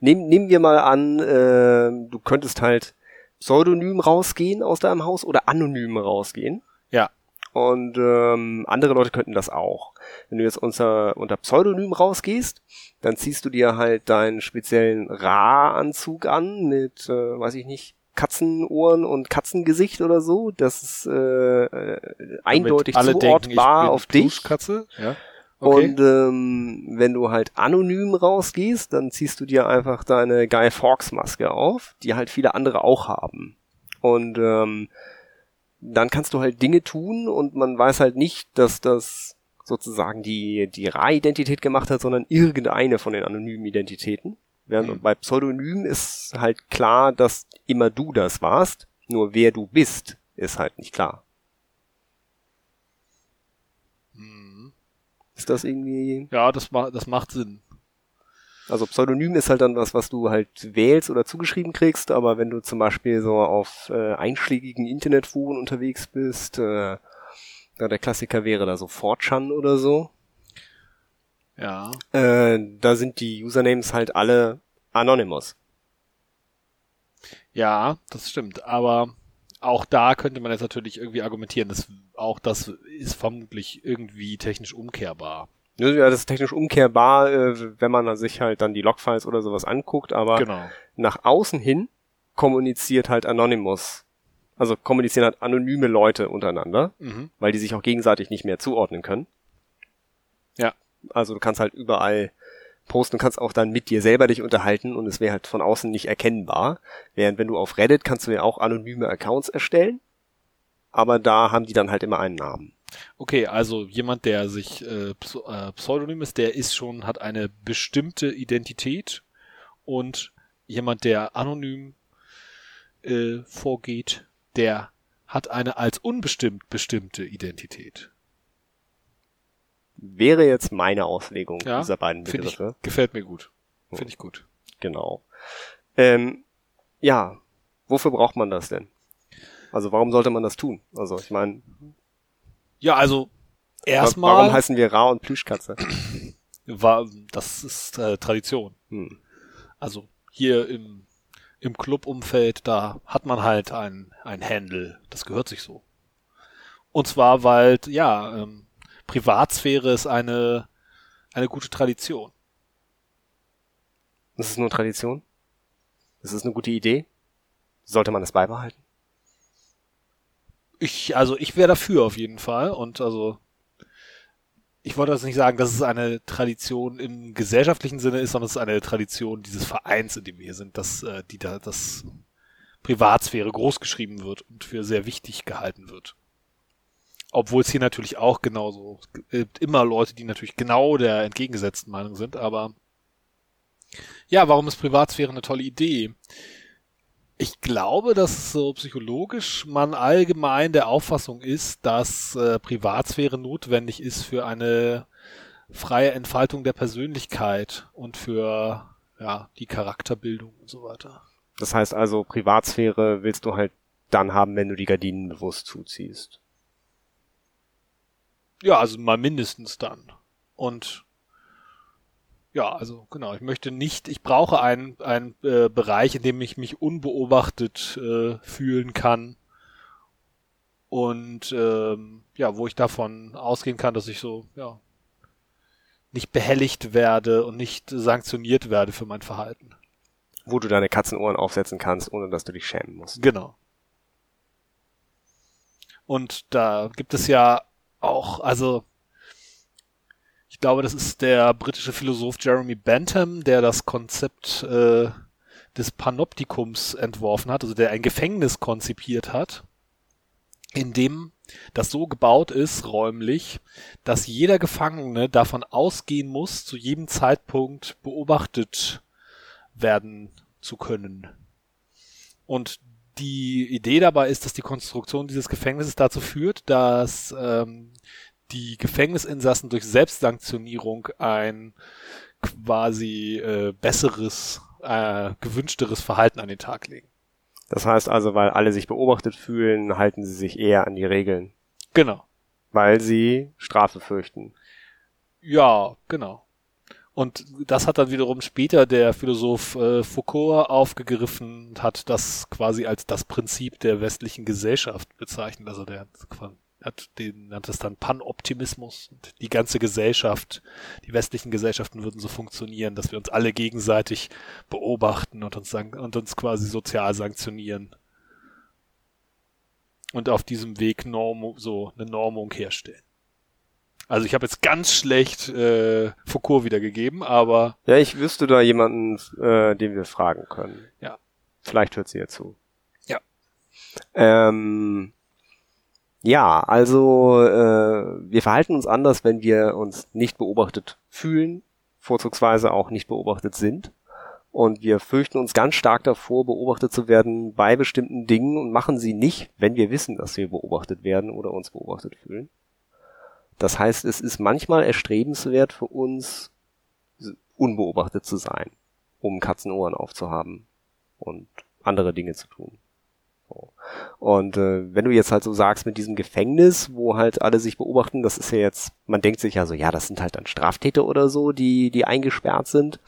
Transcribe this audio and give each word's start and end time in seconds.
nehm, 0.00 0.26
nehmen 0.28 0.48
wir 0.48 0.60
mal 0.60 0.78
an, 0.78 1.18
äh, 1.18 2.08
du 2.10 2.18
könntest 2.18 2.62
halt 2.62 2.94
pseudonym 3.40 4.00
rausgehen 4.00 4.62
aus 4.62 4.80
deinem 4.80 5.04
Haus 5.04 5.24
oder 5.24 5.48
anonym 5.48 5.98
rausgehen. 5.98 6.62
Ja. 6.90 7.10
Und 7.54 7.96
ähm, 7.98 8.64
andere 8.66 8.94
Leute 8.94 9.10
könnten 9.10 9.32
das 9.32 9.48
auch. 9.48 9.94
Wenn 10.28 10.38
du 10.38 10.44
jetzt 10.44 10.58
unter, 10.58 11.16
unter 11.16 11.36
Pseudonym 11.36 11.92
rausgehst, 11.92 12.60
dann 13.00 13.16
ziehst 13.16 13.44
du 13.44 13.48
dir 13.48 13.76
halt 13.76 14.10
deinen 14.10 14.40
speziellen 14.40 15.08
Ra-Anzug 15.08 16.26
an 16.26 16.64
mit, 16.64 17.08
äh, 17.08 17.12
weiß 17.12 17.54
ich 17.54 17.64
nicht, 17.64 17.94
Katzenohren 18.16 19.04
und 19.04 19.30
Katzengesicht 19.30 20.00
oder 20.00 20.20
so. 20.20 20.50
Das 20.50 20.82
ist 20.82 21.06
äh, 21.06 21.64
äh, 21.64 22.00
eindeutig 22.42 22.96
alle 22.96 23.12
denken, 23.12 23.20
zuortbar 23.20 23.82
bin 23.82 23.90
auf 23.90 24.06
dich. 24.06 24.22
Plüschkatze. 24.22 24.88
Ja. 24.98 25.14
Okay. 25.60 25.84
Und 25.84 26.00
ähm, 26.00 26.86
wenn 26.98 27.14
du 27.14 27.30
halt 27.30 27.52
anonym 27.54 28.16
rausgehst, 28.16 28.92
dann 28.92 29.12
ziehst 29.12 29.40
du 29.40 29.46
dir 29.46 29.68
einfach 29.68 30.02
deine 30.02 30.48
Guy 30.48 30.72
Fawkes 30.72 31.12
Maske 31.12 31.52
auf, 31.52 31.94
die 32.02 32.14
halt 32.14 32.30
viele 32.30 32.54
andere 32.54 32.82
auch 32.82 33.06
haben. 33.06 33.56
Und 34.00 34.38
ähm, 34.38 34.88
dann 35.92 36.08
kannst 36.10 36.32
du 36.34 36.40
halt 36.40 36.62
Dinge 36.62 36.82
tun 36.82 37.28
und 37.28 37.54
man 37.54 37.76
weiß 37.78 38.00
halt 38.00 38.16
nicht, 38.16 38.48
dass 38.54 38.80
das 38.80 39.36
sozusagen 39.64 40.22
die, 40.22 40.68
die 40.68 40.86
Ra-Identität 40.86 41.60
gemacht 41.62 41.90
hat, 41.90 42.00
sondern 42.00 42.26
irgendeine 42.28 42.98
von 42.98 43.12
den 43.12 43.24
anonymen 43.24 43.64
Identitäten. 43.66 44.36
Während 44.66 44.88
Mhm. 44.88 45.00
bei 45.00 45.14
Pseudonym 45.14 45.84
ist 45.84 46.32
halt 46.38 46.70
klar, 46.70 47.12
dass 47.12 47.46
immer 47.66 47.90
du 47.90 48.12
das 48.12 48.40
warst, 48.40 48.88
nur 49.08 49.34
wer 49.34 49.52
du 49.52 49.66
bist, 49.66 50.16
ist 50.36 50.58
halt 50.58 50.78
nicht 50.78 50.92
klar. 50.94 51.22
Mhm. 54.14 54.72
Ist 55.36 55.50
das 55.50 55.64
irgendwie 55.64 56.28
Ja, 56.30 56.52
das, 56.52 56.70
ma 56.70 56.90
das 56.90 57.06
macht 57.06 57.32
Sinn. 57.32 57.60
Also 58.68 58.86
Pseudonym 58.86 59.34
ist 59.36 59.50
halt 59.50 59.60
dann 59.60 59.76
was, 59.76 59.92
was 59.92 60.08
du 60.08 60.30
halt 60.30 60.74
wählst 60.74 61.10
oder 61.10 61.24
zugeschrieben 61.24 61.72
kriegst, 61.72 62.10
aber 62.10 62.38
wenn 62.38 62.48
du 62.50 62.60
zum 62.60 62.78
Beispiel 62.78 63.20
so 63.20 63.36
auf 63.36 63.90
äh, 63.90 64.14
einschlägigen 64.14 64.86
Internetforen 64.86 65.58
unterwegs 65.58 66.06
bist, 66.06 66.58
äh, 66.58 66.92
ja, 66.92 67.88
der 67.88 67.98
Klassiker 67.98 68.44
wäre 68.44 68.64
da 68.66 68.76
so 68.76 68.86
4chan 68.86 69.50
oder 69.52 69.76
so, 69.76 70.10
Ja. 71.58 71.90
äh, 72.12 72.58
da 72.80 72.96
sind 72.96 73.20
die 73.20 73.44
Usernames 73.44 73.92
halt 73.92 74.16
alle 74.16 74.60
anonymous. 74.92 75.56
Ja, 77.52 77.98
das 78.10 78.30
stimmt. 78.30 78.64
Aber 78.64 79.14
auch 79.60 79.84
da 79.84 80.14
könnte 80.14 80.40
man 80.40 80.52
jetzt 80.52 80.60
natürlich 80.60 80.98
irgendwie 80.98 81.22
argumentieren, 81.22 81.68
dass 81.68 81.88
auch 82.14 82.38
das 82.38 82.68
ist 82.98 83.14
vermutlich 83.14 83.84
irgendwie 83.84 84.36
technisch 84.38 84.74
umkehrbar. 84.74 85.48
Ja, 85.76 85.90
das 86.08 86.20
ist 86.20 86.26
technisch 86.26 86.52
umkehrbar, 86.52 87.32
äh, 87.32 87.80
wenn 87.80 87.90
man 87.90 88.16
sich 88.16 88.40
halt 88.40 88.60
dann 88.60 88.74
die 88.74 88.82
Logfiles 88.82 89.26
oder 89.26 89.42
sowas 89.42 89.64
anguckt, 89.64 90.12
aber 90.12 90.38
Genau. 90.38 90.70
nach 90.96 91.24
außen 91.24 91.58
hin 91.58 91.88
kommuniziert 92.36 93.08
halt 93.08 93.26
Anonymous. 93.26 94.04
Also 94.56 94.76
kommunizieren 94.76 95.24
halt 95.24 95.42
anonyme 95.42 95.88
Leute 95.88 96.28
untereinander. 96.28 96.92
Mhm. 97.00 97.30
weil 97.40 97.50
die 97.52 97.58
sich 97.58 97.74
auch 97.74 97.82
gegenseitig 97.82 98.30
nicht 98.30 98.44
mehr 98.44 98.58
zuordnen 98.60 99.02
können. 99.02 99.26
Ja. 100.56 100.74
Also 101.10 101.34
du 101.34 101.40
kannst 101.40 101.58
halt 101.60 101.74
überall 101.74 102.30
posten, 102.86 103.18
kannst 103.18 103.40
auch 103.40 103.52
dann 103.52 103.70
mit 103.70 103.90
dir 103.90 104.00
selber 104.02 104.26
dich 104.28 104.42
unterhalten 104.42 104.94
und 104.94 105.06
es 105.06 105.18
wäre 105.18 105.32
halt 105.32 105.46
von 105.48 105.60
außen 105.60 105.90
nicht 105.90 106.06
erkennbar. 106.06 106.78
Während 107.14 107.38
wenn 107.38 107.48
du 107.48 107.56
auf 107.58 107.78
Reddit 107.78 108.04
kannst 108.04 108.26
du 108.26 108.30
ja 108.32 108.42
auch 108.42 108.58
anonyme 108.58 109.08
Accounts 109.08 109.48
erstellen, 109.48 110.00
aber 110.92 111.18
da 111.18 111.50
haben 111.50 111.66
die 111.66 111.72
dann 111.72 111.90
halt 111.90 112.02
immer 112.04 112.20
einen 112.20 112.36
Namen. 112.36 112.72
Okay, 113.18 113.46
also 113.46 113.86
jemand, 113.86 114.24
der 114.24 114.48
sich 114.48 114.82
äh, 114.82 115.10
äh, 115.10 115.72
Pseudonym 115.72 116.22
ist, 116.22 116.38
der 116.38 116.54
ist 116.54 116.74
schon, 116.74 117.06
hat 117.06 117.20
eine 117.20 117.48
bestimmte 117.48 118.32
Identität 118.32 119.22
und 119.84 120.32
jemand, 120.66 121.04
der 121.04 121.36
anonym 121.36 121.94
äh, 123.02 123.38
vorgeht, 123.46 124.26
der 124.56 124.90
hat 125.26 125.50
eine 125.50 125.76
als 125.76 125.98
unbestimmt 125.98 126.68
bestimmte 126.70 127.24
Identität. 127.24 128.10
Wäre 129.96 130.46
jetzt 130.46 130.72
meine 130.72 131.06
Auslegung 131.06 131.60
Ja, 131.64 131.80
dieser 131.80 131.96
beiden 131.96 132.26
Finde 132.26 132.48
ich, 132.48 132.56
Begriffe. 132.56 132.76
gefällt 132.82 133.14
mir 133.14 133.22
gut. 133.22 133.50
Finde 133.90 134.08
ich 134.08 134.18
gut. 134.18 134.46
Genau. 134.80 135.22
Ähm, 135.96 136.44
ja, 137.00 137.40
wofür 137.86 138.10
braucht 138.10 138.36
man 138.36 138.50
das 138.50 138.68
denn? 138.68 138.88
Also 139.72 139.92
warum 139.92 140.12
sollte 140.12 140.30
man 140.30 140.42
das 140.42 140.56
tun? 140.56 140.80
Also 140.94 141.18
ich 141.18 141.30
meine, 141.30 141.62
Ja, 142.84 142.96
also 142.96 143.30
erstmal. 143.86 144.36
warum 144.36 144.52
heißen 144.52 144.76
wir 144.76 144.92
Ra 144.92 145.04
und 145.04 145.22
Plüschkatze? 145.22 145.74
war, 146.66 147.06
das 147.32 147.64
ist 147.64 147.98
äh, 147.98 148.18
Tradition. 148.18 148.74
Hm. 148.90 149.22
Also 149.80 150.06
hier 150.30 150.68
im, 150.68 151.06
im 151.60 151.78
Clubumfeld, 151.78 152.68
da 152.68 153.00
hat 153.06 153.24
man 153.24 153.42
halt 153.42 153.72
ein, 153.72 154.12
ein 154.22 154.46
Handle. 154.46 155.00
Das 155.08 155.24
gehört 155.24 155.48
sich 155.48 155.62
so. 155.62 155.82
Und 156.92 157.06
zwar, 157.06 157.42
weil, 157.42 157.80
ja, 157.86 158.36
ähm, 158.36 158.66
Privatsphäre 159.06 159.90
ist 159.90 160.06
eine, 160.06 160.68
eine 161.32 161.48
gute 161.48 161.70
Tradition. 161.70 162.32
Das 164.36 164.50
ist 164.50 164.58
nur 164.58 164.68
Tradition? 164.68 165.22
Das 166.20 166.34
ist 166.34 166.44
eine 166.44 166.52
gute 166.52 166.70
Idee? 166.70 167.06
Sollte 167.84 168.10
man 168.10 168.22
es 168.22 168.32
beibehalten? 168.32 168.83
Ich, 170.84 171.16
also 171.16 171.38
ich 171.38 171.56
wäre 171.56 171.68
dafür 171.68 172.04
auf 172.04 172.18
jeden 172.18 172.38
Fall. 172.38 172.70
Und 172.70 173.00
also 173.00 173.38
ich 174.82 174.98
wollte 174.98 175.12
das 175.12 175.22
nicht 175.22 175.34
sagen, 175.34 175.56
dass 175.56 175.72
es 175.72 175.80
eine 175.80 176.22
Tradition 176.26 176.98
im 176.98 177.32
gesellschaftlichen 177.32 178.00
Sinne 178.00 178.20
ist, 178.20 178.32
sondern 178.32 178.46
es 178.46 178.52
ist 178.52 178.58
eine 178.58 178.82
Tradition 178.82 179.42
dieses 179.42 179.64
Vereins, 179.64 180.18
in 180.18 180.24
dem 180.24 180.38
wir 180.38 180.52
sind, 180.52 180.76
dass 180.76 181.02
äh, 181.02 181.22
die 181.30 181.38
da 181.38 181.58
das 181.58 182.04
Privatsphäre 182.82 183.50
großgeschrieben 183.50 184.24
wird 184.24 184.42
und 184.42 184.62
für 184.62 184.84
sehr 184.84 185.06
wichtig 185.06 185.46
gehalten 185.46 185.88
wird. 185.88 186.16
Obwohl 187.32 187.62
es 187.62 187.70
hier 187.70 187.80
natürlich 187.80 188.18
auch 188.18 188.42
genauso 188.42 189.00
gibt 189.30 189.60
immer 189.60 189.86
Leute, 189.86 190.14
die 190.14 190.24
natürlich 190.24 190.54
genau 190.54 190.98
der 190.98 191.22
entgegengesetzten 191.22 191.90
Meinung 191.90 192.14
sind, 192.14 192.36
aber 192.36 192.74
ja, 194.28 194.48
warum 194.48 194.68
ist 194.68 194.76
Privatsphäre 194.76 195.30
eine 195.30 195.40
tolle 195.40 195.62
Idee? 195.62 196.12
Ich 197.44 197.60
glaube, 197.60 198.14
dass 198.14 198.52
so 198.52 198.72
psychologisch 198.72 199.66
man 199.66 199.92
allgemein 199.92 200.72
der 200.72 200.88
Auffassung 200.88 201.42
ist, 201.42 201.84
dass 201.84 202.34
äh, 202.36 202.58
Privatsphäre 202.58 203.36
notwendig 203.36 204.02
ist 204.02 204.22
für 204.22 204.46
eine 204.46 205.06
freie 205.68 206.12
Entfaltung 206.12 206.64
der 206.64 206.72
Persönlichkeit 206.72 207.86
und 207.92 208.16
für 208.16 208.88
ja, 209.20 209.50
die 209.58 209.66
Charakterbildung 209.66 210.54
und 210.58 210.70
so 210.70 210.84
weiter. 210.84 211.20
Das 211.58 211.74
heißt 211.74 211.92
also, 211.92 212.24
Privatsphäre 212.24 213.22
willst 213.22 213.44
du 213.44 213.54
halt 213.54 213.72
dann 214.08 214.32
haben, 214.32 214.56
wenn 214.56 214.70
du 214.70 214.74
die 214.74 214.86
Gardinen 214.86 215.28
bewusst 215.28 215.66
zuziehst. 215.66 216.40
Ja, 218.62 218.78
also 218.78 218.98
mal 218.98 219.18
mindestens 219.18 219.76
dann. 219.76 220.10
Und 220.56 221.04
ja, 222.54 222.72
also 222.72 223.06
genau, 223.10 223.34
ich 223.34 223.40
möchte 223.40 223.72
nicht, 223.72 224.08
ich 224.08 224.22
brauche 224.22 224.60
einen, 224.60 224.98
einen 225.00 225.34
äh, 225.42 225.68
Bereich, 225.68 226.14
in 226.14 226.22
dem 226.22 226.40
ich 226.40 226.56
mich 226.56 226.80
unbeobachtet 226.80 227.98
äh, 228.00 228.38
fühlen 228.42 228.94
kann 228.94 229.36
und 230.88 231.52
ähm, 231.52 232.22
ja, 232.36 232.56
wo 232.56 232.68
ich 232.68 232.76
davon 232.76 233.34
ausgehen 233.34 233.76
kann, 233.76 233.92
dass 233.92 234.06
ich 234.06 234.20
so, 234.20 234.46
ja, 234.54 234.78
nicht 236.12 236.30
behelligt 236.30 236.94
werde 236.94 237.44
und 237.44 237.56
nicht 237.56 237.90
sanktioniert 237.90 238.70
werde 238.70 238.92
für 238.92 239.04
mein 239.04 239.22
Verhalten. 239.22 239.70
Wo 240.44 240.60
du 240.60 240.68
deine 240.68 240.88
Katzenohren 240.88 241.34
aufsetzen 241.34 241.78
kannst, 241.78 242.12
ohne 242.12 242.30
dass 242.30 242.44
du 242.44 242.52
dich 242.52 242.66
schämen 242.66 242.94
musst. 242.94 243.20
Genau. 243.20 243.56
Und 246.06 246.54
da 246.54 246.88
gibt 246.94 247.14
es 247.14 247.26
ja 247.26 247.62
auch, 247.98 248.38
also 248.38 248.84
ich 250.54 250.60
glaube, 250.60 250.82
das 250.82 250.94
ist 250.94 251.20
der 251.20 251.52
britische 251.52 251.92
Philosoph 251.92 252.36
Jeremy 252.38 252.76
Bentham, 252.76 253.42
der 253.42 253.60
das 253.60 253.86
Konzept 253.86 254.62
äh, 254.62 255.10
des 255.76 255.90
Panoptikums 255.90 256.94
entworfen 256.94 257.50
hat, 257.50 257.64
also 257.64 257.74
der 257.74 257.90
ein 257.90 258.02
Gefängnis 258.02 258.60
konzipiert 258.60 259.32
hat, 259.32 259.64
in 260.72 260.92
dem 260.92 261.32
das 261.74 261.90
so 261.90 262.06
gebaut 262.06 262.52
ist, 262.52 262.86
räumlich, 262.86 263.58
dass 264.04 264.28
jeder 264.28 264.60
Gefangene 264.60 265.28
davon 265.28 265.64
ausgehen 265.64 266.28
muss, 266.28 266.64
zu 266.64 266.76
jedem 266.76 267.08
Zeitpunkt 267.08 268.00
beobachtet 268.04 269.02
werden 269.74 270.30
zu 270.60 270.76
können. 270.76 271.26
Und 272.46 272.78
die 273.18 273.66
Idee 273.74 273.98
dabei 273.98 274.28
ist, 274.28 274.44
dass 274.44 274.52
die 274.52 274.62
Konstruktion 274.62 275.26
dieses 275.26 275.48
Gefängnisses 275.48 275.96
dazu 275.96 276.20
führt, 276.20 276.68
dass 276.70 277.34
ähm, 277.36 277.92
die 278.50 278.76
Gefängnisinsassen 278.76 279.70
durch 279.70 279.84
Selbstsanktionierung 279.84 281.08
ein 281.18 281.74
quasi 282.42 283.38
äh, 283.38 283.72
besseres, 283.72 284.60
äh, 284.82 285.30
gewünschteres 285.40 286.00
Verhalten 286.00 286.40
an 286.40 286.48
den 286.48 286.58
Tag 286.58 286.88
legen. 286.88 287.08
Das 287.70 287.86
heißt 287.86 288.08
also, 288.08 288.34
weil 288.34 288.50
alle 288.50 288.72
sich 288.72 288.86
beobachtet 288.86 289.34
fühlen, 289.34 289.96
halten 289.96 290.24
sie 290.24 290.34
sich 290.34 290.58
eher 290.58 290.86
an 290.86 290.94
die 290.94 291.04
Regeln. 291.04 291.52
Genau. 291.94 292.24
Weil 292.72 293.00
sie 293.00 293.52
Strafe 293.56 294.00
fürchten. 294.00 294.54
Ja, 295.40 295.96
genau. 296.08 296.44
Und 297.14 297.44
das 297.66 297.86
hat 297.86 297.98
dann 297.98 298.10
wiederum 298.10 298.40
später 298.40 298.86
der 298.86 299.12
Philosoph 299.12 299.76
äh, 299.76 300.02
Foucault 300.02 300.68
aufgegriffen 300.68 301.68
und 301.68 301.82
hat 301.82 302.08
das 302.10 302.50
quasi 302.50 302.86
als 302.86 303.06
das 303.06 303.24
Prinzip 303.24 303.78
der 303.78 304.00
westlichen 304.00 304.44
Gesellschaft 304.44 305.16
bezeichnet. 305.16 305.68
Also 305.68 305.84
der 305.84 306.08
hat 306.84 307.08
den 307.18 307.48
nannte 307.48 307.72
es 307.72 307.78
dann 307.78 307.96
Panoptimismus. 307.96 309.08
Und 309.10 309.34
die 309.40 309.48
ganze 309.48 309.78
Gesellschaft, 309.78 310.62
die 311.06 311.12
westlichen 311.12 311.50
Gesellschaften 311.50 312.04
würden 312.04 312.20
so 312.20 312.28
funktionieren, 312.28 312.94
dass 312.94 313.10
wir 313.10 313.18
uns 313.18 313.30
alle 313.30 313.52
gegenseitig 313.52 314.28
beobachten 314.68 315.42
und 315.42 315.56
uns, 315.56 315.72
und 315.74 316.16
uns 316.16 316.36
quasi 316.36 316.66
sozial 316.68 317.14
sanktionieren. 317.14 317.96
Und 320.12 320.28
auf 320.28 320.44
diesem 320.44 320.78
Weg 320.78 321.06
Norm, 321.06 321.54
so 321.56 321.92
eine 321.96 322.06
Normung 322.08 322.52
herstellen. 322.52 323.02
Also 324.06 324.26
ich 324.26 324.34
habe 324.34 324.44
jetzt 324.44 324.60
ganz 324.60 324.92
schlecht 324.92 325.48
äh, 325.48 326.12
Foucault 326.26 326.64
wiedergegeben, 326.64 327.22
aber. 327.22 327.78
Ja, 327.86 327.96
ich 327.96 328.18
wüsste 328.18 328.46
da 328.46 328.60
jemanden, 328.60 329.16
äh, 329.40 329.74
den 329.74 329.94
wir 329.94 330.04
fragen 330.04 330.44
können. 330.48 330.86
Ja. 331.00 331.18
Vielleicht 331.62 331.96
hört 331.96 332.08
sie 332.08 332.18
ja 332.18 332.28
zu. 332.28 332.54
Ja. 333.06 333.18
Ähm, 334.12 335.14
ja, 336.24 336.60
also 336.60 337.42
äh, 337.42 338.30
wir 338.30 338.40
verhalten 338.40 338.74
uns 338.74 338.86
anders, 338.86 339.24
wenn 339.24 339.42
wir 339.42 339.76
uns 339.76 340.08
nicht 340.14 340.38
beobachtet 340.38 340.98
fühlen, 341.10 341.62
vorzugsweise 341.98 342.72
auch 342.72 342.90
nicht 342.90 343.08
beobachtet 343.08 343.54
sind. 343.54 343.92
Und 344.50 344.82
wir 344.82 345.00
fürchten 345.00 345.38
uns 345.38 345.52
ganz 345.52 345.74
stark 345.74 346.02
davor, 346.04 346.46
beobachtet 346.46 346.92
zu 346.92 347.08
werden 347.08 347.54
bei 347.54 347.76
bestimmten 347.76 348.26
Dingen 348.26 348.56
und 348.56 348.72
machen 348.72 348.98
sie 348.98 349.12
nicht, 349.12 349.50
wenn 349.58 349.74
wir 349.74 349.90
wissen, 349.90 350.16
dass 350.16 350.38
wir 350.38 350.48
beobachtet 350.48 351.04
werden 351.04 351.28
oder 351.28 351.50
uns 351.50 351.70
beobachtet 351.70 352.16
fühlen. 352.16 352.48
Das 353.58 353.78
heißt, 353.78 354.06
es 354.06 354.22
ist 354.22 354.38
manchmal 354.38 354.82
erstrebenswert 354.82 355.74
für 355.74 355.86
uns, 355.86 356.50
unbeobachtet 357.56 358.24
zu 358.24 358.38
sein, 358.38 358.70
um 359.20 359.40
Katzenohren 359.40 359.94
aufzuhaben 359.94 360.66
und 361.18 361.48
andere 361.82 362.14
Dinge 362.14 362.32
zu 362.32 362.48
tun. 362.48 362.78
Und 364.18 364.56
äh, 364.56 364.94
wenn 364.94 365.04
du 365.04 365.10
jetzt 365.10 365.32
halt 365.32 365.44
so 365.44 365.52
sagst 365.52 365.86
mit 365.86 365.98
diesem 365.98 366.16
Gefängnis, 366.16 366.90
wo 366.92 367.16
halt 367.16 367.42
alle 367.42 367.58
sich 367.58 367.76
beobachten, 367.76 368.22
das 368.22 368.38
ist 368.38 368.50
ja 368.50 368.58
jetzt, 368.58 368.92
man 369.06 369.20
denkt 369.20 369.40
sich 369.40 369.54
ja 369.54 369.66
so, 369.66 369.74
ja, 369.74 369.90
das 369.90 370.06
sind 370.06 370.20
halt 370.20 370.36
dann 370.36 370.46
Straftäter 370.46 371.04
oder 371.04 371.28
so, 371.28 371.52
die, 371.52 371.90
die 371.90 372.04
eingesperrt 372.04 372.68
sind. 372.68 373.00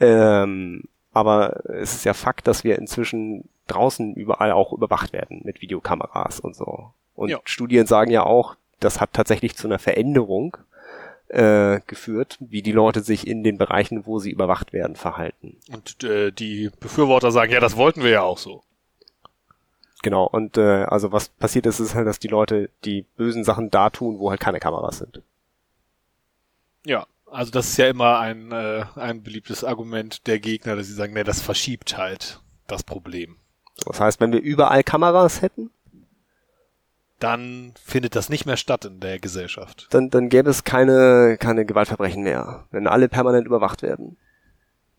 Ähm, 0.00 0.84
aber 1.12 1.64
es 1.70 1.94
ist 1.94 2.04
ja 2.04 2.14
Fakt, 2.14 2.46
dass 2.46 2.64
wir 2.64 2.78
inzwischen 2.78 3.48
draußen 3.66 4.14
überall 4.14 4.52
auch 4.52 4.72
überwacht 4.72 5.12
werden 5.12 5.40
mit 5.44 5.60
Videokameras 5.60 6.40
und 6.40 6.54
so. 6.54 6.90
Und 7.14 7.30
ja. 7.30 7.40
Studien 7.44 7.86
sagen 7.86 8.10
ja 8.10 8.22
auch, 8.22 8.56
das 8.80 9.00
hat 9.00 9.12
tatsächlich 9.14 9.56
zu 9.56 9.66
einer 9.66 9.78
Veränderung 9.78 10.58
äh, 11.28 11.80
geführt, 11.86 12.36
wie 12.40 12.62
die 12.62 12.72
Leute 12.72 13.00
sich 13.00 13.26
in 13.26 13.42
den 13.42 13.58
Bereichen, 13.58 14.06
wo 14.06 14.18
sie 14.18 14.30
überwacht 14.30 14.72
werden, 14.72 14.96
verhalten. 14.96 15.56
Und 15.72 16.04
äh, 16.04 16.30
die 16.30 16.70
Befürworter 16.78 17.32
sagen, 17.32 17.52
ja, 17.52 17.60
das 17.60 17.76
wollten 17.76 18.02
wir 18.02 18.10
ja 18.10 18.22
auch 18.22 18.38
so. 18.38 18.62
Genau, 20.06 20.24
und 20.24 20.56
äh, 20.56 20.84
also 20.84 21.10
was 21.10 21.30
passiert 21.30 21.66
ist, 21.66 21.80
ist 21.80 21.96
halt, 21.96 22.06
dass 22.06 22.20
die 22.20 22.28
Leute 22.28 22.70
die 22.84 23.06
bösen 23.16 23.42
Sachen 23.42 23.72
da 23.72 23.90
tun, 23.90 24.20
wo 24.20 24.30
halt 24.30 24.38
keine 24.38 24.60
Kameras 24.60 24.98
sind. 24.98 25.20
Ja, 26.84 27.08
also 27.28 27.50
das 27.50 27.70
ist 27.70 27.76
ja 27.76 27.88
immer 27.88 28.20
ein, 28.20 28.52
äh, 28.52 28.84
ein 28.94 29.24
beliebtes 29.24 29.64
Argument 29.64 30.28
der 30.28 30.38
Gegner, 30.38 30.76
dass 30.76 30.86
sie 30.86 30.92
sagen, 30.92 31.12
nee, 31.12 31.24
das 31.24 31.42
verschiebt 31.42 31.98
halt 31.98 32.40
das 32.68 32.84
Problem. 32.84 33.34
Das 33.84 33.98
heißt, 33.98 34.20
wenn 34.20 34.30
wir 34.30 34.40
überall 34.40 34.84
Kameras 34.84 35.42
hätten, 35.42 35.70
dann 37.18 37.74
findet 37.84 38.14
das 38.14 38.28
nicht 38.28 38.46
mehr 38.46 38.56
statt 38.56 38.84
in 38.84 39.00
der 39.00 39.18
Gesellschaft. 39.18 39.88
Dann, 39.90 40.08
dann 40.10 40.28
gäbe 40.28 40.48
es 40.50 40.62
keine, 40.62 41.36
keine 41.36 41.66
Gewaltverbrechen 41.66 42.22
mehr, 42.22 42.68
wenn 42.70 42.86
alle 42.86 43.08
permanent 43.08 43.44
überwacht 43.44 43.82
werden. 43.82 44.16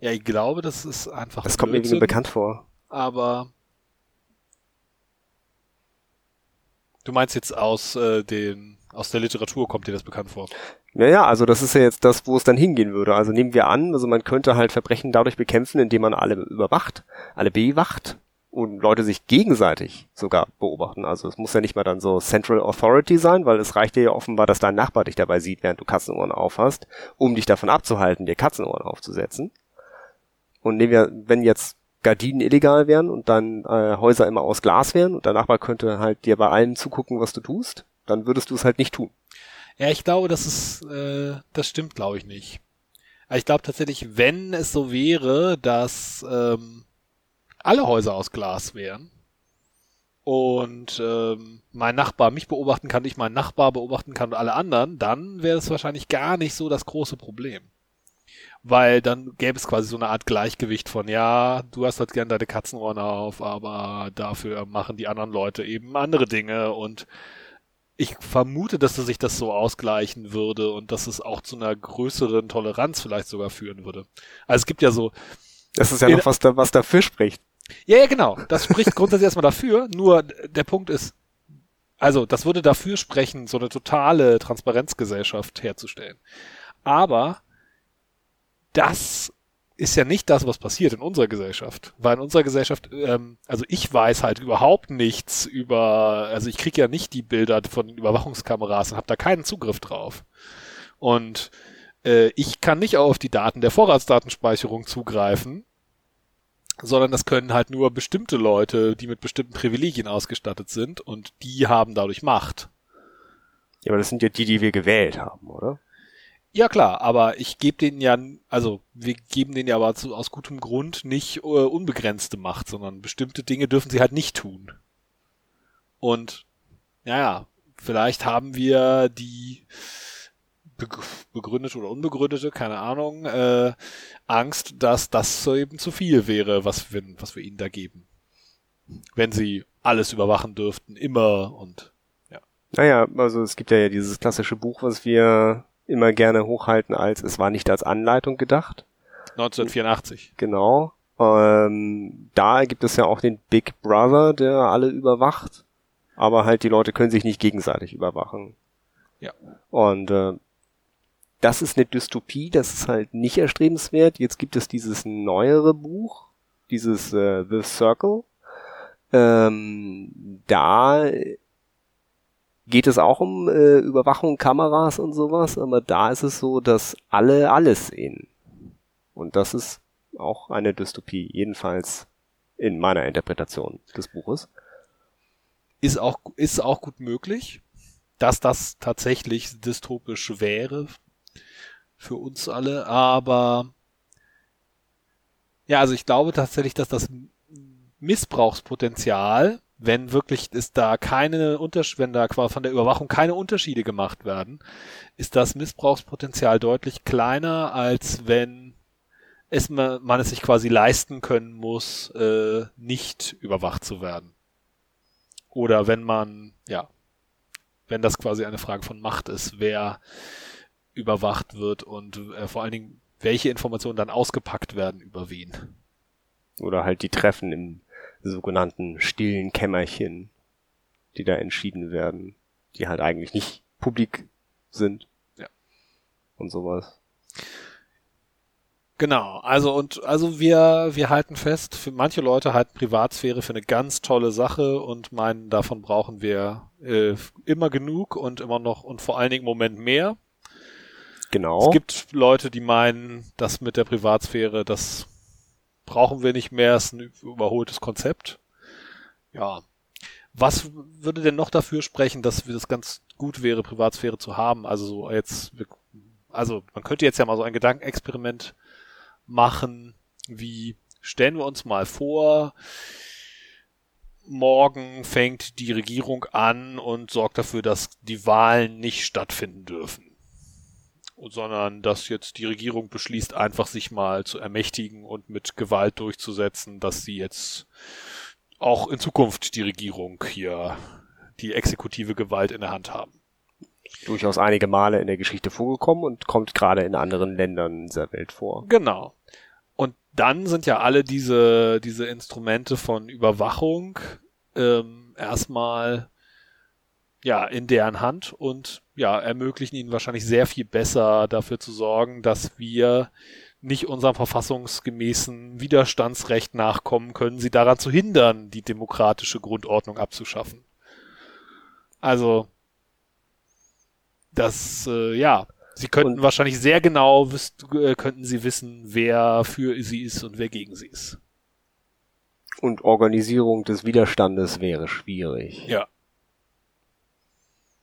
Ja, 0.02 0.12
ich 0.12 0.26
glaube, 0.26 0.62
das 0.62 0.84
ist 0.84 1.08
einfach. 1.08 1.44
Das 1.44 1.58
kommt 1.58 1.72
mir 1.72 1.82
bekannt 1.98 2.28
vor. 2.28 2.66
Aber 2.90 3.54
Du 7.08 7.14
meinst 7.14 7.36
jetzt 7.36 7.58
aus 7.58 7.96
äh, 7.96 8.24
den 8.26 8.78
aus 8.92 9.12
der 9.12 9.22
Literatur 9.22 9.66
kommt 9.70 9.88
dir 9.88 9.94
das 9.94 10.04
bekannt 10.04 10.30
vor? 10.30 10.50
Ja, 10.94 11.08
ja, 11.08 11.26
also 11.26 11.46
das 11.46 11.62
ist 11.62 11.74
ja 11.74 11.80
jetzt 11.80 12.04
das, 12.04 12.28
wo 12.28 12.36
es 12.36 12.44
dann 12.44 12.58
hingehen 12.58 12.92
würde. 12.92 13.16
Also 13.16 13.32
nehmen 13.32 13.54
wir 13.54 13.68
an, 13.68 13.94
also 13.94 14.08
man 14.08 14.26
könnte 14.26 14.58
halt 14.58 14.74
Verbrechen 14.74 15.14
dadurch 15.14 15.38
bekämpfen, 15.38 15.80
indem 15.80 16.02
man 16.02 16.14
alle 16.14 16.36
überwacht, 16.36 17.06
alle 17.34 17.50
bewacht 17.50 18.18
und 18.50 18.80
Leute 18.80 19.06
sich 19.06 19.26
gegenseitig 19.26 20.10
sogar 20.14 20.48
beobachten. 20.60 21.06
Also 21.06 21.30
es 21.30 21.38
muss 21.38 21.54
ja 21.54 21.62
nicht 21.62 21.78
mal 21.78 21.86
dann 21.86 22.02
so 22.02 22.20
Central 22.20 22.60
Authority 22.60 23.18
sein, 23.18 23.46
weil 23.46 23.60
es 23.62 23.78
reicht 23.78 23.96
dir 23.96 24.04
ja 24.04 24.12
offenbar, 24.12 24.46
dass 24.46 24.60
dein 24.60 24.76
Nachbar 24.76 25.06
dich 25.06 25.16
dabei 25.16 25.40
sieht, 25.40 25.64
während 25.64 25.80
du 25.80 25.86
Katzenohren 25.86 26.34
aufhast, 26.34 26.88
um 27.16 27.36
dich 27.36 27.46
davon 27.46 27.70
abzuhalten, 27.70 28.26
dir 28.26 28.36
Katzenohren 28.36 28.82
aufzusetzen. 28.82 29.52
Und 30.62 30.76
nehmen 30.76 30.92
wir, 30.92 31.10
wenn 31.14 31.42
jetzt 31.42 31.77
Gardinen 32.08 32.40
illegal 32.40 32.88
wären 32.88 33.10
und 33.10 33.28
dann 33.28 33.66
äh, 33.66 33.98
Häuser 33.98 34.28
immer 34.28 34.40
aus 34.40 34.62
Glas 34.62 34.94
wären 34.94 35.14
und 35.14 35.26
der 35.26 35.34
Nachbar 35.34 35.60
könnte 35.60 36.00
halt 36.00 36.24
dir 36.24 36.38
bei 36.38 36.48
allem 36.48 36.78
zugucken, 36.78 37.20
was 37.20 37.34
du 37.34 37.42
tust, 37.42 37.84
dann 38.06 38.26
würdest 38.26 38.50
du 38.50 38.56
es 38.56 38.64
halt 38.64 38.78
nicht 38.78 38.94
tun. 38.94 39.10
Ja, 39.78 39.90
ich 39.90 40.06
glaube, 40.06 40.30
das 40.30 40.46
ist, 40.46 40.86
äh, 40.86 41.36
das 41.52 41.68
stimmt, 41.68 41.96
glaube 41.96 42.18
ich 42.18 42.26
nicht. 42.26 42.62
ich 43.36 43.44
glaube 43.44 43.62
tatsächlich, 43.62 44.16
wenn 44.16 44.54
es 44.54 44.72
so 44.72 44.90
wäre, 44.90 45.58
dass 45.58 46.26
ähm, 46.32 46.86
alle 47.60 47.86
Häuser 47.86 48.14
aus 48.14 48.32
Glas 48.32 48.74
wären 48.74 49.12
und 50.24 51.02
ähm, 51.04 51.62
mein 51.74 51.96
Nachbar 51.96 52.32
mich 52.32 52.48
beobachten 52.48 52.88
kann, 52.88 53.04
ich 53.04 53.18
meinen 53.18 53.34
Nachbar 53.34 53.74
beobachten 53.74 54.14
kann 54.14 54.30
und 54.30 54.38
alle 54.38 54.54
anderen, 54.54 54.98
dann 54.98 55.44
wäre 55.44 55.58
es 55.58 55.70
wahrscheinlich 55.70 56.08
gar 56.08 56.38
nicht 56.38 56.54
so 56.54 56.70
das 56.70 56.86
große 56.86 57.18
Problem. 57.18 57.64
Weil 58.70 59.02
dann 59.02 59.34
gäbe 59.38 59.58
es 59.58 59.68
quasi 59.68 59.88
so 59.88 59.96
eine 59.96 60.10
Art 60.10 60.26
Gleichgewicht 60.26 60.90
von, 60.90 61.08
ja, 61.08 61.64
du 61.72 61.86
hast 61.86 62.00
halt 62.00 62.12
gern 62.12 62.28
deine 62.28 62.46
Katzenohren 62.46 62.98
auf, 62.98 63.42
aber 63.42 64.10
dafür 64.14 64.66
machen 64.66 64.98
die 64.98 65.08
anderen 65.08 65.32
Leute 65.32 65.64
eben 65.64 65.96
andere 65.96 66.26
Dinge 66.26 66.74
und 66.74 67.08
ich 67.98 68.16
vermute, 68.20 68.78
dass 68.78 68.96
sich 68.96 69.18
das 69.18 69.38
so 69.38 69.52
ausgleichen 69.52 70.32
würde 70.32 70.72
und 70.72 70.92
dass 70.92 71.08
es 71.08 71.20
auch 71.20 71.42
zu 71.42 71.56
einer 71.56 71.76
größeren 71.76 72.48
Toleranz 72.48 73.02
vielleicht 73.02 73.28
sogar 73.28 73.50
führen 73.50 73.86
würde. 73.86 74.06
Also 74.46 74.62
es 74.62 74.66
gibt 74.68 74.82
ja 74.82 74.92
so. 74.92 75.12
Das 75.74 75.92
ist 75.92 76.02
ja 76.02 76.10
noch 76.10 76.26
was, 76.26 76.40
da, 76.40 76.56
was 76.56 76.72
dafür 76.72 77.02
spricht. 77.02 77.42
Ja, 77.86 77.98
ja, 77.98 78.06
genau. 78.06 78.38
Das 78.50 78.66
spricht 78.66 78.96
grundsätzlich 78.96 79.24
erstmal 79.26 79.44
dafür. 79.44 79.88
Nur 79.94 80.24
der 80.24 80.64
Punkt 80.64 80.90
ist, 80.90 81.16
also 81.98 82.26
das 82.26 82.46
würde 82.46 82.62
dafür 82.62 82.98
sprechen, 82.98 83.48
so 83.48 83.58
eine 83.58 83.70
totale 83.70 84.38
Transparenzgesellschaft 84.40 85.64
herzustellen. 85.64 86.18
Aber 86.84 87.42
das 88.78 89.34
ist 89.76 89.96
ja 89.96 90.06
nicht 90.06 90.30
das, 90.30 90.46
was 90.46 90.58
passiert 90.58 90.94
in 90.94 91.02
unserer 91.02 91.28
Gesellschaft. 91.28 91.94
Weil 91.98 92.16
in 92.16 92.22
unserer 92.22 92.44
Gesellschaft, 92.44 92.90
ähm, 92.92 93.38
also 93.48 93.64
ich 93.68 93.92
weiß 93.92 94.24
halt 94.24 94.40
überhaupt 94.40 94.90
nichts 94.90 95.46
über, 95.46 96.30
also 96.32 96.50
ich 96.50 96.58
kriege 96.58 96.82
ja 96.82 96.88
nicht 96.88 97.14
die 97.14 97.22
Bilder 97.22 97.62
von 97.70 97.90
Überwachungskameras 97.90 98.92
und 98.92 98.98
habe 98.98 99.08
da 99.08 99.16
keinen 99.16 99.44
Zugriff 99.44 99.80
drauf. 99.80 100.26
Und 100.98 101.52
äh, 102.04 102.32
ich 102.36 102.60
kann 102.60 102.80
nicht 102.80 102.98
auf 102.98 103.20
die 103.20 103.30
Daten 103.30 103.62
der 103.62 103.70
Vorratsdatenspeicherung 103.70 104.88
zugreifen, 104.88 105.64
sondern 106.82 107.12
das 107.12 107.26
können 107.26 107.54
halt 107.54 107.70
nur 107.70 107.92
bestimmte 107.92 108.38
Leute, 108.38 108.96
die 108.96 109.08
mit 109.08 109.22
bestimmten 109.22 109.54
Privilegien 109.54 110.08
ausgestattet 110.08 110.70
sind 110.70 111.02
und 111.02 111.34
die 111.44 111.68
haben 111.68 111.94
dadurch 111.94 112.24
Macht. 112.24 112.70
Ja, 113.84 113.92
aber 113.92 114.00
das 114.00 114.10
sind 114.10 114.24
ja 114.24 114.30
die, 114.30 114.46
die 114.46 114.62
wir 114.62 114.72
gewählt 114.72 115.20
haben, 115.20 115.48
oder? 115.48 115.80
Ja 116.52 116.70
klar, 116.70 117.02
aber 117.02 117.40
ich 117.40 117.60
gebe 117.60 117.78
denen 117.78 118.02
ja, 118.02 118.18
also 118.50 118.82
wir 118.94 119.14
geben 119.14 119.54
denen 119.54 119.70
ja 119.70 119.76
aber 119.76 119.94
zu, 119.96 120.16
aus 120.16 120.32
gutem 120.32 120.60
Grund 120.60 121.06
nicht 121.06 121.38
äh, 121.38 121.40
unbegrenzte 121.42 122.38
Macht, 122.38 122.68
sondern 122.68 123.02
bestimmte 123.02 123.44
Dinge 123.44 123.68
dürfen 123.68 123.92
sie 123.92 124.00
halt 124.00 124.12
nicht 124.12 124.36
tun. 124.36 124.72
Und 126.00 126.46
ja, 127.04 127.48
vielleicht 127.78 128.26
haben 128.26 128.56
wir 128.56 129.10
die 129.10 129.66
begründete 131.34 131.78
oder 131.78 131.90
unbegründete, 131.90 132.52
keine 132.52 132.78
Ahnung, 132.78 133.26
äh, 133.26 133.74
Angst, 134.28 134.76
dass 134.80 135.10
das 135.10 135.44
so 135.44 135.56
eben 135.56 135.80
zu 135.80 135.92
viel 135.92 136.28
wäre, 136.28 136.66
was 136.66 136.92
wir, 136.92 137.04
was 137.20 137.36
wir 137.36 137.44
ihnen 137.44 137.58
da 137.58 137.70
geben. 137.70 138.08
Wenn 139.16 139.32
sie 139.32 139.66
alles 139.82 140.14
überwachen 140.14 140.56
dürften, 140.56 140.96
immer 140.96 141.54
und 141.54 141.94
ja. 142.30 142.40
Naja, 142.72 143.08
also 143.18 143.42
es 143.42 143.56
gibt 143.56 143.72
ja 143.72 143.90
dieses 143.90 144.20
klassische 144.20 144.56
Buch, 144.56 144.84
was 144.84 145.04
wir 145.06 145.66
immer 145.88 146.14
gerne 146.14 146.46
hochhalten 146.46 146.94
als 146.94 147.24
es 147.24 147.40
war 147.40 147.50
nicht 147.50 147.70
als 147.70 147.84
Anleitung 147.84 148.38
gedacht. 148.38 148.86
1984. 149.32 150.34
Genau. 150.38 150.94
Ähm, 151.20 152.30
da 152.36 152.66
gibt 152.66 152.84
es 152.84 152.96
ja 152.96 153.06
auch 153.06 153.22
den 153.22 153.40
Big 153.50 153.74
Brother, 153.82 154.34
der 154.34 154.58
alle 154.58 154.90
überwacht. 154.90 155.64
Aber 156.16 156.46
halt 156.46 156.64
die 156.64 156.70
Leute 156.70 156.94
können 156.94 157.12
sich 157.12 157.24
nicht 157.24 157.40
gegenseitig 157.40 157.94
überwachen. 157.94 158.56
Ja. 159.20 159.34
Und 159.70 160.12
äh, 160.12 160.34
das 161.42 161.62
ist 161.62 161.78
eine 161.78 161.86
Dystopie, 161.86 162.50
das 162.50 162.74
ist 162.74 162.88
halt 162.88 163.14
nicht 163.14 163.38
erstrebenswert. 163.38 164.20
Jetzt 164.20 164.40
gibt 164.40 164.56
es 164.56 164.68
dieses 164.68 165.06
neuere 165.06 165.74
Buch, 165.74 166.28
dieses 166.72 167.14
äh, 167.14 167.46
The 167.48 167.62
Circle. 167.62 168.24
Ähm, 169.14 170.42
da 170.48 171.06
geht 172.68 172.88
es 172.88 172.98
auch 172.98 173.20
um 173.20 173.48
äh, 173.48 173.80
Überwachung, 173.80 174.38
Kameras 174.38 175.00
und 175.00 175.14
sowas, 175.14 175.58
aber 175.58 175.82
da 175.82 176.12
ist 176.12 176.24
es 176.24 176.40
so, 176.40 176.60
dass 176.60 176.96
alle 177.10 177.52
alles 177.52 177.88
sehen. 177.88 178.28
Und 179.14 179.36
das 179.36 179.54
ist 179.54 179.82
auch 180.18 180.50
eine 180.50 180.74
Dystopie, 180.74 181.30
jedenfalls 181.32 182.08
in 182.58 182.80
meiner 182.80 183.06
Interpretation 183.06 183.80
des 183.96 184.10
Buches. 184.10 184.50
Ist 185.80 185.98
auch, 185.98 186.20
ist 186.36 186.60
auch 186.60 186.82
gut 186.82 187.00
möglich, 187.00 187.62
dass 188.20 188.40
das 188.40 188.78
tatsächlich 188.80 189.62
dystopisch 189.62 190.40
wäre 190.40 190.88
für 191.98 192.16
uns 192.16 192.50
alle, 192.50 192.88
aber 192.88 193.74
ja, 195.68 195.80
also 195.80 195.94
ich 195.94 196.06
glaube 196.06 196.32
tatsächlich, 196.32 196.74
dass 196.74 196.88
das 196.88 197.08
Missbrauchspotenzial 198.00 199.60
wenn 199.78 200.12
wirklich 200.12 200.52
ist 200.54 200.78
da 200.78 200.98
keine 200.98 201.60
Unterschiede, 201.60 202.00
wenn 202.00 202.14
da 202.14 202.28
von 202.28 202.64
der 202.64 202.72
Überwachung 202.72 203.08
keine 203.08 203.36
Unterschiede 203.36 203.84
gemacht 203.84 204.26
werden, 204.26 204.60
ist 205.18 205.36
das 205.36 205.56
Missbrauchspotenzial 205.56 206.60
deutlich 206.60 207.04
kleiner, 207.04 207.74
als 207.74 208.28
wenn 208.28 208.74
es 209.50 209.70
man, 209.70 210.04
man 210.04 210.20
es 210.20 210.30
sich 210.30 210.42
quasi 210.42 210.68
leisten 210.68 211.22
können 211.22 211.54
muss, 211.54 212.10
äh, 212.12 212.66
nicht 212.76 213.36
überwacht 213.40 213.86
zu 213.86 214.02
werden. 214.02 214.34
Oder 215.50 215.88
wenn 215.88 216.04
man, 216.04 216.54
ja, 216.68 216.90
wenn 217.88 218.02
das 218.02 218.18
quasi 218.18 218.46
eine 218.46 218.58
Frage 218.58 218.84
von 218.84 219.00
Macht 219.00 219.30
ist, 219.30 219.60
wer 219.60 220.00
überwacht 220.94 221.56
wird 221.56 221.84
und 221.84 222.18
äh, 222.36 222.48
vor 222.48 222.64
allen 222.64 222.72
Dingen, 222.72 223.02
welche 223.20 223.50
Informationen 223.50 223.96
dann 223.96 224.10
ausgepackt 224.10 224.76
werden 224.76 225.00
über 225.00 225.30
wen. 225.30 225.52
Oder 226.60 226.84
halt 226.84 227.02
die 227.04 227.10
Treffen 227.10 227.52
im 227.52 227.82
sogenannten 228.30 229.00
stillen 229.00 229.52
Kämmerchen, 229.52 230.30
die 231.18 231.24
da 231.24 231.36
entschieden 231.36 231.92
werden, 231.92 232.36
die 232.76 232.88
halt 232.88 233.00
eigentlich 233.00 233.34
nicht 233.34 233.64
publik 233.80 234.28
sind. 234.72 235.08
Ja. 235.38 235.48
Und 236.38 236.50
sowas. 236.50 237.00
Genau, 239.00 239.38
also 239.44 239.76
und 239.76 240.04
also 240.04 240.40
wir 240.40 240.90
wir 240.94 241.10
halten 241.10 241.36
fest, 241.36 241.76
für 241.76 241.92
manche 241.92 242.22
Leute 242.22 242.54
halten 242.54 242.74
Privatsphäre 242.74 243.44
für 243.44 243.54
eine 243.54 243.62
ganz 243.62 244.02
tolle 244.02 244.32
Sache 244.32 244.80
und 244.80 245.12
meinen, 245.12 245.52
davon 245.52 245.84
brauchen 245.84 246.24
wir 246.24 246.64
äh, 246.82 247.14
immer 247.46 247.70
genug 247.70 248.16
und 248.16 248.42
immer 248.42 248.58
noch 248.58 248.84
und 248.84 249.00
vor 249.02 249.20
allen 249.20 249.30
Dingen 249.30 249.44
im 249.44 249.46
Moment 249.46 249.78
mehr. 249.78 250.18
Genau. 251.30 251.68
Es 251.68 251.72
gibt 251.72 252.08
Leute, 252.12 252.50
die 252.50 252.62
meinen, 252.62 253.26
dass 253.38 253.62
mit 253.62 253.78
der 253.78 253.84
Privatsphäre 253.84 254.66
das 254.66 255.08
brauchen 255.88 256.22
wir 256.22 256.34
nicht 256.34 256.52
mehr, 256.52 256.76
ist 256.76 256.94
ein 256.94 257.12
überholtes 257.24 257.80
Konzept. 257.80 258.38
Ja. 259.34 259.64
Was 260.34 260.70
würde 260.74 261.22
denn 261.22 261.36
noch 261.36 261.50
dafür 261.50 261.82
sprechen, 261.82 262.22
dass 262.22 262.44
das 262.44 262.68
ganz 262.68 263.02
gut 263.18 263.42
wäre, 263.42 263.64
Privatsphäre 263.64 264.20
zu 264.20 264.38
haben? 264.38 264.68
Also 264.68 264.86
so 264.86 265.12
jetzt, 265.12 265.54
also 266.30 266.64
man 266.76 266.84
könnte 266.84 267.06
jetzt 267.06 267.18
ja 267.18 267.26
mal 267.26 267.38
so 267.38 267.42
ein 267.42 267.54
Gedankenexperiment 267.54 268.54
machen, 269.26 269.96
wie 270.28 270.76
stellen 271.02 271.38
wir 271.38 271.46
uns 271.46 271.66
mal 271.66 271.88
vor, 271.88 272.54
morgen 274.28 275.04
fängt 275.04 275.58
die 275.58 275.72
Regierung 275.72 276.26
an 276.26 276.78
und 276.78 277.10
sorgt 277.10 277.40
dafür, 277.40 277.64
dass 277.64 277.90
die 278.02 278.28
Wahlen 278.28 278.80
nicht 278.80 279.06
stattfinden 279.06 279.66
dürfen 279.66 280.07
sondern 281.18 281.82
dass 281.82 282.10
jetzt 282.10 282.38
die 282.38 282.46
Regierung 282.46 282.90
beschließt, 282.90 283.34
einfach 283.34 283.68
sich 283.68 283.92
mal 283.92 284.24
zu 284.24 284.40
ermächtigen 284.40 285.04
und 285.04 285.30
mit 285.30 285.58
Gewalt 285.58 286.00
durchzusetzen, 286.00 286.80
dass 286.80 287.04
sie 287.04 287.18
jetzt 287.18 287.68
auch 288.60 288.88
in 288.88 289.00
Zukunft 289.00 289.56
die 289.56 289.62
Regierung 289.62 290.24
hier 290.28 290.78
die 291.40 291.54
exekutive 291.54 292.16
Gewalt 292.16 292.52
in 292.52 292.62
der 292.62 292.72
Hand 292.72 292.94
haben. 292.94 293.12
Durchaus 294.06 294.38
einige 294.38 294.68
Male 294.68 295.00
in 295.00 295.08
der 295.08 295.18
Geschichte 295.18 295.50
vorgekommen 295.50 296.04
und 296.04 296.28
kommt 296.28 296.54
gerade 296.54 296.82
in 296.82 296.96
anderen 296.96 297.36
Ländern 297.36 297.88
dieser 297.88 298.12
Welt 298.12 298.32
vor. 298.32 298.68
Genau. 298.68 299.16
Und 299.76 299.96
dann 300.12 300.46
sind 300.46 300.66
ja 300.66 300.80
alle 300.80 301.04
diese, 301.04 301.80
diese 301.80 302.06
Instrumente 302.06 302.76
von 302.76 303.10
Überwachung 303.10 304.00
ähm, 304.56 305.16
erstmal 305.18 306.10
ja 307.28 307.46
in 307.46 307.68
deren 307.68 308.00
Hand 308.00 308.34
und 308.34 308.82
ja, 308.96 309.20
ermöglichen 309.20 309.76
ihnen 309.76 309.92
wahrscheinlich 309.92 310.26
sehr 310.26 310.48
viel 310.48 310.64
besser 310.64 311.28
dafür 311.28 311.60
zu 311.60 311.74
sorgen, 311.74 312.24
dass 312.24 312.58
wir 312.58 313.12
nicht 313.60 313.88
unserem 313.88 314.16
verfassungsgemäßen 314.16 315.60
Widerstandsrecht 315.60 316.56
nachkommen, 316.56 317.14
können 317.14 317.40
sie 317.40 317.52
daran 317.52 317.78
zu 317.78 317.92
hindern, 317.92 318.50
die 318.50 318.62
demokratische 318.62 319.42
Grundordnung 319.42 319.98
abzuschaffen. 319.98 320.64
Also, 322.00 322.48
das, 324.32 324.88
äh, 324.88 325.14
ja, 325.16 325.48
sie 325.76 325.88
könnten 325.88 326.14
und 326.14 326.22
wahrscheinlich 326.22 326.60
sehr 326.60 326.80
genau, 326.80 327.30
äh, 327.74 327.96
könnten 327.96 328.24
sie 328.24 328.44
wissen, 328.44 328.84
wer 328.86 329.44
für 329.44 329.82
sie 329.84 330.04
ist 330.04 330.24
und 330.24 330.38
wer 330.38 330.48
gegen 330.48 330.76
sie 330.76 330.88
ist. 330.88 331.20
Und 332.62 332.86
Organisierung 332.86 333.66
des 333.66 333.84
Widerstandes 333.84 334.62
wäre 334.62 334.88
schwierig. 334.88 335.68
Ja. 335.68 335.88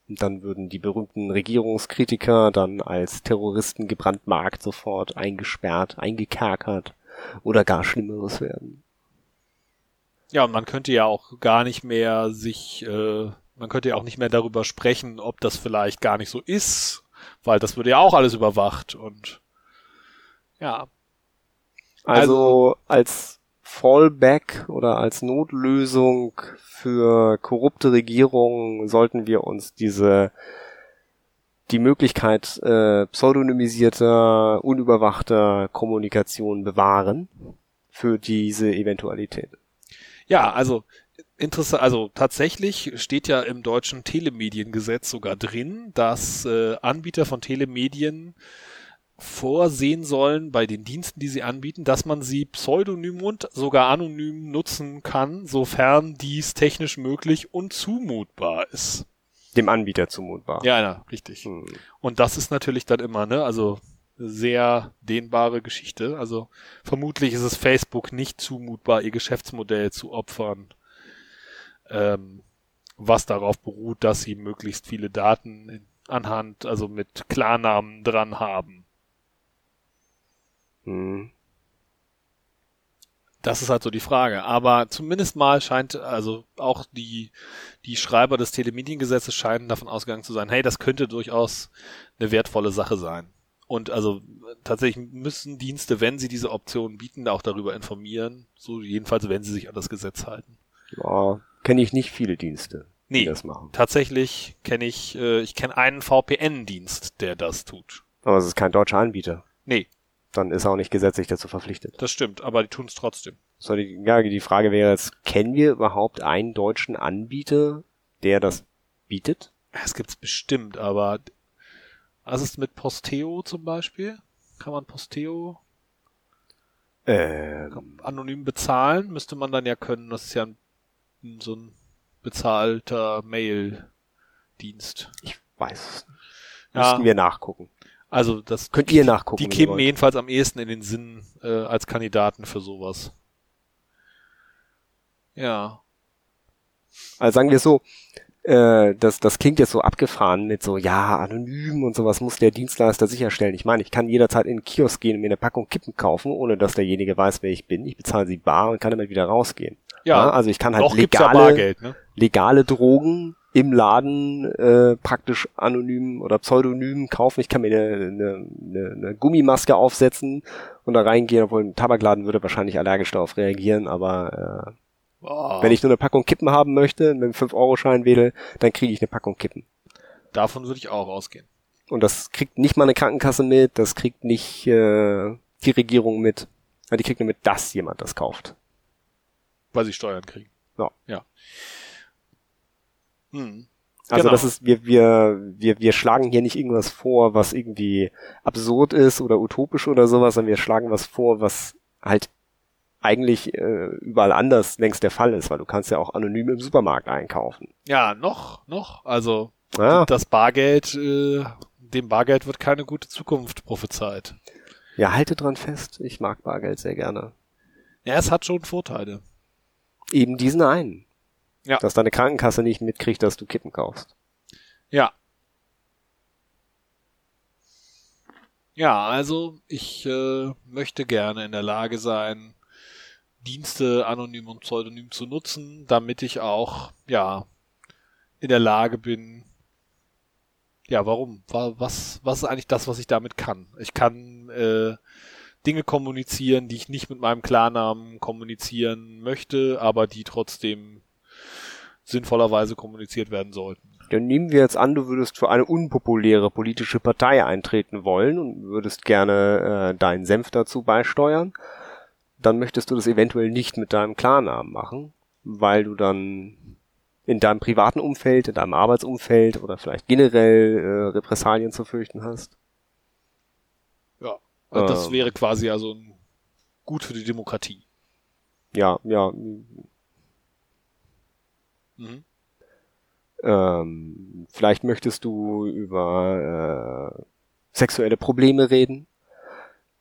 Dann 0.09 0.43
würden 0.43 0.69
die 0.69 0.79
berühmten 0.79 1.31
Regierungskritiker 1.31 2.51
dann 2.51 2.81
als 2.83 3.23
Terroristen 3.23 3.89
gebrandmarkt 3.89 4.63
sofort 4.63 5.17
eingesperrt, 5.17 5.99
eingekerkert 5.99 6.95
oder 7.43 7.65
gar 7.65 7.85
Schlimmeres 7.85 8.41
werden. 8.41 8.83
Ja, 10.31 10.45
und 10.45 10.51
man 10.51 10.65
könnte 10.65 10.93
ja 10.93 11.05
auch 11.05 11.39
gar 11.41 11.65
nicht 11.65 11.85
mehr 11.85 12.31
sich, 12.31 12.85
äh, 12.85 13.31
man 13.57 13.69
könnte 13.69 13.91
ja 13.91 13.95
auch 13.95 14.03
nicht 14.03 14.19
mehr 14.19 14.29
darüber 14.29 14.65
sprechen, 14.65 15.21
ob 15.21 15.41
das 15.41 15.57
vielleicht 15.57 16.01
gar 16.01 16.19
nicht 16.19 16.29
so 16.29 16.41
ist, 16.41 17.05
weil 17.43 17.59
das 17.59 17.77
würde 17.77 17.91
ja 17.91 17.99
auch 17.99 18.15
alles 18.15 18.35
überwacht 18.35 18.95
und 18.95 19.41
ja. 20.61 20.87
Also, 22.05 22.21
also 22.37 22.77
als 22.87 23.41
Fallback 23.75 24.67
oder 24.69 24.99
als 24.99 25.21
Notlösung 25.23 26.33
für 26.59 27.39
korrupte 27.39 27.91
Regierungen 27.91 28.87
sollten 28.87 29.27
wir 29.27 29.43
uns 29.43 29.75
diese 29.75 30.31
die 31.73 31.81
Möglichkeit 31.81 32.59
äh, 32.63 33.07
pseudonymisierter, 33.07 34.63
unüberwachter 34.65 35.69
Kommunikation 35.73 36.63
bewahren 36.63 37.29
für 37.91 38.19
diese 38.19 38.73
Eventualität. 38.73 39.51
Ja, 40.27 40.53
also 40.53 40.85
interessant, 41.37 41.83
also 41.83 42.11
tatsächlich 42.15 42.93
steht 42.95 43.27
ja 43.27 43.41
im 43.41 43.63
deutschen 43.65 44.05
Telemediengesetz 44.05 45.11
sogar 45.11 45.35
drin, 45.35 45.91
dass 45.95 46.45
äh, 46.45 46.77
Anbieter 46.81 47.27
von 47.27 47.41
Telemedien 47.41 48.35
vorsehen 49.17 50.05
sollen 50.05 50.51
bei 50.51 50.67
den 50.67 50.85
Diensten, 50.85 51.21
die 51.21 51.29
sie 51.29 51.43
anbieten, 51.43 51.85
dass 51.85 52.05
man 52.05 52.23
sie 52.23 52.47
pseudonym 52.47 53.23
und 53.23 53.49
sogar 53.53 53.89
anonym 53.89 54.51
nutzen 54.51 55.03
kann, 55.03 55.47
sofern 55.47 56.15
dies 56.15 56.55
technisch 56.55 56.97
möglich 56.97 57.55
und 57.55 57.73
zumutbar 57.73 58.67
ist. 58.73 59.07
Dem 59.57 59.69
Anbieter 59.69 60.09
zumutbar. 60.09 60.65
Ja, 60.65 60.81
ja, 60.81 61.05
richtig. 61.13 61.45
Hm. 61.45 61.65
Und 62.01 62.19
das 62.19 62.37
ist 62.37 62.51
natürlich 62.51 62.87
dann 62.87 62.99
immer, 62.99 63.27
ne, 63.27 63.45
also 63.45 63.79
sehr 64.17 64.93
dehnbare 65.01 65.63
Geschichte. 65.63 66.19
Also 66.19 66.49
vermutlich 66.83 67.35
ist 67.35 67.43
es 67.43 67.57
Facebook 67.57 68.13
nicht 68.13 68.41
zumutbar, 68.41 69.03
ihr 69.03 69.11
Geschäftsmodell 69.11 69.93
zu 69.93 70.13
opfern, 70.13 70.69
ähm, 71.89 72.43
was 72.97 73.27
darauf 73.27 73.61
beruht, 73.61 74.03
dass 74.03 74.23
sie 74.23 74.35
möglichst 74.35 74.87
viele 74.87 75.11
Daten 75.11 75.87
anhand, 76.09 76.67
also 76.67 76.89
mit 76.89 77.29
Klarnamen 77.29 78.05
dran 78.05 78.39
haben. 78.39 78.84
Hm. 80.85 81.31
Das 83.43 83.61
ist 83.61 83.69
halt 83.69 83.83
so 83.83 83.91
die 83.91 84.01
Frage. 84.01 84.43
Aber 84.45 84.89
zumindest 84.89 85.37
mal 85.37 85.61
scheint, 85.61 85.97
also 85.97 86.45
auch 86.57 86.87
die, 86.93 87.31
die 87.85 87.97
Schreiber 87.97 88.39
des 88.39 88.53
Telemediengesetzes 88.53 89.35
scheinen 89.35 89.69
davon 89.69 89.87
ausgegangen 89.87 90.23
zu 90.23 90.33
sein, 90.33 90.49
hey, 90.49 90.63
das 90.63 90.79
könnte 90.79 91.09
durchaus 91.09 91.71
eine 92.19 92.31
wertvolle 92.31 92.71
Sache 92.71 92.97
sein. 92.97 93.29
Und 93.67 93.91
also 93.91 94.23
tatsächlich 94.63 95.07
müssen 95.13 95.59
Dienste, 95.59 96.01
wenn 96.01 96.19
sie 96.19 96.29
diese 96.29 96.51
Optionen 96.51 96.97
bieten, 96.97 97.29
auch 97.29 97.43
darüber 97.43 97.75
informieren. 97.75 98.47
So 98.55 98.81
jedenfalls, 98.81 99.29
wenn 99.29 99.43
sie 99.43 99.53
sich 99.53 99.69
an 99.69 99.75
das 99.75 99.91
Gesetz 99.91 100.27
halten. 100.27 100.57
Ja, 101.03 101.41
kenne 101.65 101.83
ich 101.83 101.93
nicht 101.93 102.11
viele 102.11 102.37
Dienste, 102.37 102.87
nee, 103.09 103.21
die 103.21 103.25
das 103.27 103.45
machen. 103.45 103.71
Tatsächlich 103.73 104.57
kenne 104.65 104.85
ich, 104.85 105.17
äh, 105.17 105.41
ich 105.41 105.55
kenne 105.55 105.77
einen 105.77 106.03
VPN-Dienst, 106.03 107.21
der 107.21 107.37
das 107.37 107.65
tut. 107.65 108.05
Aber 108.23 108.39
es 108.39 108.47
ist 108.47 108.55
kein 108.55 108.73
deutscher 108.73 108.99
Anbieter. 108.99 109.45
Nee, 109.65 109.89
dann 110.37 110.51
ist 110.51 110.65
er 110.65 110.73
auch 110.73 110.77
nicht 110.77 110.91
gesetzlich 110.91 111.27
dazu 111.27 111.49
verpflichtet. 111.49 111.95
Das 112.01 112.11
stimmt, 112.11 112.43
aber 112.43 112.63
die 112.63 112.69
tun 112.69 112.87
es 112.87 112.95
trotzdem. 112.95 113.37
So, 113.59 113.77
die, 113.77 114.01
ja, 114.05 114.23
die 114.23 114.41
Frage 114.41 114.71
wäre 114.71 114.91
jetzt, 114.91 115.25
kennen 115.25 115.55
wir 115.55 115.73
überhaupt 115.73 116.23
einen 116.23 116.55
deutschen 116.55 116.97
Anbieter, 116.97 117.83
der 118.23 118.41
das 118.41 118.65
bietet? 119.09 119.53
Es 119.71 119.95
gibt's 119.95 120.17
bestimmt, 120.17 120.79
aber 120.79 121.21
was 122.25 122.43
ist 122.43 122.59
mit 122.59 122.75
Posteo 122.75 123.43
zum 123.43 123.65
Beispiel? 123.65 124.19
Kann 124.59 124.73
man 124.73 124.87
Posteo 124.87 125.61
ähm, 127.07 127.99
anonym 128.03 128.45
bezahlen? 128.45 129.09
Müsste 129.09 129.37
man 129.37 129.53
dann 129.53 129.67
ja 129.67 129.77
können. 129.77 130.11
Das 130.11 130.25
ist 130.25 130.35
ja 130.35 130.45
ein, 130.45 130.57
so 131.41 131.57
ein 131.57 131.75
bezahlter 132.23 133.23
Mail-Dienst. 133.23 135.11
Ich 135.23 135.39
weiß 135.59 135.79
es 135.79 136.09
nicht. 136.09 136.25
Müssten 136.75 137.01
ja. 137.01 137.05
wir 137.05 137.15
nachgucken. 137.15 137.71
Also 138.15 138.41
das 138.41 138.71
könnt 138.71 138.93
ihr 138.93 139.05
nachgucken. 139.05 139.43
Die 139.43 139.49
kämen 139.49 139.75
mir 139.75 139.87
jedenfalls 139.87 140.15
am 140.15 140.29
ehesten 140.29 140.61
in 140.61 140.69
den 140.69 140.83
Sinn 140.83 141.25
äh, 141.43 141.49
als 141.49 141.85
Kandidaten 141.89 142.47
für 142.47 142.61
sowas. 142.61 143.13
Ja. 145.35 145.81
Also 147.19 147.35
sagen 147.35 147.51
wir 147.51 147.59
so, 147.59 147.83
äh, 148.45 148.95
das, 148.95 149.19
das 149.19 149.41
klingt 149.41 149.59
jetzt 149.59 149.73
so 149.73 149.81
abgefahren 149.81 150.47
mit 150.47 150.63
so, 150.63 150.77
ja, 150.77 151.19
anonym 151.19 151.83
und 151.83 151.97
sowas 151.97 152.21
muss 152.21 152.37
der 152.37 152.53
Dienstleister 152.53 153.09
sicherstellen. 153.09 153.57
Ich 153.57 153.65
meine, 153.65 153.83
ich 153.83 153.91
kann 153.91 154.09
jederzeit 154.09 154.47
in 154.47 154.59
den 154.59 154.65
Kiosk 154.65 155.01
gehen 155.01 155.17
und 155.17 155.21
mir 155.21 155.27
eine 155.27 155.37
Packung 155.37 155.69
Kippen 155.69 155.97
kaufen, 155.97 156.31
ohne 156.31 156.57
dass 156.57 156.75
derjenige 156.75 157.17
weiß, 157.17 157.43
wer 157.43 157.51
ich 157.51 157.67
bin. 157.67 157.85
Ich 157.85 157.97
bezahle 157.97 158.29
sie 158.29 158.37
bar 158.37 158.71
und 158.71 158.81
kann 158.81 158.93
damit 158.93 159.11
wieder 159.11 159.25
rausgehen. 159.25 159.77
Ja, 160.05 160.27
ja 160.27 160.31
also 160.31 160.51
ich 160.51 160.61
kann 160.61 160.77
halt 160.77 160.95
legale, 160.95 161.75
ne? 161.81 161.97
legale 162.15 162.65
Drogen 162.65 163.35
im 163.55 163.73
Laden 163.73 164.53
äh, 164.57 164.97
praktisch 164.97 165.49
anonym 165.57 166.21
oder 166.23 166.41
pseudonym 166.41 167.09
kaufen. 167.09 167.41
Ich 167.41 167.49
kann 167.49 167.63
mir 167.63 167.69
eine, 167.69 168.07
eine, 168.07 168.47
eine, 168.61 168.93
eine 168.97 169.15
Gummimaske 169.15 169.77
aufsetzen 169.77 170.43
und 170.85 170.95
da 170.95 171.03
reingehen, 171.03 171.45
obwohl 171.45 171.63
ein 171.63 171.77
Tabakladen 171.77 172.27
würde 172.27 172.43
wahrscheinlich 172.43 172.79
allergisch 172.79 173.13
darauf 173.13 173.37
reagieren, 173.37 173.87
aber 173.87 174.75
äh, 175.23 175.27
oh. 175.27 175.63
wenn 175.63 175.71
ich 175.71 175.85
nur 175.85 175.91
eine 175.91 175.97
Packung 175.97 176.25
Kippen 176.25 176.51
haben 176.51 176.75
möchte, 176.75 177.15
mit 177.15 177.23
einem 177.23 177.33
5-Euro-Schein 177.33 178.05
wedel, 178.05 178.33
dann 178.59 178.73
kriege 178.73 178.93
ich 178.93 179.01
eine 179.01 179.07
Packung 179.07 179.37
Kippen. 179.37 179.65
Davon 180.33 180.67
würde 180.67 180.79
ich 180.79 180.89
auch 180.89 181.07
ausgehen. 181.07 181.47
Und 181.91 182.03
das 182.03 182.33
kriegt 182.33 182.59
nicht 182.59 182.77
mal 182.77 182.85
eine 182.85 182.95
Krankenkasse 182.95 183.45
mit, 183.45 183.79
das 183.79 183.95
kriegt 183.95 184.25
nicht 184.25 184.67
äh, 184.67 185.37
die 185.63 185.71
Regierung 185.71 186.19
mit. 186.19 186.49
Die 186.91 187.03
kriegt 187.05 187.21
nur 187.21 187.29
mit, 187.29 187.39
dass 187.45 187.73
jemand 187.73 188.01
das 188.01 188.17
kauft. 188.17 188.57
Weil 189.73 189.85
sie 189.85 189.93
Steuern 189.93 190.27
kriegen. 190.27 190.51
Ja. 190.77 190.91
ja. 191.07 191.25
Hm. 193.35 193.67
Also 194.09 194.23
genau. 194.23 194.33
das 194.33 194.45
ist, 194.45 194.65
wir, 194.65 194.85
wir, 194.85 195.41
wir, 195.57 195.79
wir 195.79 195.93
schlagen 195.93 196.31
hier 196.31 196.43
nicht 196.43 196.57
irgendwas 196.57 196.91
vor, 196.91 197.33
was 197.33 197.53
irgendwie 197.55 198.11
absurd 198.43 198.93
ist 198.93 199.21
oder 199.21 199.39
utopisch 199.39 199.89
oder 199.89 200.07
sowas, 200.07 200.35
sondern 200.35 200.51
wir 200.51 200.57
schlagen 200.59 200.91
was 200.91 201.07
vor, 201.07 201.41
was 201.41 201.75
halt 202.03 202.29
eigentlich 203.01 203.55
äh, 203.55 203.87
überall 204.01 204.33
anders 204.33 204.79
längst 204.79 205.03
der 205.03 205.11
Fall 205.11 205.33
ist, 205.33 205.51
weil 205.51 205.59
du 205.59 205.65
kannst 205.65 205.91
ja 205.91 205.99
auch 205.99 206.13
anonym 206.15 206.51
im 206.51 206.61
Supermarkt 206.61 207.09
einkaufen. 207.09 207.69
Ja, 207.87 208.15
noch, 208.15 208.67
noch. 208.67 209.05
Also 209.07 209.53
ja. 209.79 210.05
das 210.05 210.27
Bargeld, 210.27 210.95
äh, 210.95 211.45
dem 211.79 212.09
Bargeld 212.09 212.47
wird 212.47 212.61
keine 212.61 212.85
gute 212.85 213.09
Zukunft 213.09 213.65
prophezeit. 213.65 214.35
Ja, 214.97 215.13
halte 215.13 215.35
dran 215.35 215.57
fest. 215.57 216.01
Ich 216.03 216.21
mag 216.21 216.43
Bargeld 216.43 216.79
sehr 216.79 216.95
gerne. 216.95 217.33
Ja, 218.05 218.15
es 218.15 218.31
hat 218.31 218.45
schon 218.45 218.61
Vorteile. 218.63 219.21
Eben 220.13 220.37
diesen 220.37 220.61
einen. 220.63 221.07
Ja. 221.65 221.79
Dass 221.79 221.95
deine 221.95 222.11
Krankenkasse 222.11 222.63
nicht 222.63 222.81
mitkriegt, 222.81 223.23
dass 223.23 223.37
du 223.37 223.47
Kippen 223.47 223.73
kaufst. 223.73 224.15
Ja. 224.91 225.13
Ja, 228.75 229.07
also 229.07 229.59
ich 229.69 230.05
äh, 230.05 230.53
möchte 230.67 231.07
gerne 231.07 231.45
in 231.45 231.53
der 231.53 231.63
Lage 231.63 231.99
sein, 231.99 232.55
Dienste 233.41 234.07
anonym 234.07 234.49
und 234.49 234.61
pseudonym 234.61 235.11
zu 235.11 235.27
nutzen, 235.27 235.87
damit 235.87 236.23
ich 236.23 236.41
auch, 236.41 236.93
ja, 237.07 237.47
in 238.41 238.49
der 238.49 238.59
Lage 238.59 238.99
bin, 238.99 239.45
ja, 240.89 241.07
warum? 241.07 241.43
Was, 241.49 242.21
was 242.25 242.39
ist 242.39 242.45
eigentlich 242.45 242.67
das, 242.67 242.89
was 242.89 242.99
ich 242.99 243.07
damit 243.07 243.37
kann? 243.37 243.69
Ich 243.79 243.95
kann 243.95 244.51
äh, 244.51 244.97
Dinge 245.67 245.83
kommunizieren, 245.83 246.69
die 246.69 246.77
ich 246.77 246.89
nicht 246.89 247.09
mit 247.09 247.19
meinem 247.19 247.41
Klarnamen 247.41 248.21
kommunizieren 248.21 249.21
möchte, 249.21 249.81
aber 249.81 250.07
die 250.07 250.25
trotzdem 250.25 251.01
sinnvollerweise 252.05 252.77
kommuniziert 252.77 253.31
werden 253.31 253.53
sollten. 253.53 253.89
Dann 254.11 254.27
nehmen 254.27 254.53
wir 254.53 254.61
jetzt 254.61 254.77
an, 254.77 254.95
du 254.95 255.07
würdest 255.09 255.39
für 255.39 255.49
eine 255.51 255.65
unpopuläre 255.65 256.51
politische 256.51 257.01
Partei 257.01 257.45
eintreten 257.45 258.05
wollen 258.05 258.39
und 258.39 258.63
würdest 258.63 259.05
gerne 259.05 259.93
äh, 259.95 259.99
deinen 259.99 260.27
Senf 260.27 260.51
dazu 260.51 260.83
beisteuern. 260.83 261.55
Dann 262.39 262.59
möchtest 262.59 262.91
du 262.91 262.95
das 262.95 263.07
eventuell 263.07 263.51
nicht 263.51 263.79
mit 263.79 263.93
deinem 263.95 264.15
Klarnamen 264.17 264.71
machen, 264.71 265.15
weil 265.43 265.85
du 265.85 265.95
dann 265.95 266.77
in 267.25 267.41
deinem 267.41 267.59
privaten 267.61 268.01
Umfeld, 268.01 268.49
in 268.49 268.55
deinem 268.55 268.75
Arbeitsumfeld 268.75 269.63
oder 269.63 269.79
vielleicht 269.79 270.07
generell 270.07 270.79
äh, 270.79 271.09
Repressalien 271.17 271.73
zu 271.73 271.87
fürchten 271.87 272.23
hast. 272.23 272.59
Ja, 274.21 274.37
das 274.71 275.07
Ähm. 275.07 275.13
wäre 275.15 275.33
quasi 275.33 275.71
also 275.71 275.95
ein- 275.95 276.13
gut 276.85 277.03
für 277.03 277.15
die 277.15 277.25
Demokratie. 277.25 277.83
Ja, 278.77 278.99
ja. 279.05 279.33
Mhm. 281.97 282.25
Ähm, 283.43 284.47
vielleicht 284.51 284.85
möchtest 284.85 285.25
du 285.25 285.67
über 285.67 287.15
äh, 287.19 287.23
sexuelle 287.73 288.17
Probleme 288.17 288.71
reden, 288.71 289.07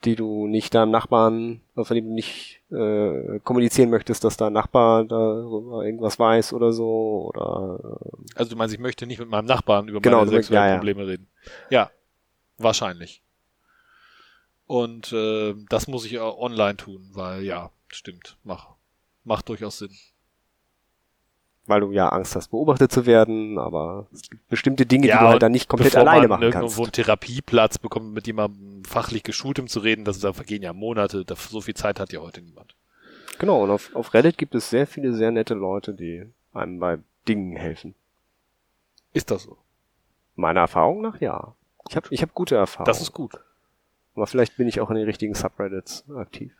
die 0.05 0.15
du 0.15 0.47
nicht 0.47 0.73
deinem 0.73 0.91
Nachbarn, 0.91 1.61
äh, 1.75 1.83
von 1.83 1.95
dem 1.95 2.05
du 2.05 2.13
nicht 2.13 2.61
äh, 2.71 3.39
kommunizieren 3.43 3.89
möchtest, 3.89 4.23
dass 4.23 4.37
dein 4.37 4.53
Nachbar 4.53 5.03
darüber 5.05 5.85
irgendwas 5.85 6.19
weiß 6.19 6.53
oder 6.53 6.71
so 6.71 7.31
oder 7.33 7.99
Also 8.35 8.51
du 8.51 8.57
meinst, 8.57 8.73
ich 8.73 8.79
möchte 8.79 9.05
nicht 9.07 9.19
mit 9.19 9.29
meinem 9.29 9.45
Nachbarn 9.45 9.87
über 9.87 9.99
Genau, 10.01 10.19
meine 10.19 10.31
sexuellen 10.31 10.63
ja, 10.63 10.69
ja. 10.69 10.75
Probleme 10.75 11.07
reden. 11.07 11.27
Ja, 11.69 11.91
wahrscheinlich. 12.57 13.21
Und 14.65 15.11
äh, 15.11 15.53
das 15.69 15.87
muss 15.87 16.05
ich 16.05 16.19
auch 16.19 16.37
online 16.39 16.77
tun, 16.77 17.09
weil 17.13 17.43
ja, 17.43 17.71
stimmt, 17.89 18.37
mach, 18.43 18.69
macht 19.23 19.49
durchaus 19.49 19.79
Sinn. 19.79 19.91
Weil 21.65 21.79
du 21.81 21.91
ja 21.91 22.09
Angst 22.09 22.35
hast, 22.35 22.49
beobachtet 22.49 22.91
zu 22.91 23.05
werden, 23.05 23.57
aber 23.57 24.07
es 24.11 24.23
gibt 24.23 24.47
bestimmte 24.49 24.85
Dinge, 24.85 25.07
Ja, 25.07 25.17
die 25.17 25.23
du 25.23 25.29
halt 25.29 25.41
dann 25.41 25.51
nicht 25.51 25.69
komplett 25.69 25.93
Bevor 25.93 26.07
alleine 26.07 26.27
man 26.27 26.39
machen 26.39 26.43
irgendwo 26.43 26.65
kannst. 26.67 26.79
einen 26.79 26.91
Therapieplatz 26.91 27.77
bekommt, 27.77 28.13
mit 28.13 28.27
jemandem 28.27 28.83
fachlich 28.85 29.23
geschultem 29.23 29.67
zu 29.67 29.79
reden, 29.79 30.03
das, 30.05 30.19
da 30.19 30.33
vergehen 30.33 30.61
ja 30.61 30.73
Monate, 30.73 31.23
da, 31.25 31.35
so 31.35 31.61
viel 31.61 31.73
Zeit 31.75 31.99
hat 31.99 32.11
ja 32.11 32.19
heute 32.19 32.41
niemand. 32.41 32.75
Genau, 33.39 33.63
und 33.63 33.71
auf, 33.71 33.95
auf 33.95 34.13
Reddit 34.13 34.37
gibt 34.37 34.55
es 34.55 34.69
sehr 34.69 34.85
viele 34.87 35.13
sehr 35.13 35.31
nette 35.31 35.53
Leute, 35.53 35.93
die 35.93 36.25
einem 36.53 36.79
bei 36.79 36.99
Dingen 37.27 37.55
helfen. 37.55 37.95
Ist 39.13 39.31
das 39.31 39.43
so? 39.43 39.57
Meiner 40.35 40.61
Erfahrung 40.61 41.01
nach 41.01 41.19
ja. 41.21 41.55
Ich 41.89 41.95
habe 41.95 42.07
ich 42.09 42.21
hab 42.21 42.33
gute 42.33 42.55
Erfahrungen. 42.55 42.85
Das 42.85 43.01
ist 43.01 43.13
gut. 43.13 43.39
aber 44.15 44.27
vielleicht 44.27 44.57
bin 44.57 44.67
ich 44.67 44.79
auch 44.81 44.89
in 44.89 44.95
den 44.95 45.05
richtigen 45.05 45.33
Subreddits 45.33 46.03
aktiv. 46.15 46.53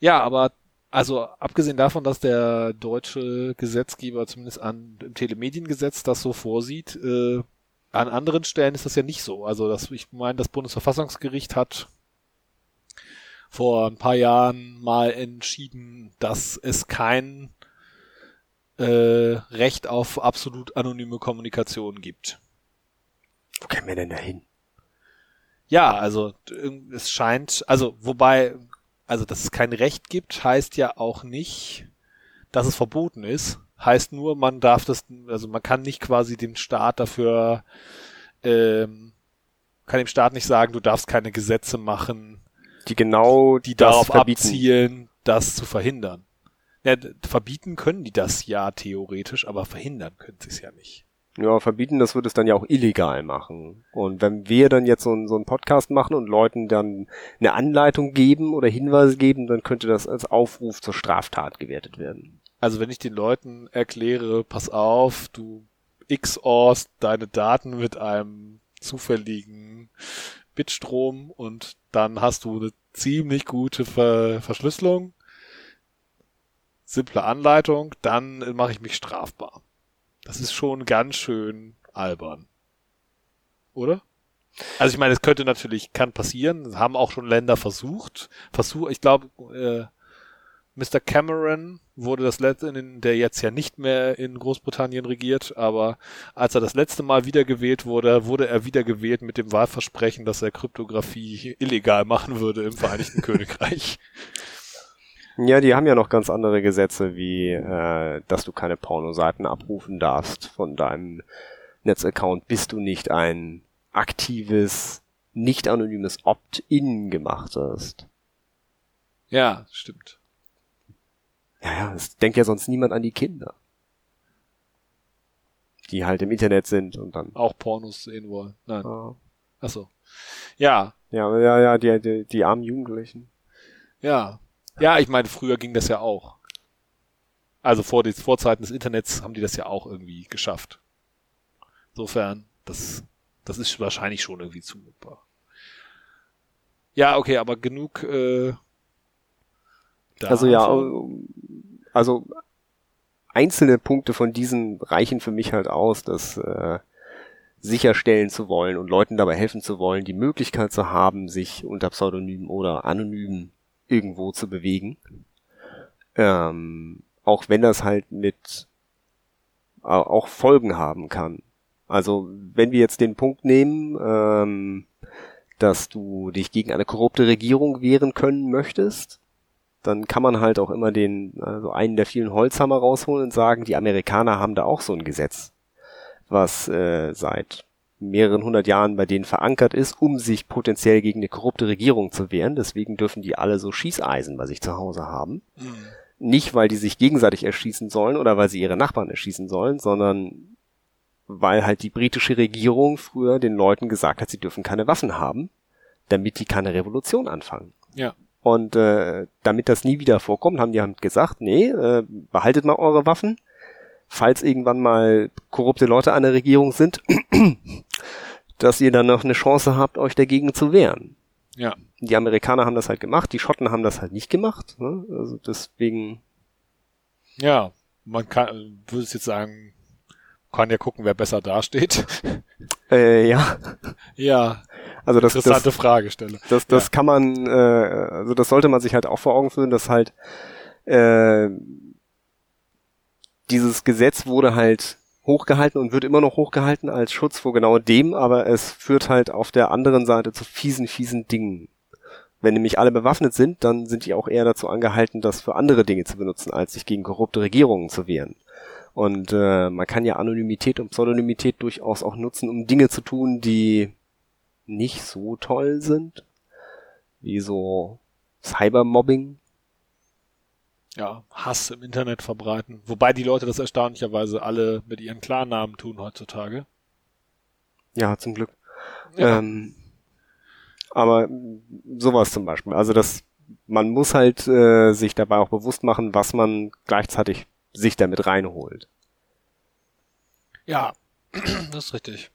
Ja, 0.00 0.20
aber 0.20 0.52
also 0.92 1.24
abgesehen 1.24 1.76
davon, 1.76 2.04
dass 2.04 2.20
der 2.20 2.74
deutsche 2.74 3.54
Gesetzgeber 3.56 4.26
zumindest 4.26 4.60
an 4.60 4.98
im 5.02 5.14
Telemediengesetz 5.14 6.02
das 6.02 6.22
so 6.22 6.32
vorsieht, 6.32 6.96
äh, 6.96 7.42
an 7.92 8.08
anderen 8.08 8.44
Stellen 8.44 8.74
ist 8.74 8.86
das 8.86 8.94
ja 8.94 9.02
nicht 9.02 9.22
so. 9.22 9.44
Also 9.44 9.68
das, 9.68 9.90
ich 9.90 10.12
meine, 10.12 10.36
das 10.36 10.48
Bundesverfassungsgericht 10.48 11.56
hat 11.56 11.88
vor 13.48 13.86
ein 13.86 13.96
paar 13.96 14.14
Jahren 14.14 14.80
mal 14.80 15.12
entschieden, 15.12 16.12
dass 16.18 16.56
es 16.56 16.86
kein 16.86 17.50
äh, 18.78 18.84
Recht 19.50 19.86
auf 19.86 20.22
absolut 20.22 20.76
anonyme 20.76 21.18
Kommunikation 21.18 22.00
gibt. 22.00 22.38
Wo 23.60 23.66
kämen 23.66 23.88
wir 23.88 23.96
denn 23.96 24.10
da 24.10 24.16
hin? 24.16 24.42
Ja, 25.68 25.94
also 25.94 26.34
es 26.92 27.10
scheint, 27.10 27.64
also 27.66 27.96
wobei, 28.00 28.56
also 29.12 29.26
dass 29.26 29.44
es 29.44 29.50
kein 29.50 29.74
Recht 29.74 30.08
gibt, 30.08 30.42
heißt 30.42 30.78
ja 30.78 30.96
auch 30.96 31.22
nicht, 31.22 31.86
dass 32.50 32.66
es 32.66 32.74
verboten 32.74 33.24
ist. 33.24 33.60
Heißt 33.78 34.12
nur, 34.12 34.36
man 34.36 34.58
darf 34.58 34.86
das, 34.86 35.04
also 35.26 35.48
man 35.48 35.62
kann 35.62 35.82
nicht 35.82 36.00
quasi 36.00 36.38
den 36.38 36.56
Staat 36.56 36.98
dafür, 36.98 37.62
ähm, 38.42 39.12
kann 39.84 39.98
dem 39.98 40.06
Staat 40.06 40.32
nicht 40.32 40.46
sagen, 40.46 40.72
du 40.72 40.80
darfst 40.80 41.06
keine 41.06 41.30
Gesetze 41.30 41.76
machen, 41.76 42.40
Die 42.88 42.96
genau 42.96 43.58
die 43.58 43.74
darauf 43.74 44.06
verbieten. 44.06 44.40
abzielen, 44.40 45.08
das 45.24 45.56
zu 45.56 45.66
verhindern. 45.66 46.24
Ja, 46.82 46.96
verbieten 47.22 47.76
können 47.76 48.04
die 48.04 48.12
das 48.12 48.46
ja 48.46 48.70
theoretisch, 48.70 49.46
aber 49.46 49.66
verhindern 49.66 50.16
können 50.16 50.38
sie 50.40 50.48
es 50.48 50.62
ja 50.62 50.72
nicht. 50.72 51.04
Ja, 51.38 51.60
verbieten, 51.60 51.98
das 51.98 52.14
würde 52.14 52.26
es 52.26 52.34
dann 52.34 52.46
ja 52.46 52.54
auch 52.54 52.66
illegal 52.68 53.22
machen. 53.22 53.84
Und 53.92 54.20
wenn 54.20 54.48
wir 54.50 54.68
dann 54.68 54.84
jetzt 54.84 55.02
so, 55.02 55.12
einen- 55.12 55.28
so 55.28 55.34
einen 55.34 55.46
Podcast 55.46 55.90
machen 55.90 56.14
und 56.14 56.26
Leuten 56.28 56.68
dann 56.68 57.06
eine 57.40 57.54
Anleitung 57.54 58.12
geben 58.12 58.52
oder 58.52 58.68
Hinweise 58.68 59.16
geben, 59.16 59.46
dann 59.46 59.62
könnte 59.62 59.86
das 59.86 60.06
als 60.06 60.26
Aufruf 60.26 60.82
zur 60.82 60.92
Straftat 60.92 61.58
gewertet 61.58 61.96
werden. 61.96 62.40
Also 62.60 62.80
wenn 62.80 62.90
ich 62.90 62.98
den 62.98 63.14
Leuten 63.14 63.66
erkläre, 63.72 64.44
pass 64.44 64.68
auf, 64.68 65.28
du 65.28 65.66
XORst 66.08 66.90
deine 67.00 67.26
Daten 67.28 67.78
mit 67.78 67.96
einem 67.96 68.60
zufälligen 68.78 69.88
Bitstrom 70.54 71.30
und 71.30 71.76
dann 71.92 72.20
hast 72.20 72.44
du 72.44 72.58
eine 72.60 72.72
ziemlich 72.92 73.46
gute 73.46 73.86
Ver 73.86 74.42
Verschlüsselung, 74.42 75.14
simple 76.84 77.24
Anleitung, 77.24 77.94
dann 78.02 78.54
mache 78.54 78.72
ich 78.72 78.80
mich 78.82 78.94
strafbar. 78.94 79.62
Das 80.24 80.40
ist 80.40 80.52
schon 80.52 80.84
ganz 80.84 81.16
schön 81.16 81.76
albern. 81.92 82.46
Oder? 83.74 84.02
Also 84.78 84.92
ich 84.92 84.98
meine, 84.98 85.14
es 85.14 85.22
könnte 85.22 85.44
natürlich, 85.44 85.92
kann 85.92 86.12
passieren, 86.12 86.64
Das 86.64 86.76
haben 86.76 86.96
auch 86.96 87.10
schon 87.10 87.26
Länder 87.26 87.56
versucht. 87.56 88.28
Versuch, 88.52 88.90
ich 88.90 89.00
glaube, 89.00 89.30
äh, 89.54 89.86
Mr. 90.74 91.00
Cameron 91.00 91.80
wurde 91.96 92.22
das 92.22 92.40
letzte, 92.40 92.72
der 92.72 93.16
jetzt 93.16 93.42
ja 93.42 93.50
nicht 93.50 93.78
mehr 93.78 94.18
in 94.18 94.38
Großbritannien 94.38 95.04
regiert, 95.04 95.56
aber 95.56 95.98
als 96.34 96.54
er 96.54 96.62
das 96.62 96.74
letzte 96.74 97.02
Mal 97.02 97.26
wiedergewählt 97.26 97.84
wurde, 97.84 98.24
wurde 98.24 98.48
er 98.48 98.64
wiedergewählt 98.64 99.20
mit 99.20 99.36
dem 99.36 99.52
Wahlversprechen, 99.52 100.24
dass 100.24 100.40
er 100.40 100.50
Kryptographie 100.50 101.56
illegal 101.58 102.04
machen 102.06 102.40
würde 102.40 102.62
im 102.64 102.72
Vereinigten 102.72 103.20
Königreich. 103.22 103.98
Ja, 105.38 105.60
die 105.60 105.74
haben 105.74 105.86
ja 105.86 105.94
noch 105.94 106.08
ganz 106.08 106.28
andere 106.28 106.60
Gesetze, 106.62 107.14
wie 107.16 107.50
äh, 107.50 108.22
dass 108.28 108.44
du 108.44 108.52
keine 108.52 108.76
Pornoseiten 108.76 109.46
abrufen 109.46 109.98
darfst 109.98 110.46
von 110.48 110.76
deinem 110.76 111.22
Netzaccount, 111.84 112.46
bis 112.48 112.68
du 112.68 112.80
nicht 112.80 113.10
ein 113.10 113.62
aktives, 113.92 115.02
nicht 115.32 115.68
anonymes 115.68 116.18
Opt-in 116.24 117.10
gemacht 117.10 117.56
hast. 117.56 118.06
Ja, 119.28 119.66
stimmt. 119.70 120.18
Ja, 121.62 121.72
ja, 121.72 121.94
es 121.94 122.16
denkt 122.16 122.36
ja 122.36 122.44
sonst 122.44 122.68
niemand 122.68 122.92
an 122.92 123.02
die 123.02 123.12
Kinder. 123.12 123.54
Die 125.90 126.04
halt 126.04 126.22
im 126.22 126.30
Internet 126.30 126.66
sind 126.66 126.96
und 126.96 127.16
dann. 127.16 127.34
Auch 127.34 127.56
Pornos 127.56 128.04
sehen 128.04 128.28
wollen. 128.28 128.54
Nein. 128.66 128.84
Ah. 128.84 129.14
Achso. 129.60 129.88
Ja, 130.56 130.94
Ja, 131.10 131.38
ja, 131.38 131.60
ja, 131.60 131.78
die, 131.78 132.00
die, 132.00 132.24
die 132.24 132.44
armen 132.44 132.62
Jugendlichen. 132.62 133.28
ja. 134.00 134.38
Ja, 134.80 134.98
ich 134.98 135.08
meine, 135.08 135.28
früher 135.28 135.56
ging 135.56 135.74
das 135.74 135.88
ja 135.88 136.00
auch. 136.00 136.36
Also 137.62 137.82
vor 137.82 138.02
den 138.02 138.12
Vorzeiten 138.12 138.62
des 138.62 138.70
Internets 138.70 139.22
haben 139.22 139.34
die 139.34 139.40
das 139.40 139.56
ja 139.56 139.66
auch 139.66 139.86
irgendwie 139.86 140.24
geschafft. 140.24 140.80
Insofern, 141.94 142.46
das, 142.64 143.04
das 143.44 143.58
ist 143.58 143.78
wahrscheinlich 143.78 144.22
schon 144.22 144.40
irgendwie 144.40 144.62
zumutbar. 144.62 145.24
Ja, 146.94 147.16
okay, 147.16 147.36
aber 147.38 147.56
genug. 147.56 148.02
Äh, 148.02 148.54
Also 150.24 150.46
ja, 150.46 150.66
also 151.92 152.26
einzelne 153.28 153.78
Punkte 153.78 154.12
von 154.12 154.32
diesen 154.32 154.80
reichen 154.80 155.20
für 155.20 155.30
mich 155.30 155.52
halt 155.52 155.68
aus, 155.68 156.02
das 156.02 156.36
äh, 156.36 156.78
sicherstellen 157.60 158.28
zu 158.28 158.48
wollen 158.48 158.76
und 158.76 158.90
Leuten 158.90 159.16
dabei 159.16 159.36
helfen 159.36 159.60
zu 159.62 159.78
wollen, 159.78 160.04
die 160.04 160.12
Möglichkeit 160.12 160.72
zu 160.72 160.90
haben, 160.90 161.28
sich 161.28 161.64
unter 161.64 161.90
Pseudonym 161.90 162.50
oder 162.50 162.84
anonym 162.84 163.52
irgendwo 163.92 164.32
zu 164.32 164.48
bewegen. 164.48 164.96
Ähm, 166.16 167.02
auch 167.24 167.48
wenn 167.48 167.62
das 167.62 167.84
halt 167.84 168.10
mit 168.10 168.66
au- 169.82 170.02
auch 170.02 170.28
Folgen 170.28 170.76
haben 170.76 171.08
kann. 171.08 171.42
Also 171.88 172.28
wenn 172.54 172.72
wir 172.72 172.80
jetzt 172.80 173.00
den 173.00 173.14
Punkt 173.14 173.44
nehmen, 173.44 173.98
ähm, 174.00 174.86
dass 175.58 175.88
du 175.88 176.30
dich 176.30 176.50
gegen 176.50 176.72
eine 176.72 176.84
korrupte 176.84 177.26
Regierung 177.26 177.80
wehren 177.82 178.14
können 178.14 178.50
möchtest, 178.50 179.20
dann 179.82 180.06
kann 180.06 180.22
man 180.22 180.40
halt 180.40 180.58
auch 180.58 180.70
immer 180.70 180.92
den, 180.92 181.34
also 181.40 181.70
einen 181.72 181.96
der 181.96 182.06
vielen 182.06 182.32
Holzhammer 182.32 182.76
rausholen 182.76 183.24
und 183.24 183.32
sagen, 183.32 183.64
die 183.64 183.76
Amerikaner 183.76 184.38
haben 184.38 184.54
da 184.54 184.64
auch 184.64 184.80
so 184.80 184.92
ein 184.92 185.04
Gesetz, 185.04 185.52
was 186.28 186.68
äh, 186.68 187.12
seit 187.14 187.64
mehreren 188.10 188.42
hundert 188.42 188.66
Jahren 188.66 188.96
bei 188.96 189.06
denen 189.06 189.24
verankert 189.24 189.74
ist, 189.74 190.00
um 190.00 190.18
sich 190.18 190.48
potenziell 190.48 191.00
gegen 191.02 191.20
eine 191.20 191.28
korrupte 191.28 191.66
Regierung 191.68 192.12
zu 192.12 192.30
wehren. 192.30 192.56
Deswegen 192.56 192.96
dürfen 192.96 193.22
die 193.22 193.36
alle 193.36 193.58
so 193.58 193.72
Schießeisen 193.72 194.36
bei 194.36 194.46
sich 194.46 194.60
zu 194.60 194.76
Hause 194.76 195.06
haben. 195.06 195.42
Hm. 195.56 195.74
Nicht, 196.18 196.54
weil 196.54 196.68
die 196.68 196.76
sich 196.76 196.98
gegenseitig 196.98 197.44
erschießen 197.44 197.90
sollen 197.90 198.16
oder 198.16 198.36
weil 198.36 198.48
sie 198.48 198.60
ihre 198.60 198.76
Nachbarn 198.76 199.10
erschießen 199.10 199.48
sollen, 199.48 199.78
sondern 199.78 200.56
weil 201.26 201.64
halt 201.64 201.82
die 201.82 201.90
britische 201.90 202.36
Regierung 202.36 202.98
früher 202.98 203.38
den 203.38 203.54
Leuten 203.54 203.88
gesagt 203.88 204.20
hat, 204.20 204.30
sie 204.30 204.38
dürfen 204.38 204.62
keine 204.62 204.86
Waffen 204.86 205.18
haben, 205.18 205.50
damit 206.08 206.38
die 206.38 206.44
keine 206.44 206.74
Revolution 206.74 207.28
anfangen. 207.28 207.72
Ja. 207.94 208.14
Und 208.42 208.76
äh, 208.76 209.26
damit 209.42 209.68
das 209.68 209.84
nie 209.84 210.00
wieder 210.00 210.18
vorkommt, 210.18 210.58
haben 210.58 210.72
die 210.72 210.80
halt 210.80 211.00
gesagt, 211.00 211.40
nee, 211.40 211.68
äh, 211.68 212.02
behaltet 212.08 212.64
mal 212.64 212.74
eure 212.74 213.06
Waffen. 213.06 213.38
Falls 214.14 214.42
irgendwann 214.42 214.78
mal 214.82 215.30
korrupte 215.48 215.86
Leute 215.86 216.12
an 216.12 216.22
der 216.22 216.34
Regierung 216.34 216.72
sind, 216.72 217.00
dass 218.58 218.78
ihr 218.82 218.92
dann 218.92 219.06
noch 219.06 219.24
eine 219.24 219.32
Chance 219.32 219.74
habt, 219.76 219.96
euch 219.96 220.14
dagegen 220.14 220.52
zu 220.52 220.70
wehren. 220.70 221.16
Ja. 221.56 221.74
Die 222.00 222.14
Amerikaner 222.14 222.66
haben 222.66 222.74
das 222.74 222.90
halt 222.90 223.00
gemacht, 223.00 223.32
die 223.32 223.38
Schotten 223.38 223.70
haben 223.70 223.82
das 223.82 224.02
halt 224.02 224.12
nicht 224.12 224.28
gemacht. 224.28 224.76
Ne? 224.78 225.04
Also 225.18 225.38
deswegen, 225.38 226.20
Ja, 227.36 227.72
man 228.04 228.28
kann, 228.28 228.82
würde 228.86 229.04
es 229.04 229.14
jetzt 229.14 229.24
sagen, 229.24 229.72
kann 230.52 230.68
ja 230.68 230.76
gucken, 230.76 231.06
wer 231.06 231.14
besser 231.14 231.40
dasteht. 231.40 232.04
Äh, 232.90 233.26
ja. 233.26 233.56
Ja, 234.16 234.62
Also 235.06 235.18
das, 235.20 235.34
interessante 235.34 235.64
das, 235.64 235.74
Fragestelle. 235.76 236.38
das, 236.50 236.66
das 236.66 236.84
Ja. 236.84 236.90
kann 236.90 237.06
man, 237.06 237.46
äh, 237.46 237.50
also 237.50 238.34
das 238.34 238.50
sollte 238.50 238.68
man 238.68 238.82
sich 238.82 238.92
halt 238.94 239.06
auch 239.06 239.18
vor 239.18 239.34
Augen 239.34 239.50
führen, 239.50 239.70
dass 239.70 239.88
halt 239.88 240.12
äh, 240.84 241.48
dieses 243.52 243.84
Gesetz 243.84 244.26
wurde 244.26 244.54
halt 244.54 244.98
hochgehalten 245.24 245.80
und 245.80 245.92
wird 245.92 246.04
immer 246.04 246.20
noch 246.20 246.36
hochgehalten 246.36 246.88
als 246.88 247.12
Schutz 247.12 247.38
vor 247.38 247.52
genau 247.52 247.78
dem, 247.78 248.14
aber 248.14 248.46
es 248.46 248.72
führt 248.72 249.08
halt 249.08 249.30
auf 249.30 249.52
der 249.52 249.70
anderen 249.70 250.06
Seite 250.06 250.32
zu 250.32 250.44
fiesen, 250.44 250.88
fiesen 250.88 251.28
Dingen. 251.28 251.68
Wenn 252.40 252.54
nämlich 252.54 252.78
alle 252.80 252.90
bewaffnet 252.90 253.34
sind, 253.34 253.62
dann 253.62 253.86
sind 253.86 254.04
die 254.04 254.14
auch 254.14 254.26
eher 254.26 254.44
dazu 254.44 254.68
angehalten, 254.68 255.20
das 255.20 255.40
für 255.40 255.54
andere 255.54 255.84
Dinge 255.84 256.04
zu 256.04 256.16
benutzen, 256.16 256.52
als 256.52 256.72
sich 256.72 256.86
gegen 256.86 257.04
korrupte 257.04 257.40
Regierungen 257.40 257.88
zu 257.88 258.08
wehren. 258.08 258.34
Und 258.94 259.32
äh, 259.32 259.70
man 259.70 259.86
kann 259.86 260.04
ja 260.04 260.16
Anonymität 260.16 260.80
und 260.80 260.90
Pseudonymität 260.90 261.56
durchaus 261.60 262.02
auch 262.02 262.16
nutzen, 262.16 262.48
um 262.48 262.66
Dinge 262.66 262.88
zu 262.88 263.00
tun, 263.00 263.40
die 263.40 263.92
nicht 264.66 265.02
so 265.02 265.36
toll 265.36 265.80
sind, 265.80 266.24
wie 267.20 267.40
so 267.40 267.98
Cybermobbing. 268.42 269.38
Ja, 270.96 271.24
Hass 271.30 271.70
im 271.70 271.82
Internet 271.82 272.22
verbreiten. 272.22 272.82
Wobei 272.84 273.12
die 273.12 273.22
Leute 273.22 273.46
das 273.46 273.58
erstaunlicherweise 273.58 274.42
alle 274.42 274.82
mit 274.86 275.00
ihren 275.00 275.20
Klarnamen 275.20 275.76
tun 275.76 275.98
heutzutage. 275.98 276.66
Ja, 277.94 278.16
zum 278.18 278.34
Glück. 278.34 278.50
Ja. 279.16 279.38
Ähm, 279.38 279.74
aber 280.90 281.28
sowas 281.98 282.32
zum 282.32 282.44
Beispiel. 282.44 282.74
Also 282.74 282.92
das, 282.92 283.24
man 283.66 283.90
muss 283.90 284.14
halt 284.14 284.46
äh, 284.46 284.92
sich 284.92 285.14
dabei 285.14 285.38
auch 285.38 285.48
bewusst 285.48 285.82
machen, 285.82 286.14
was 286.14 286.34
man 286.34 286.70
gleichzeitig 286.86 287.46
sich 287.72 287.96
damit 287.96 288.26
reinholt. 288.26 288.88
Ja, 290.66 290.92
das 291.72 291.86
ist 291.86 291.94
richtig. 291.94 292.30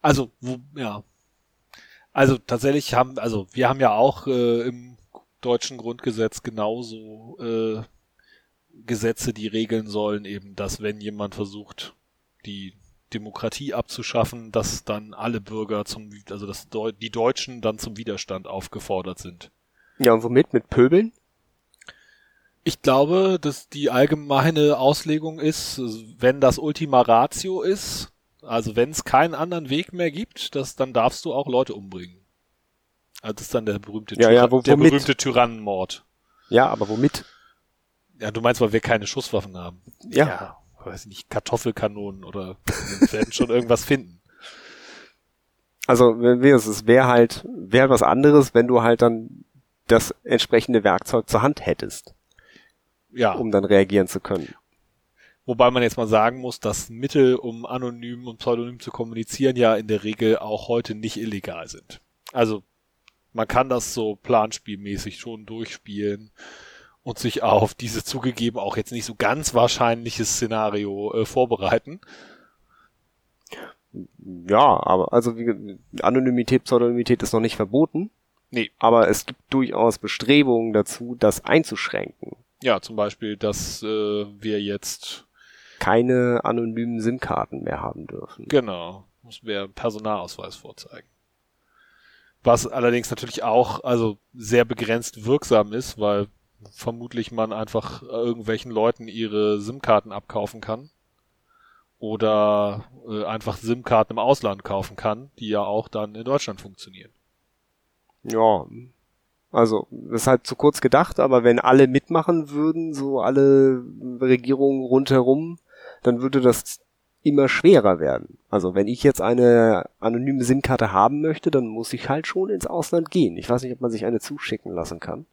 Also, 0.00 0.30
wo, 0.40 0.58
ja. 0.74 1.02
Also 2.12 2.38
tatsächlich 2.38 2.94
haben, 2.94 3.18
also 3.18 3.46
wir 3.52 3.68
haben 3.68 3.80
ja 3.80 3.92
auch 3.92 4.26
äh, 4.26 4.68
im 4.68 4.91
deutschen 5.42 5.76
Grundgesetz 5.76 6.42
genauso 6.42 7.36
äh, 7.38 7.82
Gesetze, 8.86 9.32
die 9.32 9.48
regeln 9.48 9.86
sollen, 9.86 10.24
eben, 10.24 10.56
dass 10.56 10.80
wenn 10.80 11.00
jemand 11.00 11.34
versucht, 11.34 11.94
die 12.46 12.74
Demokratie 13.12 13.74
abzuschaffen, 13.74 14.52
dass 14.52 14.84
dann 14.84 15.12
alle 15.12 15.40
Bürger 15.40 15.84
zum, 15.84 16.10
also 16.30 16.46
dass 16.46 16.68
die 17.00 17.10
Deutschen 17.10 17.60
dann 17.60 17.78
zum 17.78 17.96
Widerstand 17.98 18.46
aufgefordert 18.46 19.18
sind. 19.18 19.50
Ja, 19.98 20.14
und 20.14 20.22
womit? 20.22 20.52
Mit 20.54 20.70
Pöbeln? 20.70 21.12
Ich 22.64 22.80
glaube, 22.80 23.38
dass 23.40 23.68
die 23.68 23.90
allgemeine 23.90 24.78
Auslegung 24.78 25.40
ist, 25.40 25.80
wenn 26.18 26.40
das 26.40 26.58
Ultima 26.58 27.02
Ratio 27.02 27.62
ist, 27.62 28.12
also 28.40 28.76
wenn 28.76 28.90
es 28.90 29.04
keinen 29.04 29.34
anderen 29.34 29.68
Weg 29.68 29.92
mehr 29.92 30.10
gibt, 30.10 30.54
dass 30.54 30.76
dann 30.76 30.92
darfst 30.92 31.24
du 31.24 31.32
auch 31.34 31.48
Leute 31.48 31.74
umbringen. 31.74 32.21
Also 33.22 33.32
das 33.34 33.42
ist 33.44 33.54
dann 33.54 33.64
der 33.64 33.78
berühmte, 33.78 34.16
Ja, 34.20 34.30
ja, 34.30 34.44
Tyra- 34.44 34.50
wo- 34.50 34.60
der 34.62 34.74
womit? 34.78 34.90
berühmte 34.90 35.16
Tyrannenmord. 35.16 36.04
Ja, 36.50 36.66
aber 36.68 36.88
womit? 36.88 37.24
Ja, 38.20 38.30
du 38.30 38.40
meinst, 38.42 38.60
weil 38.60 38.72
wir 38.74 38.80
keine 38.80 39.06
Schusswaffen 39.06 39.56
haben. 39.56 39.80
Ja. 40.10 40.58
weiß 40.84 41.02
ich 41.02 41.06
nicht, 41.08 41.30
Kartoffelkanonen 41.30 42.24
oder 42.24 42.56
wir 43.00 43.12
werden 43.12 43.32
schon 43.32 43.48
irgendwas 43.50 43.84
finden. 43.84 44.20
Also 45.86 46.14
es 46.20 46.86
wäre 46.86 47.06
halt, 47.06 47.44
wäre 47.54 47.88
was 47.88 48.02
anderes, 48.02 48.52
wenn 48.54 48.66
du 48.68 48.82
halt 48.82 49.02
dann 49.02 49.44
das 49.86 50.14
entsprechende 50.24 50.84
Werkzeug 50.84 51.28
zur 51.28 51.42
Hand 51.42 51.64
hättest, 51.66 52.14
Ja, 53.12 53.32
um 53.32 53.50
dann 53.50 53.64
reagieren 53.64 54.06
zu 54.08 54.20
können. 54.20 54.54
wobei 55.44 55.70
man 55.70 55.82
jetzt 55.82 55.96
mal 55.96 56.06
sagen 56.06 56.38
muss, 56.38 56.60
dass 56.60 56.88
Mittel, 56.88 57.34
um 57.36 57.66
anonym 57.66 58.26
und 58.28 58.38
pseudonym 58.38 58.78
zu 58.80 58.90
kommunizieren, 58.90 59.56
ja 59.56 59.74
in 59.76 59.86
der 59.88 60.02
Regel 60.04 60.38
auch 60.38 60.68
heute 60.68 60.94
nicht 60.94 61.16
illegal 61.16 61.68
sind. 61.68 62.00
Also 62.32 62.62
man 63.32 63.48
kann 63.48 63.68
das 63.68 63.94
so 63.94 64.16
planspielmäßig 64.16 65.18
schon 65.18 65.46
durchspielen 65.46 66.30
und 67.02 67.18
sich 67.18 67.42
auf 67.42 67.74
dieses 67.74 68.04
zugegeben 68.04 68.58
auch 68.58 68.76
jetzt 68.76 68.92
nicht 68.92 69.04
so 69.04 69.14
ganz 69.14 69.54
wahrscheinliches 69.54 70.34
Szenario 70.34 71.12
äh, 71.14 71.24
vorbereiten. 71.24 72.00
Ja, 74.48 74.80
aber 74.82 75.12
also 75.12 75.36
wie, 75.36 75.78
Anonymität, 76.00 76.64
Pseudonymität 76.64 77.22
ist 77.22 77.32
noch 77.32 77.40
nicht 77.40 77.56
verboten. 77.56 78.10
Nee. 78.50 78.70
Aber 78.78 79.08
es 79.08 79.26
gibt 79.26 79.40
durchaus 79.50 79.98
Bestrebungen 79.98 80.72
dazu, 80.72 81.16
das 81.18 81.44
einzuschränken. 81.44 82.36
Ja, 82.62 82.80
zum 82.80 82.96
Beispiel, 82.96 83.36
dass 83.36 83.82
äh, 83.82 83.86
wir 83.86 84.62
jetzt 84.62 85.26
Keine 85.78 86.40
anonymen 86.44 87.00
SIM-Karten 87.00 87.62
mehr 87.62 87.80
haben 87.80 88.06
dürfen. 88.06 88.46
Genau, 88.48 89.04
muss 89.22 89.42
wir 89.42 89.68
Personalausweis 89.68 90.54
vorzeigen. 90.54 91.08
Was 92.44 92.66
allerdings 92.66 93.10
natürlich 93.10 93.42
auch 93.42 93.84
also 93.84 94.18
sehr 94.34 94.64
begrenzt 94.64 95.24
wirksam 95.24 95.72
ist, 95.72 95.98
weil 95.98 96.26
vermutlich 96.70 97.32
man 97.32 97.52
einfach 97.52 98.02
irgendwelchen 98.02 98.70
Leuten 98.70 99.08
ihre 99.08 99.60
SIM-Karten 99.60 100.12
abkaufen 100.12 100.60
kann 100.60 100.90
oder 101.98 102.84
äh, 103.08 103.24
einfach 103.24 103.56
SIM-Karten 103.56 104.14
im 104.14 104.18
Ausland 104.18 104.64
kaufen 104.64 104.96
kann, 104.96 105.30
die 105.38 105.48
ja 105.48 105.62
auch 105.62 105.88
dann 105.88 106.14
in 106.14 106.24
Deutschland 106.24 106.60
funktionieren. 106.60 107.12
Ja. 108.24 108.66
Also, 109.52 109.86
ist 110.10 110.26
halt 110.26 110.46
zu 110.46 110.56
kurz 110.56 110.80
gedacht, 110.80 111.20
aber 111.20 111.44
wenn 111.44 111.60
alle 111.60 111.86
mitmachen 111.86 112.50
würden, 112.50 112.94
so 112.94 113.20
alle 113.20 113.84
Regierungen 114.20 114.82
rundherum, 114.82 115.58
dann 116.02 116.22
würde 116.22 116.40
das 116.40 116.80
immer 117.22 117.48
schwerer 117.48 118.00
werden. 118.00 118.38
Also, 118.50 118.74
wenn 118.74 118.88
ich 118.88 119.02
jetzt 119.02 119.20
eine 119.20 119.88
anonyme 120.00 120.44
SIM-Karte 120.44 120.92
haben 120.92 121.20
möchte, 121.20 121.50
dann 121.50 121.66
muss 121.66 121.92
ich 121.92 122.08
halt 122.08 122.26
schon 122.26 122.50
ins 122.50 122.66
Ausland 122.66 123.10
gehen. 123.10 123.36
Ich 123.36 123.48
weiß 123.48 123.62
nicht, 123.62 123.72
ob 123.72 123.80
man 123.80 123.90
sich 123.90 124.04
eine 124.04 124.20
zuschicken 124.20 124.72
lassen 124.72 125.00
kann. 125.00 125.26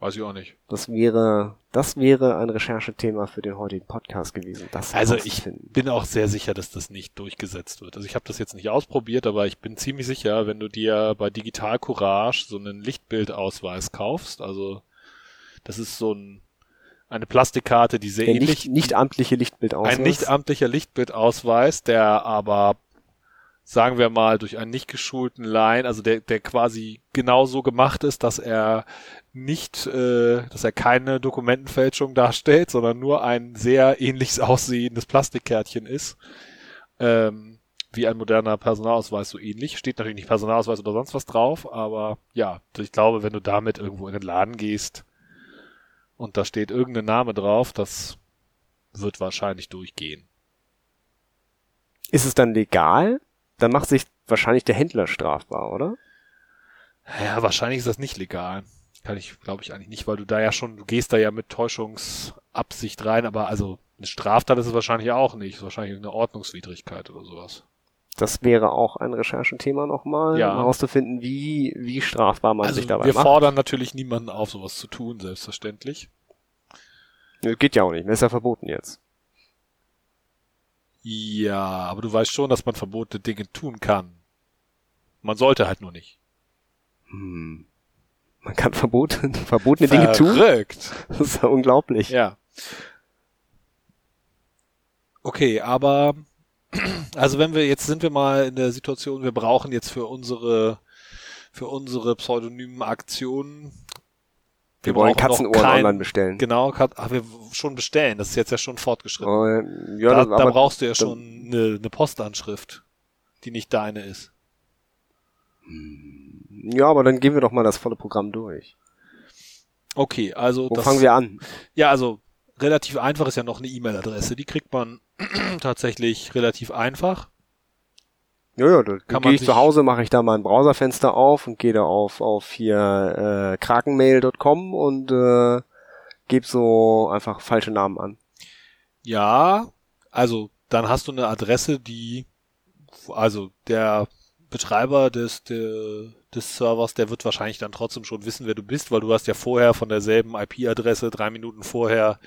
Weiß 0.00 0.14
ich 0.14 0.22
auch 0.22 0.32
nicht. 0.32 0.54
Das 0.68 0.88
wäre, 0.88 1.56
das 1.72 1.96
wäre 1.96 2.38
ein 2.38 2.50
Recherchethema 2.50 3.26
für 3.26 3.42
den 3.42 3.58
heutigen 3.58 3.84
Podcast 3.84 4.32
gewesen. 4.32 4.68
Das 4.70 4.94
Also 4.94 5.16
ich 5.16 5.42
bin 5.44 5.88
auch 5.88 6.04
sehr 6.04 6.28
sicher, 6.28 6.54
dass 6.54 6.70
das 6.70 6.88
nicht 6.88 7.18
durchgesetzt 7.18 7.80
wird. 7.80 7.96
Also 7.96 8.06
ich 8.06 8.14
habe 8.14 8.24
das 8.24 8.38
jetzt 8.38 8.54
nicht 8.54 8.68
ausprobiert, 8.68 9.26
aber 9.26 9.46
ich 9.46 9.58
bin 9.58 9.76
ziemlich 9.76 10.06
sicher, 10.06 10.46
wenn 10.46 10.60
du 10.60 10.68
dir 10.68 11.16
bei 11.18 11.30
Digital 11.30 11.80
Courage 11.80 12.44
so 12.46 12.58
einen 12.58 12.80
Lichtbildausweis 12.80 13.90
kaufst, 13.90 14.40
also 14.40 14.82
das 15.64 15.80
ist 15.80 15.98
so 15.98 16.14
ein, 16.14 16.42
eine 17.08 17.26
Plastikkarte, 17.26 17.98
die 17.98 18.10
sehr 18.10 18.26
der 18.26 18.34
ähnlich 18.34 18.66
nicht, 18.66 18.72
nicht 18.72 18.94
amtliche 18.94 19.36
Lichtbildausweis. 19.36 19.96
ein 19.96 20.02
nicht 20.02 20.28
amtlicher 20.28 20.68
Lichtbildausweis, 20.68 21.82
der 21.82 22.24
aber 22.24 22.76
sagen 23.64 23.98
wir 23.98 24.08
mal 24.08 24.38
durch 24.38 24.58
einen 24.58 24.70
nicht 24.70 24.88
geschulten 24.88 25.44
Laien, 25.44 25.86
also 25.86 26.02
der 26.02 26.20
der 26.20 26.40
quasi 26.40 27.00
genauso 27.12 27.62
gemacht 27.62 28.04
ist, 28.04 28.22
dass 28.24 28.38
er 28.38 28.84
nicht, 29.32 29.86
äh, 29.86 30.42
dass 30.48 30.64
er 30.64 30.72
keine 30.72 31.20
Dokumentenfälschung 31.20 32.14
darstellt, 32.14 32.70
sondern 32.70 32.98
nur 32.98 33.22
ein 33.22 33.54
sehr 33.54 34.00
ähnliches 34.00 34.40
aussehendes 34.40 35.06
Plastikkärtchen 35.06 35.86
ist. 35.86 36.16
Ähm, 36.98 37.58
wie 37.90 38.06
ein 38.06 38.18
moderner 38.18 38.58
Personalausweis 38.58 39.30
so 39.30 39.38
ähnlich. 39.38 39.78
Steht 39.78 39.98
natürlich 39.98 40.16
nicht 40.16 40.28
Personalausweis 40.28 40.80
oder 40.80 40.92
sonst 40.92 41.14
was 41.14 41.24
drauf, 41.24 41.72
aber 41.72 42.18
ja, 42.34 42.60
ich 42.76 42.92
glaube, 42.92 43.22
wenn 43.22 43.32
du 43.32 43.40
damit 43.40 43.78
irgendwo 43.78 44.08
in 44.08 44.12
den 44.12 44.22
Laden 44.22 44.58
gehst 44.58 45.04
und 46.18 46.36
da 46.36 46.44
steht 46.44 46.70
irgendein 46.70 47.06
Name 47.06 47.32
drauf, 47.32 47.72
das 47.72 48.18
wird 48.92 49.20
wahrscheinlich 49.20 49.70
durchgehen. 49.70 50.28
Ist 52.10 52.26
es 52.26 52.34
dann 52.34 52.52
legal? 52.52 53.20
Dann 53.56 53.70
macht 53.70 53.88
sich 53.88 54.04
wahrscheinlich 54.26 54.64
der 54.64 54.74
Händler 54.74 55.06
strafbar, 55.06 55.72
oder? 55.72 55.96
Ja, 57.24 57.42
wahrscheinlich 57.42 57.78
ist 57.78 57.86
das 57.86 57.98
nicht 57.98 58.18
legal. 58.18 58.64
Kann 59.04 59.16
ich, 59.16 59.38
glaube 59.40 59.62
ich, 59.62 59.72
eigentlich 59.72 59.88
nicht, 59.88 60.06
weil 60.06 60.16
du 60.16 60.26
da 60.26 60.40
ja 60.40 60.52
schon, 60.52 60.76
du 60.76 60.84
gehst 60.84 61.12
da 61.12 61.16
ja 61.16 61.30
mit 61.30 61.48
Täuschungsabsicht 61.48 63.04
rein, 63.04 63.24
aber 63.24 63.48
also 63.48 63.78
eine 63.96 64.06
Straftat 64.06 64.58
ist 64.58 64.66
es 64.66 64.74
wahrscheinlich 64.74 65.10
auch 65.12 65.34
nicht. 65.34 65.56
Ist 65.56 65.62
wahrscheinlich 65.62 65.96
eine 65.96 66.12
Ordnungswidrigkeit 66.12 67.10
oder 67.10 67.24
sowas. 67.24 67.64
Das 68.18 68.42
wäre 68.42 68.72
auch 68.72 68.96
ein 68.96 69.14
Recherchethema 69.14 69.86
nochmal, 69.86 70.38
Ja. 70.38 70.50
um 70.52 70.58
herauszufinden, 70.58 71.22
wie, 71.22 71.72
wie 71.78 72.00
strafbar 72.00 72.52
man 72.52 72.66
also 72.66 72.76
sich 72.80 72.86
dabei 72.88 73.04
wir 73.06 73.14
macht. 73.14 73.22
fordern 73.22 73.54
natürlich 73.54 73.94
niemanden 73.94 74.28
auf, 74.28 74.50
sowas 74.50 74.74
zu 74.76 74.88
tun, 74.88 75.20
selbstverständlich. 75.20 76.10
Geht 77.42 77.76
ja 77.76 77.84
auch 77.84 77.92
nicht, 77.92 78.06
das 78.08 78.14
ist 78.14 78.22
ja 78.22 78.28
verboten 78.28 78.66
jetzt. 78.68 79.00
Ja, 81.02 81.60
aber 81.62 82.02
du 82.02 82.12
weißt 82.12 82.32
schon, 82.32 82.50
dass 82.50 82.66
man 82.66 82.74
verbotene 82.74 83.20
Dinge 83.20 83.50
tun 83.52 83.78
kann. 83.78 84.10
Man 85.22 85.36
sollte 85.36 85.68
halt 85.68 85.80
nur 85.80 85.92
nicht. 85.92 86.18
Hm. 87.10 87.66
Man 88.40 88.56
kann 88.56 88.74
verboten, 88.74 89.32
verbotene 89.46 89.88
Dinge 89.88 90.10
tun. 90.12 90.34
Verrückt. 90.36 90.92
Das 91.08 91.20
ist 91.20 91.42
ja 91.42 91.48
unglaublich. 91.48 92.08
Ja. 92.10 92.36
Okay, 95.22 95.60
aber 95.60 96.14
also 97.16 97.38
wenn 97.38 97.54
wir 97.54 97.66
jetzt 97.66 97.86
sind 97.86 98.02
wir 98.02 98.10
mal 98.10 98.46
in 98.46 98.56
der 98.56 98.72
Situation, 98.72 99.22
wir 99.22 99.32
brauchen 99.32 99.72
jetzt 99.72 99.90
für 99.90 100.06
unsere 100.06 100.78
für 101.52 101.66
unsere 101.66 102.14
pseudonymen 102.14 102.82
Aktionen 102.82 103.72
Wir, 104.82 104.94
wollen 104.94 105.14
brauchen 105.14 105.22
noch 105.22 105.28
Katzenohren 105.28 105.60
kein- 105.62 105.78
online 105.78 105.98
bestellen. 105.98 106.38
Genau, 106.38 106.70
Kat- 106.70 106.92
ach, 106.96 107.10
wir 107.10 107.22
schon 107.52 107.74
bestellen. 107.74 108.18
Das 108.18 108.28
ist 108.30 108.36
jetzt 108.36 108.50
ja 108.52 108.58
schon 108.58 108.76
fortgeschritten. 108.78 109.32
Oh, 109.32 109.46
ja, 109.98 110.10
da, 110.10 110.24
das, 110.26 110.38
da 110.38 110.44
brauchst 110.50 110.80
du 110.80 110.86
ja 110.86 110.94
schon 110.94 111.18
eine, 111.46 111.76
eine 111.78 111.90
Postanschrift, 111.90 112.84
die 113.44 113.50
nicht 113.50 113.72
deine 113.72 114.04
ist. 114.04 114.30
ja, 116.50 116.86
aber 116.86 117.02
dann 117.04 117.20
gehen 117.20 117.34
wir 117.34 117.40
doch 117.40 117.50
mal 117.52 117.64
das 117.64 117.78
volle 117.78 117.96
Programm 117.96 118.30
durch. 118.32 118.76
Okay, 119.94 120.32
also 120.34 120.70
Wo 120.70 120.74
das, 120.74 120.84
fangen 120.84 121.00
wir 121.00 121.12
an? 121.12 121.40
Ja, 121.74 121.90
also 121.90 122.20
relativ 122.60 122.98
einfach 122.98 123.26
ist 123.26 123.36
ja 123.36 123.42
noch 123.42 123.58
eine 123.58 123.68
E-Mail-Adresse. 123.68 124.36
Die 124.36 124.44
kriegt 124.44 124.72
man 124.72 125.00
tatsächlich 125.60 126.34
relativ 126.34 126.70
einfach. 126.70 127.28
Ja, 128.56 128.68
ja, 128.68 128.82
da 128.82 128.98
Kann 129.06 129.22
gehe 129.22 129.32
ich 129.32 129.44
zu 129.44 129.54
Hause, 129.54 129.84
mache 129.84 130.02
ich 130.02 130.10
da 130.10 130.22
mein 130.22 130.42
Browserfenster 130.42 131.14
auf 131.14 131.46
und 131.46 131.60
gehe 131.60 131.72
da 131.72 131.82
auf, 131.82 132.20
auf 132.20 132.50
hier 132.50 133.52
äh, 133.54 133.56
krakenmail.com 133.56 134.74
und 134.74 135.12
äh, 135.12 135.60
gebe 136.26 136.44
so 136.44 137.08
einfach 137.08 137.40
falsche 137.40 137.70
Namen 137.70 137.98
an. 137.98 138.18
Ja, 139.04 139.72
also 140.10 140.50
dann 140.68 140.88
hast 140.88 141.06
du 141.06 141.12
eine 141.12 141.28
Adresse, 141.28 141.78
die, 141.78 142.26
also 143.08 143.50
der 143.68 144.08
Betreiber 144.50 145.10
des, 145.10 145.44
der, 145.44 146.12
des 146.34 146.56
Servers, 146.56 146.94
der 146.94 147.10
wird 147.10 147.24
wahrscheinlich 147.24 147.58
dann 147.58 147.72
trotzdem 147.72 148.04
schon 148.04 148.24
wissen, 148.24 148.46
wer 148.46 148.54
du 148.54 148.62
bist, 148.62 148.90
weil 148.90 149.00
du 149.00 149.12
hast 149.12 149.26
ja 149.26 149.34
vorher 149.34 149.72
von 149.72 149.88
derselben 149.88 150.34
IP-Adresse 150.34 151.10
drei 151.10 151.30
Minuten 151.30 151.62
vorher 151.62 152.18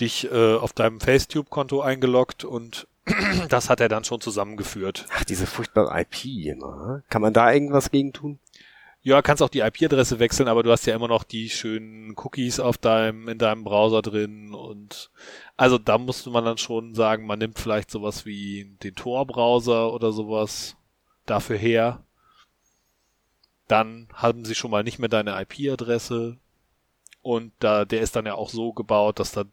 dich 0.00 0.30
äh, 0.30 0.56
auf 0.56 0.72
deinem 0.72 1.00
Facetube-Konto 1.00 1.80
eingeloggt 1.80 2.44
und 2.44 2.86
das 3.48 3.68
hat 3.68 3.80
er 3.80 3.88
dann 3.88 4.04
schon 4.04 4.20
zusammengeführt. 4.20 5.06
Ach, 5.12 5.24
diese 5.24 5.46
furchtbare 5.46 6.00
IP 6.00 6.24
immer. 6.46 6.96
hä? 6.96 7.02
Kann 7.08 7.22
man 7.22 7.32
da 7.32 7.52
irgendwas 7.52 7.90
gegen 7.90 8.12
tun? 8.12 8.38
Ja, 9.04 9.20
kannst 9.20 9.42
auch 9.42 9.48
die 9.48 9.60
IP-Adresse 9.60 10.20
wechseln, 10.20 10.48
aber 10.48 10.62
du 10.62 10.70
hast 10.70 10.86
ja 10.86 10.94
immer 10.94 11.08
noch 11.08 11.24
die 11.24 11.50
schönen 11.50 12.14
Cookies 12.16 12.60
auf 12.60 12.78
deinem, 12.78 13.28
in 13.28 13.36
deinem 13.36 13.64
Browser 13.64 14.00
drin 14.00 14.54
und 14.54 15.10
also 15.56 15.76
da 15.76 15.98
musste 15.98 16.30
man 16.30 16.44
dann 16.44 16.58
schon 16.58 16.94
sagen, 16.94 17.26
man 17.26 17.40
nimmt 17.40 17.58
vielleicht 17.58 17.90
sowas 17.90 18.26
wie 18.26 18.76
den 18.84 18.94
Tor-Browser 18.94 19.92
oder 19.92 20.12
sowas 20.12 20.76
dafür 21.26 21.56
her. 21.56 22.04
Dann 23.66 24.06
haben 24.14 24.44
sie 24.44 24.54
schon 24.54 24.70
mal 24.70 24.84
nicht 24.84 25.00
mehr 25.00 25.08
deine 25.08 25.40
IP-Adresse 25.40 26.38
und 27.22 27.52
da, 27.58 27.84
der 27.84 28.02
ist 28.02 28.14
dann 28.14 28.26
ja 28.26 28.34
auch 28.34 28.50
so 28.50 28.72
gebaut, 28.72 29.18
dass 29.18 29.32
da 29.32 29.44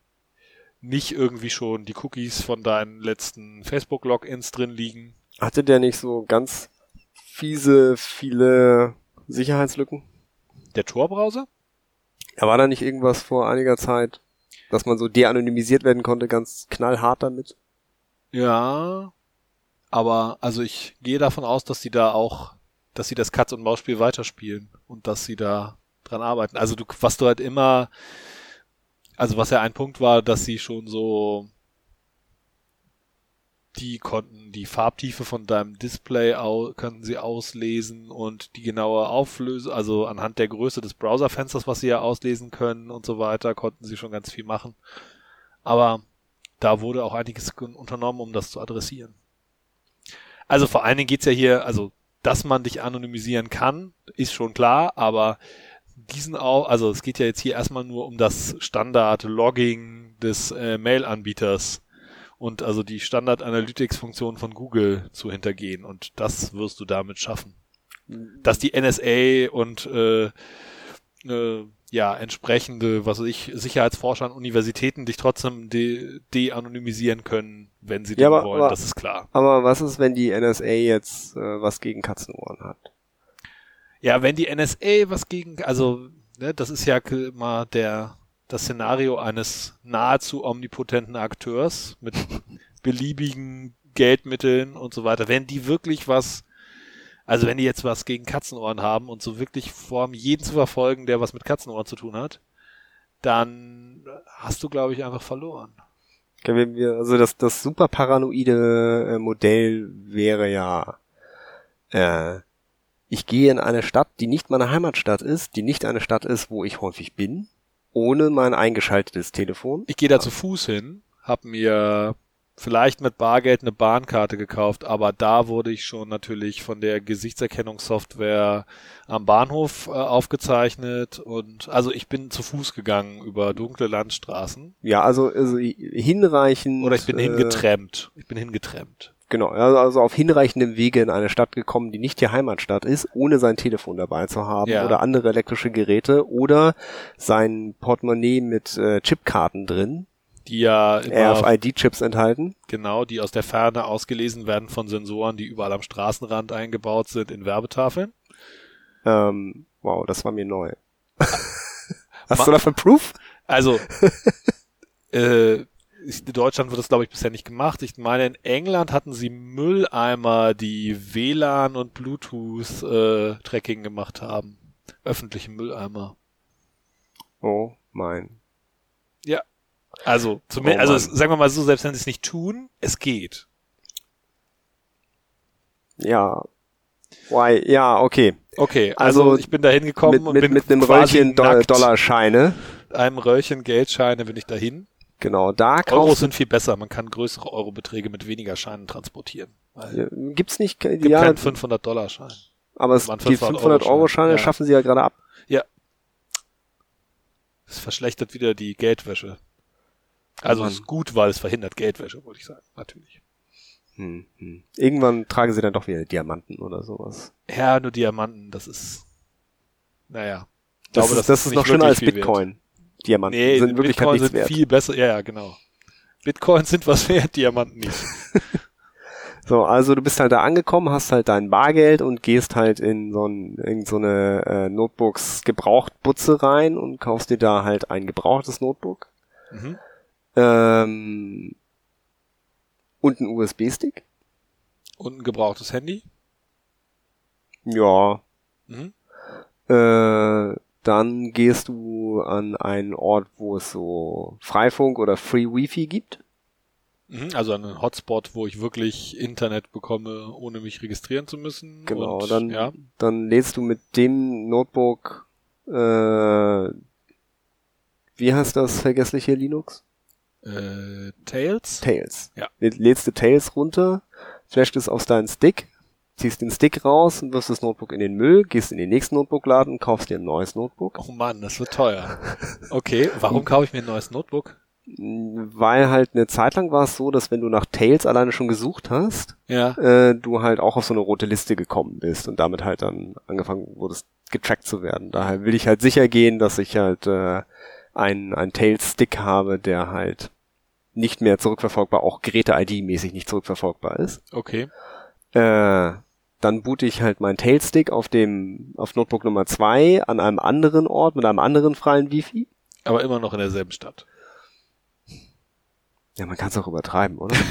nicht 0.81 1.11
irgendwie 1.11 1.49
schon 1.49 1.85
die 1.85 1.95
Cookies 1.95 2.41
von 2.41 2.63
deinen 2.63 2.99
letzten 2.99 3.63
Facebook-Logins 3.63 4.51
drin 4.51 4.71
liegen. 4.71 5.15
Hatte 5.39 5.63
der 5.63 5.79
nicht 5.79 5.97
so 5.97 6.23
ganz 6.27 6.69
fiese, 7.13 7.97
viele 7.97 8.95
Sicherheitslücken? 9.27 10.03
Der 10.75 10.85
Tor-Browser? 10.85 11.47
Da 12.37 12.47
war 12.47 12.57
da 12.57 12.67
nicht 12.67 12.81
irgendwas 12.81 13.21
vor 13.21 13.49
einiger 13.49 13.77
Zeit, 13.77 14.21
dass 14.69 14.85
man 14.85 14.97
so 14.97 15.07
de-anonymisiert 15.07 15.83
werden 15.83 16.03
konnte, 16.03 16.27
ganz 16.27 16.67
knallhart 16.69 17.23
damit? 17.23 17.57
Ja, 18.31 19.11
aber 19.89 20.37
also 20.41 20.61
ich 20.61 20.95
gehe 21.01 21.19
davon 21.19 21.43
aus, 21.43 21.63
dass 21.65 21.81
sie 21.81 21.89
da 21.89 22.11
auch, 22.11 22.55
dass 22.93 23.07
sie 23.07 23.15
das 23.15 23.31
Katz- 23.31 23.53
und 23.53 23.63
Maus-Spiel 23.63 23.99
weiterspielen 23.99 24.69
und 24.87 25.07
dass 25.07 25.25
sie 25.25 25.35
da 25.35 25.77
dran 26.03 26.21
arbeiten. 26.21 26.57
Also 26.57 26.75
du, 26.75 26.85
was 27.01 27.17
du 27.17 27.25
halt 27.25 27.39
immer, 27.39 27.89
also 29.19 29.38
was 29.38 29.49
ja 29.49 29.62
ein 29.62 29.73
Punkt 29.73 29.99
war, 29.99 30.21
dass 30.21 30.45
sie 30.45 30.58
schon 30.58 30.88
so, 30.88 31.49
die 33.75 33.97
konnten 33.99 34.51
die 34.51 34.65
Farbtiefe 34.65 35.25
von 35.25 35.45
deinem 35.45 35.77
Display 35.77 36.36
au 36.36 36.73
könnten 36.73 37.03
sie 37.03 37.17
auslesen 37.17 38.12
und 38.12 38.55
die 38.55 38.62
genaue 38.62 39.08
Auflösung, 39.08 39.73
also 39.73 40.08
anhand 40.08 40.39
der 40.39 40.47
Größe 40.47 40.82
des 40.82 40.93
Browserfensters, 40.93 41.67
was 41.67 41.82
sie 41.82 41.88
ja 41.88 41.99
auslesen 41.99 42.49
können 42.49 42.91
und 42.91 43.05
so 43.05 43.19
weiter, 43.19 43.53
konnten 43.55 43.86
sie 43.86 43.97
schon 43.97 44.12
ganz 44.12 44.32
viel 44.32 44.45
machen. 44.45 44.75
Aber 45.63 46.01
da 46.60 46.82
wurde 46.82 47.03
auch 47.03 47.13
einiges 47.13 47.55
ge- 47.55 47.73
unternommen, 47.73 48.21
um 48.21 48.34
das 48.34 48.51
zu 48.51 48.62
adressieren. 48.62 49.13
Also 50.47 50.65
vor 50.65 50.84
allen 50.84 50.97
Dingen 50.97 51.08
geht's 51.08 51.25
ja 51.25 51.32
hier, 51.32 51.65
also 51.65 51.91
dass 52.23 52.43
man 52.43 52.63
dich 52.63 52.82
anonymisieren 52.82 53.49
kann, 53.49 53.93
ist 54.15 54.34
schon 54.34 54.53
klar, 54.53 54.97
aber 54.97 55.39
diesen 56.13 56.35
auch, 56.35 56.67
also 56.67 56.89
es 56.91 57.01
geht 57.01 57.19
ja 57.19 57.25
jetzt 57.25 57.39
hier 57.41 57.53
erstmal 57.53 57.83
nur 57.83 58.05
um 58.07 58.17
das 58.17 58.55
Standard-Logging 58.59 60.15
des 60.21 60.51
äh, 60.51 60.77
Mail-Anbieters 60.77 61.81
und 62.38 62.62
also 62.63 62.83
die 62.83 62.99
Standard-Analytics-Funktion 62.99 64.38
von 64.38 64.53
Google 64.53 65.09
zu 65.12 65.31
hintergehen 65.31 65.83
und 65.85 66.19
das 66.19 66.53
wirst 66.53 66.79
du 66.79 66.85
damit 66.85 67.19
schaffen. 67.19 67.55
Dass 68.41 68.57
die 68.59 68.71
NSA 68.79 69.51
und 69.51 69.85
äh, 69.85 70.31
äh, 71.27 71.65
ja, 71.91 72.15
entsprechende, 72.15 73.05
was 73.05 73.19
weiß 73.19 73.25
ich, 73.27 73.51
Sicherheitsforscher 73.53 74.25
an 74.25 74.31
Universitäten 74.31 75.05
dich 75.05 75.17
trotzdem 75.17 75.69
de- 75.69 76.19
de-anonymisieren 76.33 77.23
können, 77.23 77.69
wenn 77.81 78.05
sie 78.05 78.15
Ja, 78.17 78.27
aber- 78.27 78.43
wollen, 78.43 78.62
aber- 78.62 78.69
das 78.69 78.83
ist 78.83 78.95
klar. 78.95 79.27
Aber 79.31 79.63
was 79.63 79.81
ist, 79.81 79.97
wenn 79.99 80.13
die 80.15 80.29
NSA 80.31 80.65
jetzt 80.65 81.35
äh, 81.35 81.62
was 81.62 81.81
gegen 81.81 82.01
Katzenohren 82.01 82.59
hat? 82.62 82.77
Ja, 84.01 84.21
wenn 84.21 84.35
die 84.35 84.53
NSA 84.53 85.09
was 85.09 85.27
gegen, 85.27 85.62
also, 85.63 86.09
ne, 86.38 86.53
das 86.53 86.69
ist 86.69 86.85
ja 86.85 86.99
mal 87.33 87.65
der, 87.65 88.15
das 88.47 88.63
Szenario 88.63 89.17
eines 89.17 89.77
nahezu 89.83 90.43
omnipotenten 90.45 91.15
Akteurs 91.15 91.97
mit 92.01 92.15
beliebigen 92.83 93.75
Geldmitteln 93.93 94.75
und 94.75 94.93
so 94.93 95.03
weiter. 95.03 95.27
Wenn 95.27 95.47
die 95.47 95.67
wirklich 95.67 96.07
was, 96.07 96.45
also 97.25 97.45
wenn 97.47 97.57
die 97.57 97.65
jetzt 97.65 97.83
was 97.83 98.05
gegen 98.05 98.25
Katzenohren 98.25 98.81
haben 98.81 99.09
und 99.09 99.21
so 99.21 99.39
wirklich 99.39 99.71
vorhaben, 99.71 100.13
jeden 100.13 100.43
zu 100.43 100.53
verfolgen, 100.53 101.05
der 101.05 101.19
was 101.19 101.33
mit 101.33 101.43
Katzenohren 101.43 101.85
zu 101.85 101.95
tun 101.97 102.15
hat, 102.15 102.39
dann 103.21 104.05
hast 104.38 104.63
du, 104.63 104.69
glaube 104.69 104.93
ich, 104.93 105.03
einfach 105.03 105.21
verloren. 105.21 105.73
Also 106.45 107.17
das, 107.17 107.35
das 107.35 107.62
super 107.62 107.89
paranoide 107.89 109.15
äh, 109.15 109.19
Modell 109.19 109.91
wäre 109.93 110.49
ja, 110.49 110.97
äh, 111.89 112.39
ich 113.09 113.25
gehe 113.25 113.51
in 113.51 113.59
eine 113.59 113.81
Stadt, 113.81 114.07
die 114.19 114.27
nicht 114.27 114.49
meine 114.49 114.69
Heimatstadt 114.71 115.21
ist, 115.21 115.55
die 115.55 115.63
nicht 115.63 115.83
eine 115.85 115.99
Stadt 115.99 116.25
ist, 116.25 116.49
wo 116.49 116.63
ich 116.63 116.79
häufig 116.81 117.15
bin, 117.15 117.47
ohne 117.91 118.29
mein 118.29 118.53
eingeschaltetes 118.53 119.31
Telefon. 119.31 119.83
Ich 119.87 119.97
gehe 119.97 120.09
da 120.09 120.19
zu 120.19 120.29
Fuß 120.29 120.67
hin, 120.67 121.01
hab 121.23 121.43
mir 121.43 122.15
vielleicht 122.55 123.01
mit 123.01 123.17
Bargeld 123.17 123.61
eine 123.61 123.71
Bahnkarte 123.71 124.37
gekauft, 124.37 124.83
aber 124.83 125.13
da 125.13 125.47
wurde 125.47 125.71
ich 125.71 125.85
schon 125.85 126.09
natürlich 126.09 126.61
von 126.61 126.81
der 126.81 126.99
Gesichtserkennungssoftware 127.01 128.65
am 129.07 129.25
Bahnhof 129.25 129.87
äh, 129.87 129.91
aufgezeichnet 129.91 131.19
und 131.19 131.69
also 131.69 131.91
ich 131.91 132.07
bin 132.07 132.31
zu 132.31 132.43
Fuß 132.43 132.73
gegangen 132.73 133.21
über 133.23 133.53
dunkle 133.53 133.87
Landstraßen 133.87 134.75
Ja, 134.81 135.01
also, 135.01 135.31
also 135.31 135.57
hinreichend. 135.57 136.85
oder 136.85 136.95
ich 136.95 137.05
bin 137.05 137.17
äh, 137.17 137.23
hingetrennt. 137.23 138.11
Ich 138.15 138.27
bin 138.27 138.37
hingetrennt. 138.37 139.13
Genau, 139.31 139.49
also 139.49 139.77
also 139.77 140.01
auf 140.01 140.13
hinreichendem 140.15 140.75
Wege 140.75 141.01
in 141.01 141.11
eine 141.11 141.29
Stadt 141.29 141.51
gekommen, 141.51 141.91
die 141.91 141.99
nicht 141.99 142.19
die 142.19 142.29
Heimatstadt 142.29 142.83
ist, 142.83 143.07
ohne 143.13 143.37
sein 143.37 143.57
Telefon 143.57 143.95
dabei 143.97 144.25
zu 144.25 144.47
haben 144.47 144.71
Ja. 144.71 144.85
oder 144.85 145.01
andere 145.01 145.29
elektrische 145.29 145.69
Geräte 145.69 146.27
oder 146.27 146.73
sein 147.15 147.75
Portemonnaie 147.79 148.41
mit 148.41 148.75
äh, 148.77 149.01
Chipkarten 149.01 149.67
drin, 149.67 150.07
Die 150.47 150.59
ja 150.61 150.97
immer 150.97 151.33
RFID-Chips 151.43 152.01
enthalten. 152.01 152.55
genau, 152.67 153.05
die 153.05 153.21
aus 153.21 153.29
der 153.29 153.43
Ferne 153.43 153.85
ausgelesen 153.85 154.47
werden 154.47 154.67
von 154.67 154.87
Sensoren, 154.87 155.37
die 155.37 155.45
überall 155.45 155.73
am 155.73 155.83
Straßenrand 155.83 156.51
eingebaut 156.51 157.08
sind 157.10 157.29
in 157.29 157.45
Werbetafeln. 157.45 158.13
Ähm, 159.06 159.65
wow, 159.83 160.08
das 160.08 160.25
war 160.25 160.31
mir 160.31 160.45
neu. 160.45 160.71
Hast 161.19 162.39
Ma- 162.39 162.45
du 162.45 162.51
dafür 162.51 162.73
Proof? 162.73 163.13
Also, 163.45 163.79
äh, 165.12 165.65
ist- 166.10 166.27
in 166.27 166.33
Deutschland 166.33 166.69
wird 166.71 166.79
das, 166.79 166.89
glaube 166.89 167.03
ich, 167.05 167.10
bisher 167.10 167.29
nicht 167.29 167.45
gemacht. 167.45 167.81
Ich 167.83 167.97
meine, 167.97 168.25
in 168.25 168.35
England 168.43 168.91
hatten 168.91 169.13
sie 169.13 169.29
Mülleimer, 169.29 170.53
die 170.53 171.13
WLAN 171.13 171.75
und 171.77 171.93
Bluetooth-Tracking 171.93 173.83
gemacht 173.83 174.21
haben. 174.21 174.57
Öffentliche 175.05 175.51
Mülleimer. 175.51 176.15
Oh 177.41 177.71
mein. 177.93 178.31
Also, 180.05 180.41
zumindest, 180.47 180.87
Oh 180.89 180.93
also 180.93 181.15
sagen 181.15 181.31
wir 181.31 181.35
mal 181.35 181.49
so, 181.49 181.62
selbst 181.63 181.83
wenn 181.83 181.93
sie 181.93 181.99
es 181.99 182.05
nicht 182.05 182.21
tun, 182.23 182.69
es 182.79 182.99
geht. 182.99 183.47
Ja. 185.97 186.43
Why? 187.29 187.69
Ja, 187.69 187.99
okay. 187.99 188.35
Okay, 188.55 188.93
also, 188.95 189.23
Also, 189.31 189.37
ich 189.39 189.49
bin 189.49 189.62
da 189.62 189.69
hingekommen 189.69 190.25
und 190.27 190.33
mit, 190.33 190.41
bin 190.41 190.53
mit 190.53 190.71
einem 190.71 190.83
Röllchen 190.83 191.35
Do 191.35 191.62
Dollarscheine. 191.62 192.53
einem 192.93 193.17
Röllchen 193.17 193.63
Geldscheine 193.63 194.23
bin 194.25 194.37
ich 194.37 194.45
dahin. 194.45 194.87
Genau, 195.19 195.51
da 195.51 195.81
Euros 195.91 196.19
sind 196.19 196.33
viel 196.33 196.45
besser, 196.45 196.77
man 196.77 196.87
kann 196.89 197.09
größere 197.09 197.51
Eurobeträge 197.51 198.09
mit 198.09 198.25
weniger 198.25 198.55
Scheinen 198.55 198.87
transportieren. 198.87 199.53
Ja, 199.75 200.07
Gibt's 200.11 200.59
nicht, 200.59 200.83
es 200.85 200.91
gibt 200.99 201.09
ja, 201.09 201.21
keinen 201.21 201.37
500-Dollar-Schein. 201.37 202.31
aber 202.75 202.95
es, 202.95 203.05
die 203.05 203.35
500 203.37 203.83
500-Euro-Scheine 203.83 204.31
Ja. 204.31 204.37
schaffen 204.37 204.65
sie 204.65 204.73
ja 204.73 204.81
gerade 204.81 205.03
ab. 205.03 205.13
Es 207.69 207.79
verschlechtert 207.79 208.33
wieder 208.33 208.55
die 208.55 208.75
Geldwäsche. 208.75 209.37
Also 210.41 210.65
es 210.65 210.73
ist 210.73 210.87
gut, 210.87 211.15
weil 211.15 211.29
es 211.29 211.37
verhindert 211.37 211.75
Geldwäsche, 211.75 212.25
würde 212.25 212.39
ich 212.39 212.45
sagen, 212.45 212.65
natürlich. 212.75 213.21
Hm, 213.95 214.25
hm. 214.37 214.63
Irgendwann 214.77 215.27
tragen 215.27 215.53
sie 215.53 215.61
dann 215.61 215.73
doch 215.73 215.85
wieder 215.85 216.05
Diamanten 216.05 216.57
oder 216.59 216.83
sowas. 216.83 217.33
Ja, 217.49 217.79
nur 217.79 217.91
Diamanten, 217.91 218.49
das 218.49 218.67
ist, 218.67 219.05
naja. 220.07 220.47
Ich 220.85 220.93
glaube, 220.93 221.09
das, 221.09 221.19
ist, 221.19 221.29
das 221.29 221.39
ist 221.41 221.45
nicht 221.51 221.55
noch 221.57 221.65
schöner 221.65 221.85
als 221.85 221.99
viel 221.99 222.15
wert. 222.15 222.25
Diamanten 223.06 223.39
Nee, 223.39 223.60
sind 223.60 223.69
in 223.69 223.77
Wirklichkeit 223.77 224.06
Bitcoin 224.08 224.19
sind 224.21 224.33
wert. 224.33 224.47
viel 224.47 224.65
besser. 224.65 224.95
Ja, 224.95 225.06
ja, 225.08 225.21
genau. 225.21 225.56
Bitcoins 226.23 226.69
sind 226.69 226.85
was 226.87 227.08
wert, 227.10 227.35
Diamanten 227.35 227.79
nicht. 227.79 227.93
So, 229.47 229.65
also 229.65 229.95
du 229.95 230.02
bist 230.04 230.19
halt 230.19 230.31
da 230.31 230.43
angekommen, 230.43 230.89
hast 230.91 231.12
halt 231.12 231.27
dein 231.27 231.50
Bargeld 231.50 232.04
und 232.04 232.21
gehst 232.21 232.56
halt 232.56 232.79
in 232.79 233.12
so, 233.12 233.25
ein, 233.25 233.56
in 233.56 233.83
so 233.83 233.95
eine 233.95 234.43
äh, 234.45 234.69
Notebooks 234.69 235.41
Gebrauchtbutze 235.43 236.43
rein 236.43 236.77
und 236.77 237.00
kaufst 237.00 237.31
dir 237.31 237.39
da 237.39 237.63
halt 237.63 237.89
ein 237.89 238.06
gebrauchtes 238.06 238.62
Notebook 238.62 239.08
Mhm. 239.50 239.79
ähm, 240.35 241.56
und 243.02 243.19
einen 243.19 243.29
USB-Stick. 243.35 244.04
Und 244.97 245.17
ein 245.17 245.23
gebrauchtes 245.23 245.73
Handy. 245.73 246.04
Ja. 247.65 248.21
Mhm. 248.67 248.93
Äh, 249.67 250.54
dann 250.84 251.32
gehst 251.34 251.67
du 251.67 252.21
an 252.21 252.56
einen 252.56 252.94
Ort, 252.94 253.27
wo 253.38 253.58
es 253.58 253.71
so 253.71 254.38
Freifunk 254.42 254.98
oder 255.00 255.17
Free 255.17 255.46
Wifi 255.46 255.88
gibt. 255.88 256.19
Mhm. 257.08 257.30
Also 257.34 257.54
an 257.54 257.65
einen 257.65 257.82
Hotspot, 257.82 258.36
wo 258.36 258.46
ich 258.48 258.62
wirklich 258.62 259.17
Internet 259.19 259.71
bekomme, 259.71 260.32
ohne 260.34 260.60
mich 260.60 260.82
registrieren 260.82 261.27
zu 261.27 261.38
müssen. 261.38 261.86
Genau, 261.86 262.19
Und, 262.19 262.30
dann, 262.32 262.50
ja. 262.50 262.71
dann 262.98 263.30
lädst 263.30 263.58
du 263.58 263.62
mit 263.62 263.80
dem 263.98 264.48
Notebook, 264.50 265.27
äh, 265.67 265.71
wie 268.15 268.34
heißt 268.34 268.56
das 268.56 268.82
vergessliche 268.82 269.34
Linux? 269.34 269.84
Äh, 270.44 271.12
Tails. 271.25 271.82
Tails. 271.82 272.32
Ja. 272.36 272.48
Lä- 272.62 272.77
Lädst 272.77 273.08
du 273.08 273.12
Tails 273.12 273.56
runter, 273.56 274.02
flashst 274.48 274.75
es 274.75 274.88
auf 274.88 275.06
deinen 275.06 275.27
Stick, 275.27 275.67
ziehst 276.19 276.41
den 276.41 276.51
Stick 276.51 276.85
raus 276.85 277.23
und 277.23 277.33
wirfst 277.33 277.49
das 277.49 277.61
Notebook 277.61 277.91
in 277.93 277.99
den 277.99 278.13
Müll, 278.15 278.43
gehst 278.43 278.71
in 278.71 278.77
den 278.77 278.89
nächsten 278.89 279.15
Notebookladen 279.15 279.73
und 279.73 279.79
kaufst 279.79 280.09
dir 280.09 280.17
ein 280.19 280.23
neues 280.23 280.55
Notebook. 280.55 280.99
Oh 281.07 281.11
Mann, 281.11 281.41
das 281.41 281.59
wird 281.59 281.71
teuer. 281.71 282.17
Okay, 282.69 283.09
warum 283.19 283.43
kaufe 283.45 283.63
ich 283.65 283.73
mir 283.73 283.79
ein 283.79 283.85
neues 283.85 284.11
Notebook? 284.11 284.57
Weil 284.97 285.89
halt 285.89 286.11
eine 286.13 286.25
Zeit 286.27 286.55
lang 286.55 286.71
war 286.71 286.83
es 286.83 286.97
so, 286.97 287.11
dass 287.11 287.29
wenn 287.31 287.41
du 287.41 287.49
nach 287.49 287.65
Tails 287.65 288.05
alleine 288.05 288.31
schon 288.31 288.47
gesucht 288.47 288.89
hast, 288.89 289.37
Ja. 289.47 289.71
äh, 289.77 290.15
du 290.15 290.41
halt 290.41 290.59
auch 290.59 290.77
auf 290.77 290.85
so 290.85 290.93
eine 290.93 291.01
rote 291.01 291.25
Liste 291.27 291.55
gekommen 291.55 291.99
bist 291.99 292.27
und 292.27 292.39
damit 292.39 292.63
halt 292.63 292.81
dann 292.81 293.13
angefangen 293.27 293.67
wurdest, 293.75 294.07
getrackt 294.31 294.65
zu 294.65 294.81
werden. 294.81 295.11
Daher 295.11 295.43
will 295.43 295.53
ich 295.55 295.67
halt 295.67 295.81
sicher 295.81 296.07
gehen, 296.07 296.39
dass 296.39 296.57
ich 296.57 296.75
halt 296.77 297.05
äh, 297.07 297.41
einen, 297.93 298.33
einen 298.33 298.51
Tails-Stick 298.53 299.19
habe, 299.19 299.59
der 299.59 299.91
halt 299.91 300.31
nicht 300.93 301.21
mehr 301.21 301.37
zurückverfolgbar, 301.37 302.03
auch 302.03 302.21
Geräte-ID-mäßig 302.21 303.13
nicht 303.13 303.29
zurückverfolgbar 303.29 303.99
ist. 303.99 304.23
Okay. 304.33 304.69
Äh, 305.33 305.91
dann 306.42 306.62
boote 306.63 306.85
ich 306.85 307.02
halt 307.02 307.19
meinen 307.19 307.37
Tailstick 307.37 307.92
auf 307.92 308.08
dem, 308.08 308.73
auf 308.77 308.96
Notebook 308.96 309.23
Nummer 309.25 309.46
zwei 309.46 310.02
an 310.04 310.19
einem 310.19 310.40
anderen 310.40 310.87
Ort 310.87 311.15
mit 311.15 311.25
einem 311.25 311.40
anderen 311.40 311.75
freien 311.75 312.12
Wifi. 312.12 312.48
Aber 312.85 313.04
immer 313.04 313.19
noch 313.19 313.33
in 313.33 313.40
derselben 313.40 313.71
Stadt. 313.71 314.06
Ja, 316.15 316.25
man 316.25 316.35
kann 316.37 316.50
es 316.50 316.58
auch 316.58 316.67
übertreiben, 316.67 317.17
oder? 317.17 317.35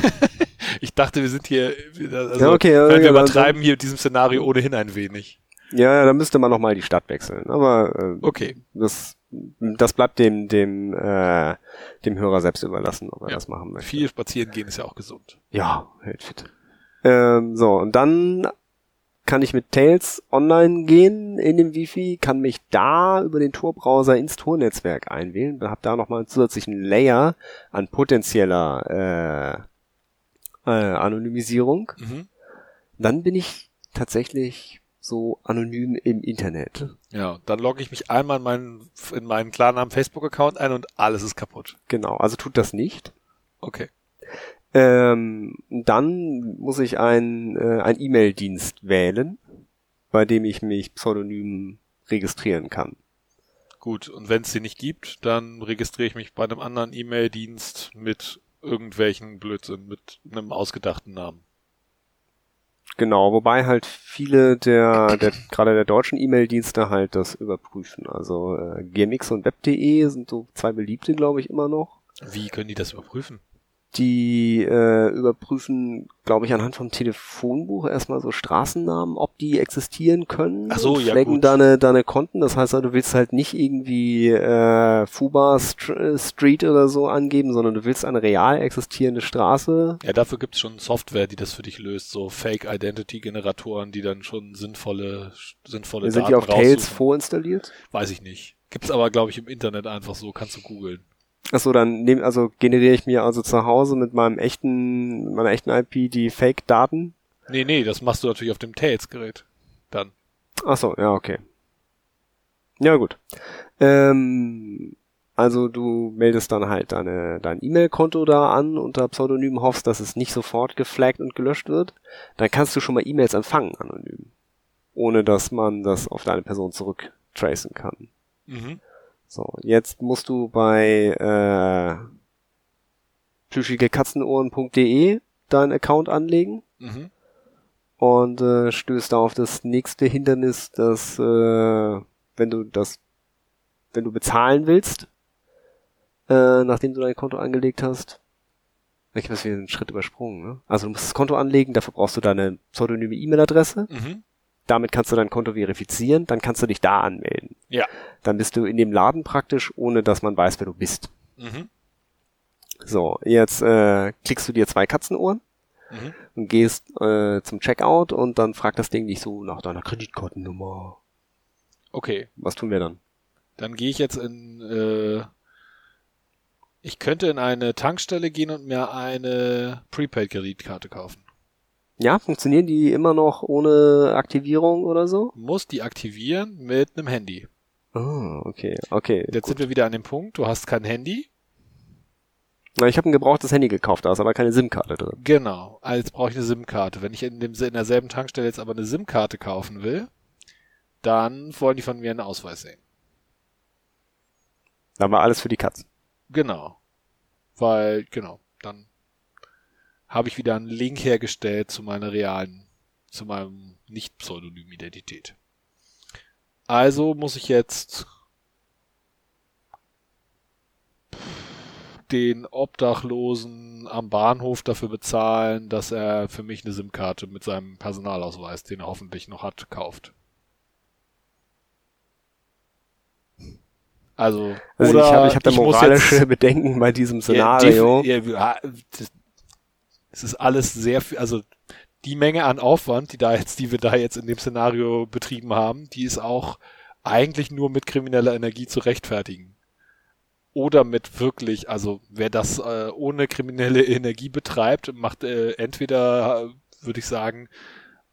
Ich 0.80 0.93
dachte, 0.95 1.22
wir 1.22 1.28
sind 1.30 1.47
hier, 1.47 1.74
also, 2.12 2.39
Ja, 2.45 2.53
okay, 2.53 2.72
ja, 2.72 2.89
wir 2.89 3.09
übertreiben 3.11 3.61
hier 3.62 3.72
in 3.72 3.78
diesem 3.78 3.97
Szenario 3.97 4.45
ohnehin 4.45 4.74
ein 4.74 4.95
wenig. 4.95 5.41
ja, 5.72 6.05
da 6.05 6.12
müsste 6.12 6.39
man 6.39 6.51
noch 6.51 6.59
mal 6.59 6.74
die 6.74 6.82
Stadt 6.82 7.05
wechseln. 7.09 7.49
Aber 7.51 7.95
äh, 7.99 8.18
Okay. 8.24 8.57
das, 8.74 9.16
das 9.30 9.93
bleibt 9.95 10.18
dem, 10.18 10.47
dem, 10.47 10.93
äh, 10.95 11.57
dem 12.05 12.18
Hörer 12.18 12.41
selbst 12.43 12.62
überlassen, 12.62 13.09
ob 13.11 13.22
er 13.22 13.28
Ja. 13.30 13.34
das 13.36 13.49
machen 13.49 13.72
möchte. 13.72 13.89
Viel 13.89 14.09
spazieren 14.09 14.51
gehen 14.53 14.68
ist 14.68 14.76
ja 14.76 14.84
auch 14.84 14.95
gesund. 14.95 15.39
Ja, 15.51 15.89
hält 16.03 16.22
fit. 16.22 16.45
Ähm, 17.03 17.57
so, 17.57 17.76
und 17.78 17.93
dann 17.97 18.47
kann 19.29 19.43
ich 19.43 19.53
mit 19.53 19.72
Tails 19.72 20.22
online 20.33 20.85
gehen 20.85 21.39
in 21.39 21.59
dem 21.59 21.74
Wifi, 21.74 22.16
kann 22.18 22.41
mich 22.41 22.62
da 22.70 23.22
über 23.22 23.39
den 23.39 23.53
Tor-Browser 23.53 24.16
ins 24.16 24.37
Tor-Netzwerk 24.37 25.11
einwählen, 25.11 25.61
habe 25.61 25.83
da 25.83 25.97
nochmal 25.97 26.20
einen 26.20 26.29
zusätzlichen 26.29 26.83
Layer 26.83 27.37
an 27.70 27.89
potenzieller 27.89 29.66
äh, 30.64 30.70
äh, 30.70 30.95
Anonymisierung. 30.95 31.93
Mhm. 31.99 32.29
Dann 32.97 33.22
bin 33.22 33.35
ich 33.35 33.68
tatsächlich 33.93 34.81
so 34.99 35.39
anonym 35.45 35.95
im 35.95 36.22
Internet. 36.22 36.89
Ja, 37.11 37.39
dann 37.45 37.59
logge 37.59 37.83
ich 37.83 37.91
mich 37.91 38.11
einmal 38.11 38.39
in 38.39 38.43
meinen, 38.43 38.91
in 39.14 39.26
meinen 39.26 39.51
Klarnamen 39.51 39.91
Facebook-Account 39.91 40.57
ein 40.57 40.72
und 40.72 40.87
alles 40.99 41.22
ist 41.22 41.35
kaputt. 41.35 41.76
Genau, 41.89 42.16
also 42.16 42.37
tut 42.37 42.57
das 42.57 42.72
nicht. 42.72 43.12
Okay. 43.61 43.91
Ähm, 44.74 45.56
dann 45.70 46.56
muss 46.58 46.78
ich 46.78 46.98
einen 46.98 47.56
äh, 47.56 47.80
ein 47.82 48.00
E-Mail-Dienst 48.00 48.86
wählen, 48.86 49.38
bei 50.10 50.24
dem 50.24 50.44
ich 50.44 50.62
mich 50.62 50.94
pseudonym 50.94 51.78
registrieren 52.08 52.68
kann. 52.68 52.96
Gut, 53.80 54.08
und 54.08 54.28
wenn 54.28 54.42
es 54.42 54.52
sie 54.52 54.60
nicht 54.60 54.78
gibt, 54.78 55.24
dann 55.24 55.62
registriere 55.62 56.08
ich 56.08 56.14
mich 56.14 56.34
bei 56.34 56.44
einem 56.44 56.60
anderen 56.60 56.92
E-Mail-Dienst 56.92 57.92
mit 57.94 58.40
irgendwelchen 58.60 59.38
Blödsinn, 59.38 59.86
mit 59.86 60.20
einem 60.30 60.52
ausgedachten 60.52 61.14
Namen. 61.14 61.40
Genau, 62.96 63.32
wobei 63.32 63.64
halt 63.64 63.86
viele 63.86 64.56
der, 64.56 65.16
der 65.16 65.32
gerade 65.50 65.74
der 65.74 65.84
deutschen 65.84 66.18
E-Mail-Dienste 66.18 66.90
halt 66.90 67.14
das 67.14 67.36
überprüfen. 67.36 68.08
Also 68.08 68.56
äh, 68.56 68.82
GMX 68.82 69.30
und 69.30 69.44
Web.de 69.44 70.08
sind 70.08 70.28
so 70.28 70.48
zwei 70.54 70.72
beliebte, 70.72 71.14
glaube 71.14 71.40
ich, 71.40 71.48
immer 71.48 71.68
noch. 71.68 72.00
Wie 72.20 72.48
können 72.48 72.66
die 72.66 72.74
das 72.74 72.92
überprüfen? 72.92 73.38
Die 73.97 74.62
äh, 74.64 75.09
überprüfen, 75.09 76.09
glaube 76.26 76.45
ich, 76.45 76.53
anhand 76.53 76.76
vom 76.76 76.91
Telefonbuch 76.91 77.89
erstmal 77.89 78.20
so 78.20 78.30
Straßennamen, 78.30 79.16
ob 79.16 79.39
die 79.39 79.59
existieren 79.59 80.28
können. 80.28 80.68
Ach 80.70 80.78
so, 80.78 80.97
und 80.97 81.07
ja, 81.07 81.12
flaggen 81.12 81.41
deine, 81.41 81.78
deine 81.78 82.05
Konten. 82.05 82.41
Das 82.41 82.55
heißt, 82.55 82.74
also, 82.74 82.89
du 82.89 82.93
willst 82.93 83.14
halt 83.14 83.32
nicht 83.32 83.55
irgendwie 83.55 84.28
äh, 84.28 85.07
Fuba 85.07 85.59
St 85.59 85.89
äh, 85.89 86.18
Street 86.18 86.64
oder 86.64 86.89
so 86.89 87.09
angeben, 87.09 87.55
sondern 87.55 87.72
du 87.72 87.84
willst 87.84 88.05
eine 88.05 88.22
real 88.22 88.61
existierende 88.61 89.22
Straße. 89.22 89.99
Ja, 90.03 90.12
dafür 90.12 90.39
gibt's 90.39 90.61
schon 90.61 90.78
Software, 90.78 91.26
die 91.26 91.36
das 91.36 91.55
für 91.55 91.62
dich 91.62 91.78
löst, 91.78 92.11
so 92.11 92.28
Fake-Identity-Generatoren, 92.28 93.91
die 93.91 94.03
dann 94.03 94.22
schon 94.22 94.55
sinnvolle, 94.55 95.32
sinnvolle 95.66 96.11
Sind 96.11 96.22
Daten 96.22 96.32
die 96.32 96.34
auf 96.36 96.47
Tails 96.47 96.82
raussuchen. 96.82 96.97
vorinstalliert? 96.97 97.72
Weiß 97.91 98.11
ich 98.11 98.20
nicht. 98.20 98.57
Gibt's 98.70 98.91
aber, 98.91 99.11
glaube 99.11 99.30
ich, 99.30 99.39
im 99.39 99.49
Internet 99.49 99.86
einfach 99.86 100.14
so, 100.14 100.30
kannst 100.32 100.57
du 100.57 100.61
googeln. 100.61 101.01
Achso, 101.51 101.72
dann 101.72 102.03
nehm, 102.03 102.22
also 102.22 102.53
generiere 102.59 102.95
ich 102.95 103.07
mir 103.07 103.22
also 103.22 103.43
zu 103.43 103.64
Hause 103.64 103.97
mit 103.97 104.12
meinem 104.12 104.39
echten, 104.39 105.24
mit 105.24 105.34
meiner 105.34 105.51
echten 105.51 105.70
IP 105.70 106.11
die 106.11 106.30
Fake-Daten. 106.30 107.14
Nee, 107.49 107.64
nee, 107.64 107.84
das 107.84 108.03
machst 108.03 108.22
du 108.22 108.28
natürlich 108.28 108.51
auf 108.51 108.59
dem 108.59 108.74
Tails-Gerät. 108.74 109.45
Dann. 109.91 110.12
Achso, 110.64 110.95
ja, 110.99 111.12
okay. 111.12 111.39
Ja, 112.80 112.97
gut. 112.97 113.16
Ähm, 113.80 114.97
also 115.39 115.68
du 115.68 116.12
meldest 116.16 116.53
dann 116.53 116.68
halt 116.68 116.93
deine, 116.93 117.39
dein 117.41 117.62
E-Mail-Konto 117.62 118.24
da 118.24 118.53
an 118.53 118.76
unter 118.76 119.09
Pseudonym, 119.09 119.61
hoffst, 119.62 119.86
dass 119.86 120.01
es 120.01 120.16
nicht 120.16 120.32
sofort 120.32 120.76
geflaggt 120.76 121.20
und 121.20 121.34
gelöscht 121.34 121.68
wird. 121.68 121.95
Dann 122.36 122.51
kannst 122.51 122.74
du 122.76 122.80
schon 122.80 122.95
mal 122.95 123.07
E-Mails 123.07 123.34
empfangen 123.34 123.74
anonym. 123.76 124.32
Ohne 124.95 125.24
dass 125.24 125.53
man 125.53 125.82
das 125.82 126.09
auf 126.09 126.24
deine 126.24 126.43
Person 126.43 126.72
zurücktracen 126.72 127.72
kann. 127.72 128.09
Mhm. 128.47 128.80
So, 129.29 129.55
jetzt 129.62 130.01
musst 130.01 130.29
du 130.31 130.49
bei 130.49 131.09
äh, 131.18 131.97
plüschigekatzenohren.de 133.51 135.20
deinen 135.49 135.72
Account 135.72 136.09
anlegen 136.09 136.62
Mhm. 136.79 137.11
und 137.99 138.41
äh, 138.41 138.70
stößt 138.70 139.12
da 139.12 139.16
auf 139.18 139.35
das 139.35 139.64
nächste 139.64 140.07
Hindernis, 140.07 140.70
dass 140.70 141.18
äh, 141.18 141.22
wenn 141.22 142.51
du 142.51 142.64
das, 142.64 143.01
wenn 143.93 144.05
du 144.05 144.12
bezahlen 144.12 144.66
willst, 144.66 145.09
äh, 146.29 146.62
nachdem 146.64 146.95
du 146.95 147.01
dein 147.01 147.14
Konto 147.14 147.37
angelegt 147.39 147.83
hast, 147.83 148.20
ich 149.14 149.24
habe 149.24 149.35
jetzt 149.35 149.45
wieder 149.45 149.55
einen 149.57 149.68
Schritt 149.68 149.91
übersprungen. 149.91 150.43
Ne? 150.47 150.61
Also 150.68 150.87
du 150.87 150.91
musst 150.93 151.05
das 151.05 151.14
Konto 151.14 151.35
anlegen, 151.37 151.72
dafür 151.72 151.93
brauchst 151.95 152.16
du 152.16 152.20
deine 152.20 152.59
pseudonyme 152.72 153.14
E-Mail-Adresse. 153.16 153.89
Mhm. 153.91 154.22
Damit 154.68 154.92
kannst 154.92 155.10
du 155.10 155.16
dein 155.16 155.30
Konto 155.30 155.54
verifizieren, 155.54 156.26
dann 156.26 156.40
kannst 156.40 156.62
du 156.62 156.66
dich 156.66 156.80
da 156.80 157.00
anmelden. 157.00 157.56
Ja. 157.68 157.86
Dann 158.22 158.38
bist 158.38 158.56
du 158.56 158.64
in 158.64 158.76
dem 158.76 158.92
Laden 158.92 159.24
praktisch, 159.24 159.72
ohne 159.76 160.02
dass 160.04 160.22
man 160.22 160.36
weiß, 160.36 160.60
wer 160.60 160.66
du 160.66 160.74
bist. 160.74 161.10
Mhm. 161.36 161.68
So, 162.84 163.18
jetzt 163.24 163.60
äh, 163.62 164.12
klickst 164.24 164.48
du 164.48 164.52
dir 164.52 164.66
zwei 164.68 164.86
Katzenohren 164.86 165.40
Mhm. 165.90 166.12
und 166.36 166.48
gehst 166.48 166.90
äh, 167.00 167.40
zum 167.42 167.60
Checkout 167.60 168.12
und 168.12 168.38
dann 168.38 168.52
fragt 168.52 168.78
das 168.78 168.90
Ding 168.90 169.06
dich 169.06 169.20
so 169.20 169.42
nach 169.42 169.62
deiner 169.62 169.80
Kreditkartennummer. 169.80 170.98
Okay. 171.92 172.28
Was 172.36 172.54
tun 172.56 172.70
wir 172.70 172.78
dann? 172.78 172.98
Dann 173.56 173.74
gehe 173.74 173.88
ich 173.88 173.96
jetzt 173.96 174.16
in, 174.18 174.60
äh, 174.60 175.24
ich 176.82 176.98
könnte 176.98 177.28
in 177.28 177.38
eine 177.38 177.74
Tankstelle 177.74 178.30
gehen 178.30 178.50
und 178.50 178.66
mir 178.66 178.92
eine 178.92 179.82
Prepaid-Kreditkarte 179.90 180.90
kaufen. 180.90 181.22
Ja, 181.99 182.18
funktionieren 182.18 182.66
die 182.66 182.92
immer 182.92 183.12
noch 183.12 183.42
ohne 183.42 184.14
Aktivierung 184.14 184.84
oder 184.84 185.09
so? 185.09 185.32
Muss 185.34 185.66
die 185.66 185.82
aktivieren 185.82 186.57
mit 186.59 186.96
einem 186.96 187.09
Handy. 187.09 187.49
Ah, 187.92 188.40
okay, 188.44 188.76
okay. 188.90 189.26
Jetzt 189.32 189.49
sind 189.49 189.59
wir 189.59 189.68
wieder 189.68 189.86
an 189.86 189.92
dem 189.92 190.05
Punkt, 190.05 190.38
du 190.38 190.46
hast 190.46 190.66
kein 190.66 190.84
Handy. 190.84 191.28
Na, 192.78 192.86
ich 192.86 192.96
habe 192.96 193.09
ein 193.09 193.12
gebrauchtes 193.12 193.51
Handy 193.51 193.66
gekauft, 193.66 194.05
da 194.05 194.12
ist 194.12 194.20
aber 194.20 194.34
keine 194.34 194.53
SIM-Karte 194.53 194.94
drin. 194.94 195.20
Genau. 195.24 195.78
Also 195.82 195.99
jetzt 195.99 196.12
brauche 196.12 196.30
ich 196.30 196.36
eine 196.36 196.44
SIM-Karte. 196.44 197.03
Wenn 197.03 197.12
ich 197.12 197.24
in, 197.24 197.40
dem, 197.40 197.53
in 197.55 197.72
derselben 197.72 198.09
Tankstelle 198.09 198.46
jetzt 198.46 198.61
aber 198.61 198.72
eine 198.72 198.84
SIM-Karte 198.84 199.36
kaufen 199.36 199.82
will, 199.82 200.07
dann 201.03 201.53
wollen 201.59 201.76
die 201.76 201.82
von 201.82 201.99
mir 201.99 202.12
einen 202.12 202.20
Ausweis 202.20 202.62
sehen. 202.62 202.78
Dann 204.99 205.11
war 205.11 205.22
alles 205.22 205.40
für 205.40 205.49
die 205.49 205.57
Katze. 205.57 205.84
Genau. 206.30 206.78
Weil, 207.57 208.05
genau, 208.05 208.38
dann 208.62 208.86
habe 210.09 210.28
ich 210.28 210.38
wieder 210.38 210.56
einen 210.56 210.68
Link 210.68 211.04
hergestellt 211.04 211.70
zu 211.70 211.82
meiner 211.82 212.12
realen, 212.12 212.66
zu 213.11 213.26
meinem 213.26 213.76
nicht 213.86 214.18
pseudonymen 214.18 214.72
Identität. 214.72 215.36
Also 216.66 217.14
muss 217.14 217.36
ich 217.36 217.48
jetzt 217.48 218.06
den 222.11 222.46
Obdachlosen 222.46 223.86
am 223.88 224.09
Bahnhof 224.09 224.62
dafür 224.62 224.88
bezahlen, 224.88 225.68
dass 225.68 225.92
er 225.92 226.28
für 226.28 226.42
mich 226.42 226.64
eine 226.64 226.72
SIM-Karte 226.72 227.26
mit 227.26 227.44
seinem 227.44 227.76
Personalausweis, 227.76 228.62
den 228.62 228.80
er 228.80 228.86
hoffentlich 228.86 229.28
noch 229.28 229.42
hat, 229.42 229.68
kauft. 229.70 230.14
Also, 234.16 234.56
also 234.76 234.98
ich 234.98 235.04
habe 235.04 235.28
ich 235.28 235.36
hab 235.36 235.42
da 235.44 235.50
moralische 235.52 236.16
jetzt, 236.16 236.28
Bedenken 236.28 236.80
bei 236.80 236.90
diesem 236.90 237.22
Szenario. 237.22 238.02
Ja, 238.02 238.18
ja, 238.18 238.56
es 240.18 240.24
ist 240.24 240.34
alles 240.34 240.74
sehr 240.74 241.00
viel, 241.00 241.18
also 241.18 241.42
die 242.04 242.16
Menge 242.16 242.44
an 242.44 242.58
Aufwand, 242.58 243.12
die 243.12 243.18
da 243.18 243.34
jetzt, 243.34 243.58
die 243.60 243.70
wir 243.70 243.78
da 243.78 243.94
jetzt 243.94 244.16
in 244.16 244.26
dem 244.26 244.38
Szenario 244.38 245.06
betrieben 245.06 245.54
haben, 245.54 245.88
die 245.90 246.04
ist 246.04 246.18
auch 246.18 246.58
eigentlich 247.04 247.50
nur 247.50 247.70
mit 247.70 247.86
krimineller 247.86 248.34
Energie 248.34 248.66
zu 248.66 248.80
rechtfertigen 248.80 249.56
oder 250.54 250.82
mit 250.82 251.20
wirklich, 251.20 251.68
also 251.68 252.00
wer 252.08 252.30
das 252.30 252.58
äh, 252.58 252.90
ohne 252.92 253.28
kriminelle 253.28 253.84
Energie 253.86 254.28
betreibt, 254.28 254.92
macht 254.92 255.22
äh, 255.22 255.52
entweder, 255.52 256.52
würde 256.80 256.98
ich 256.98 257.06
sagen, 257.06 257.48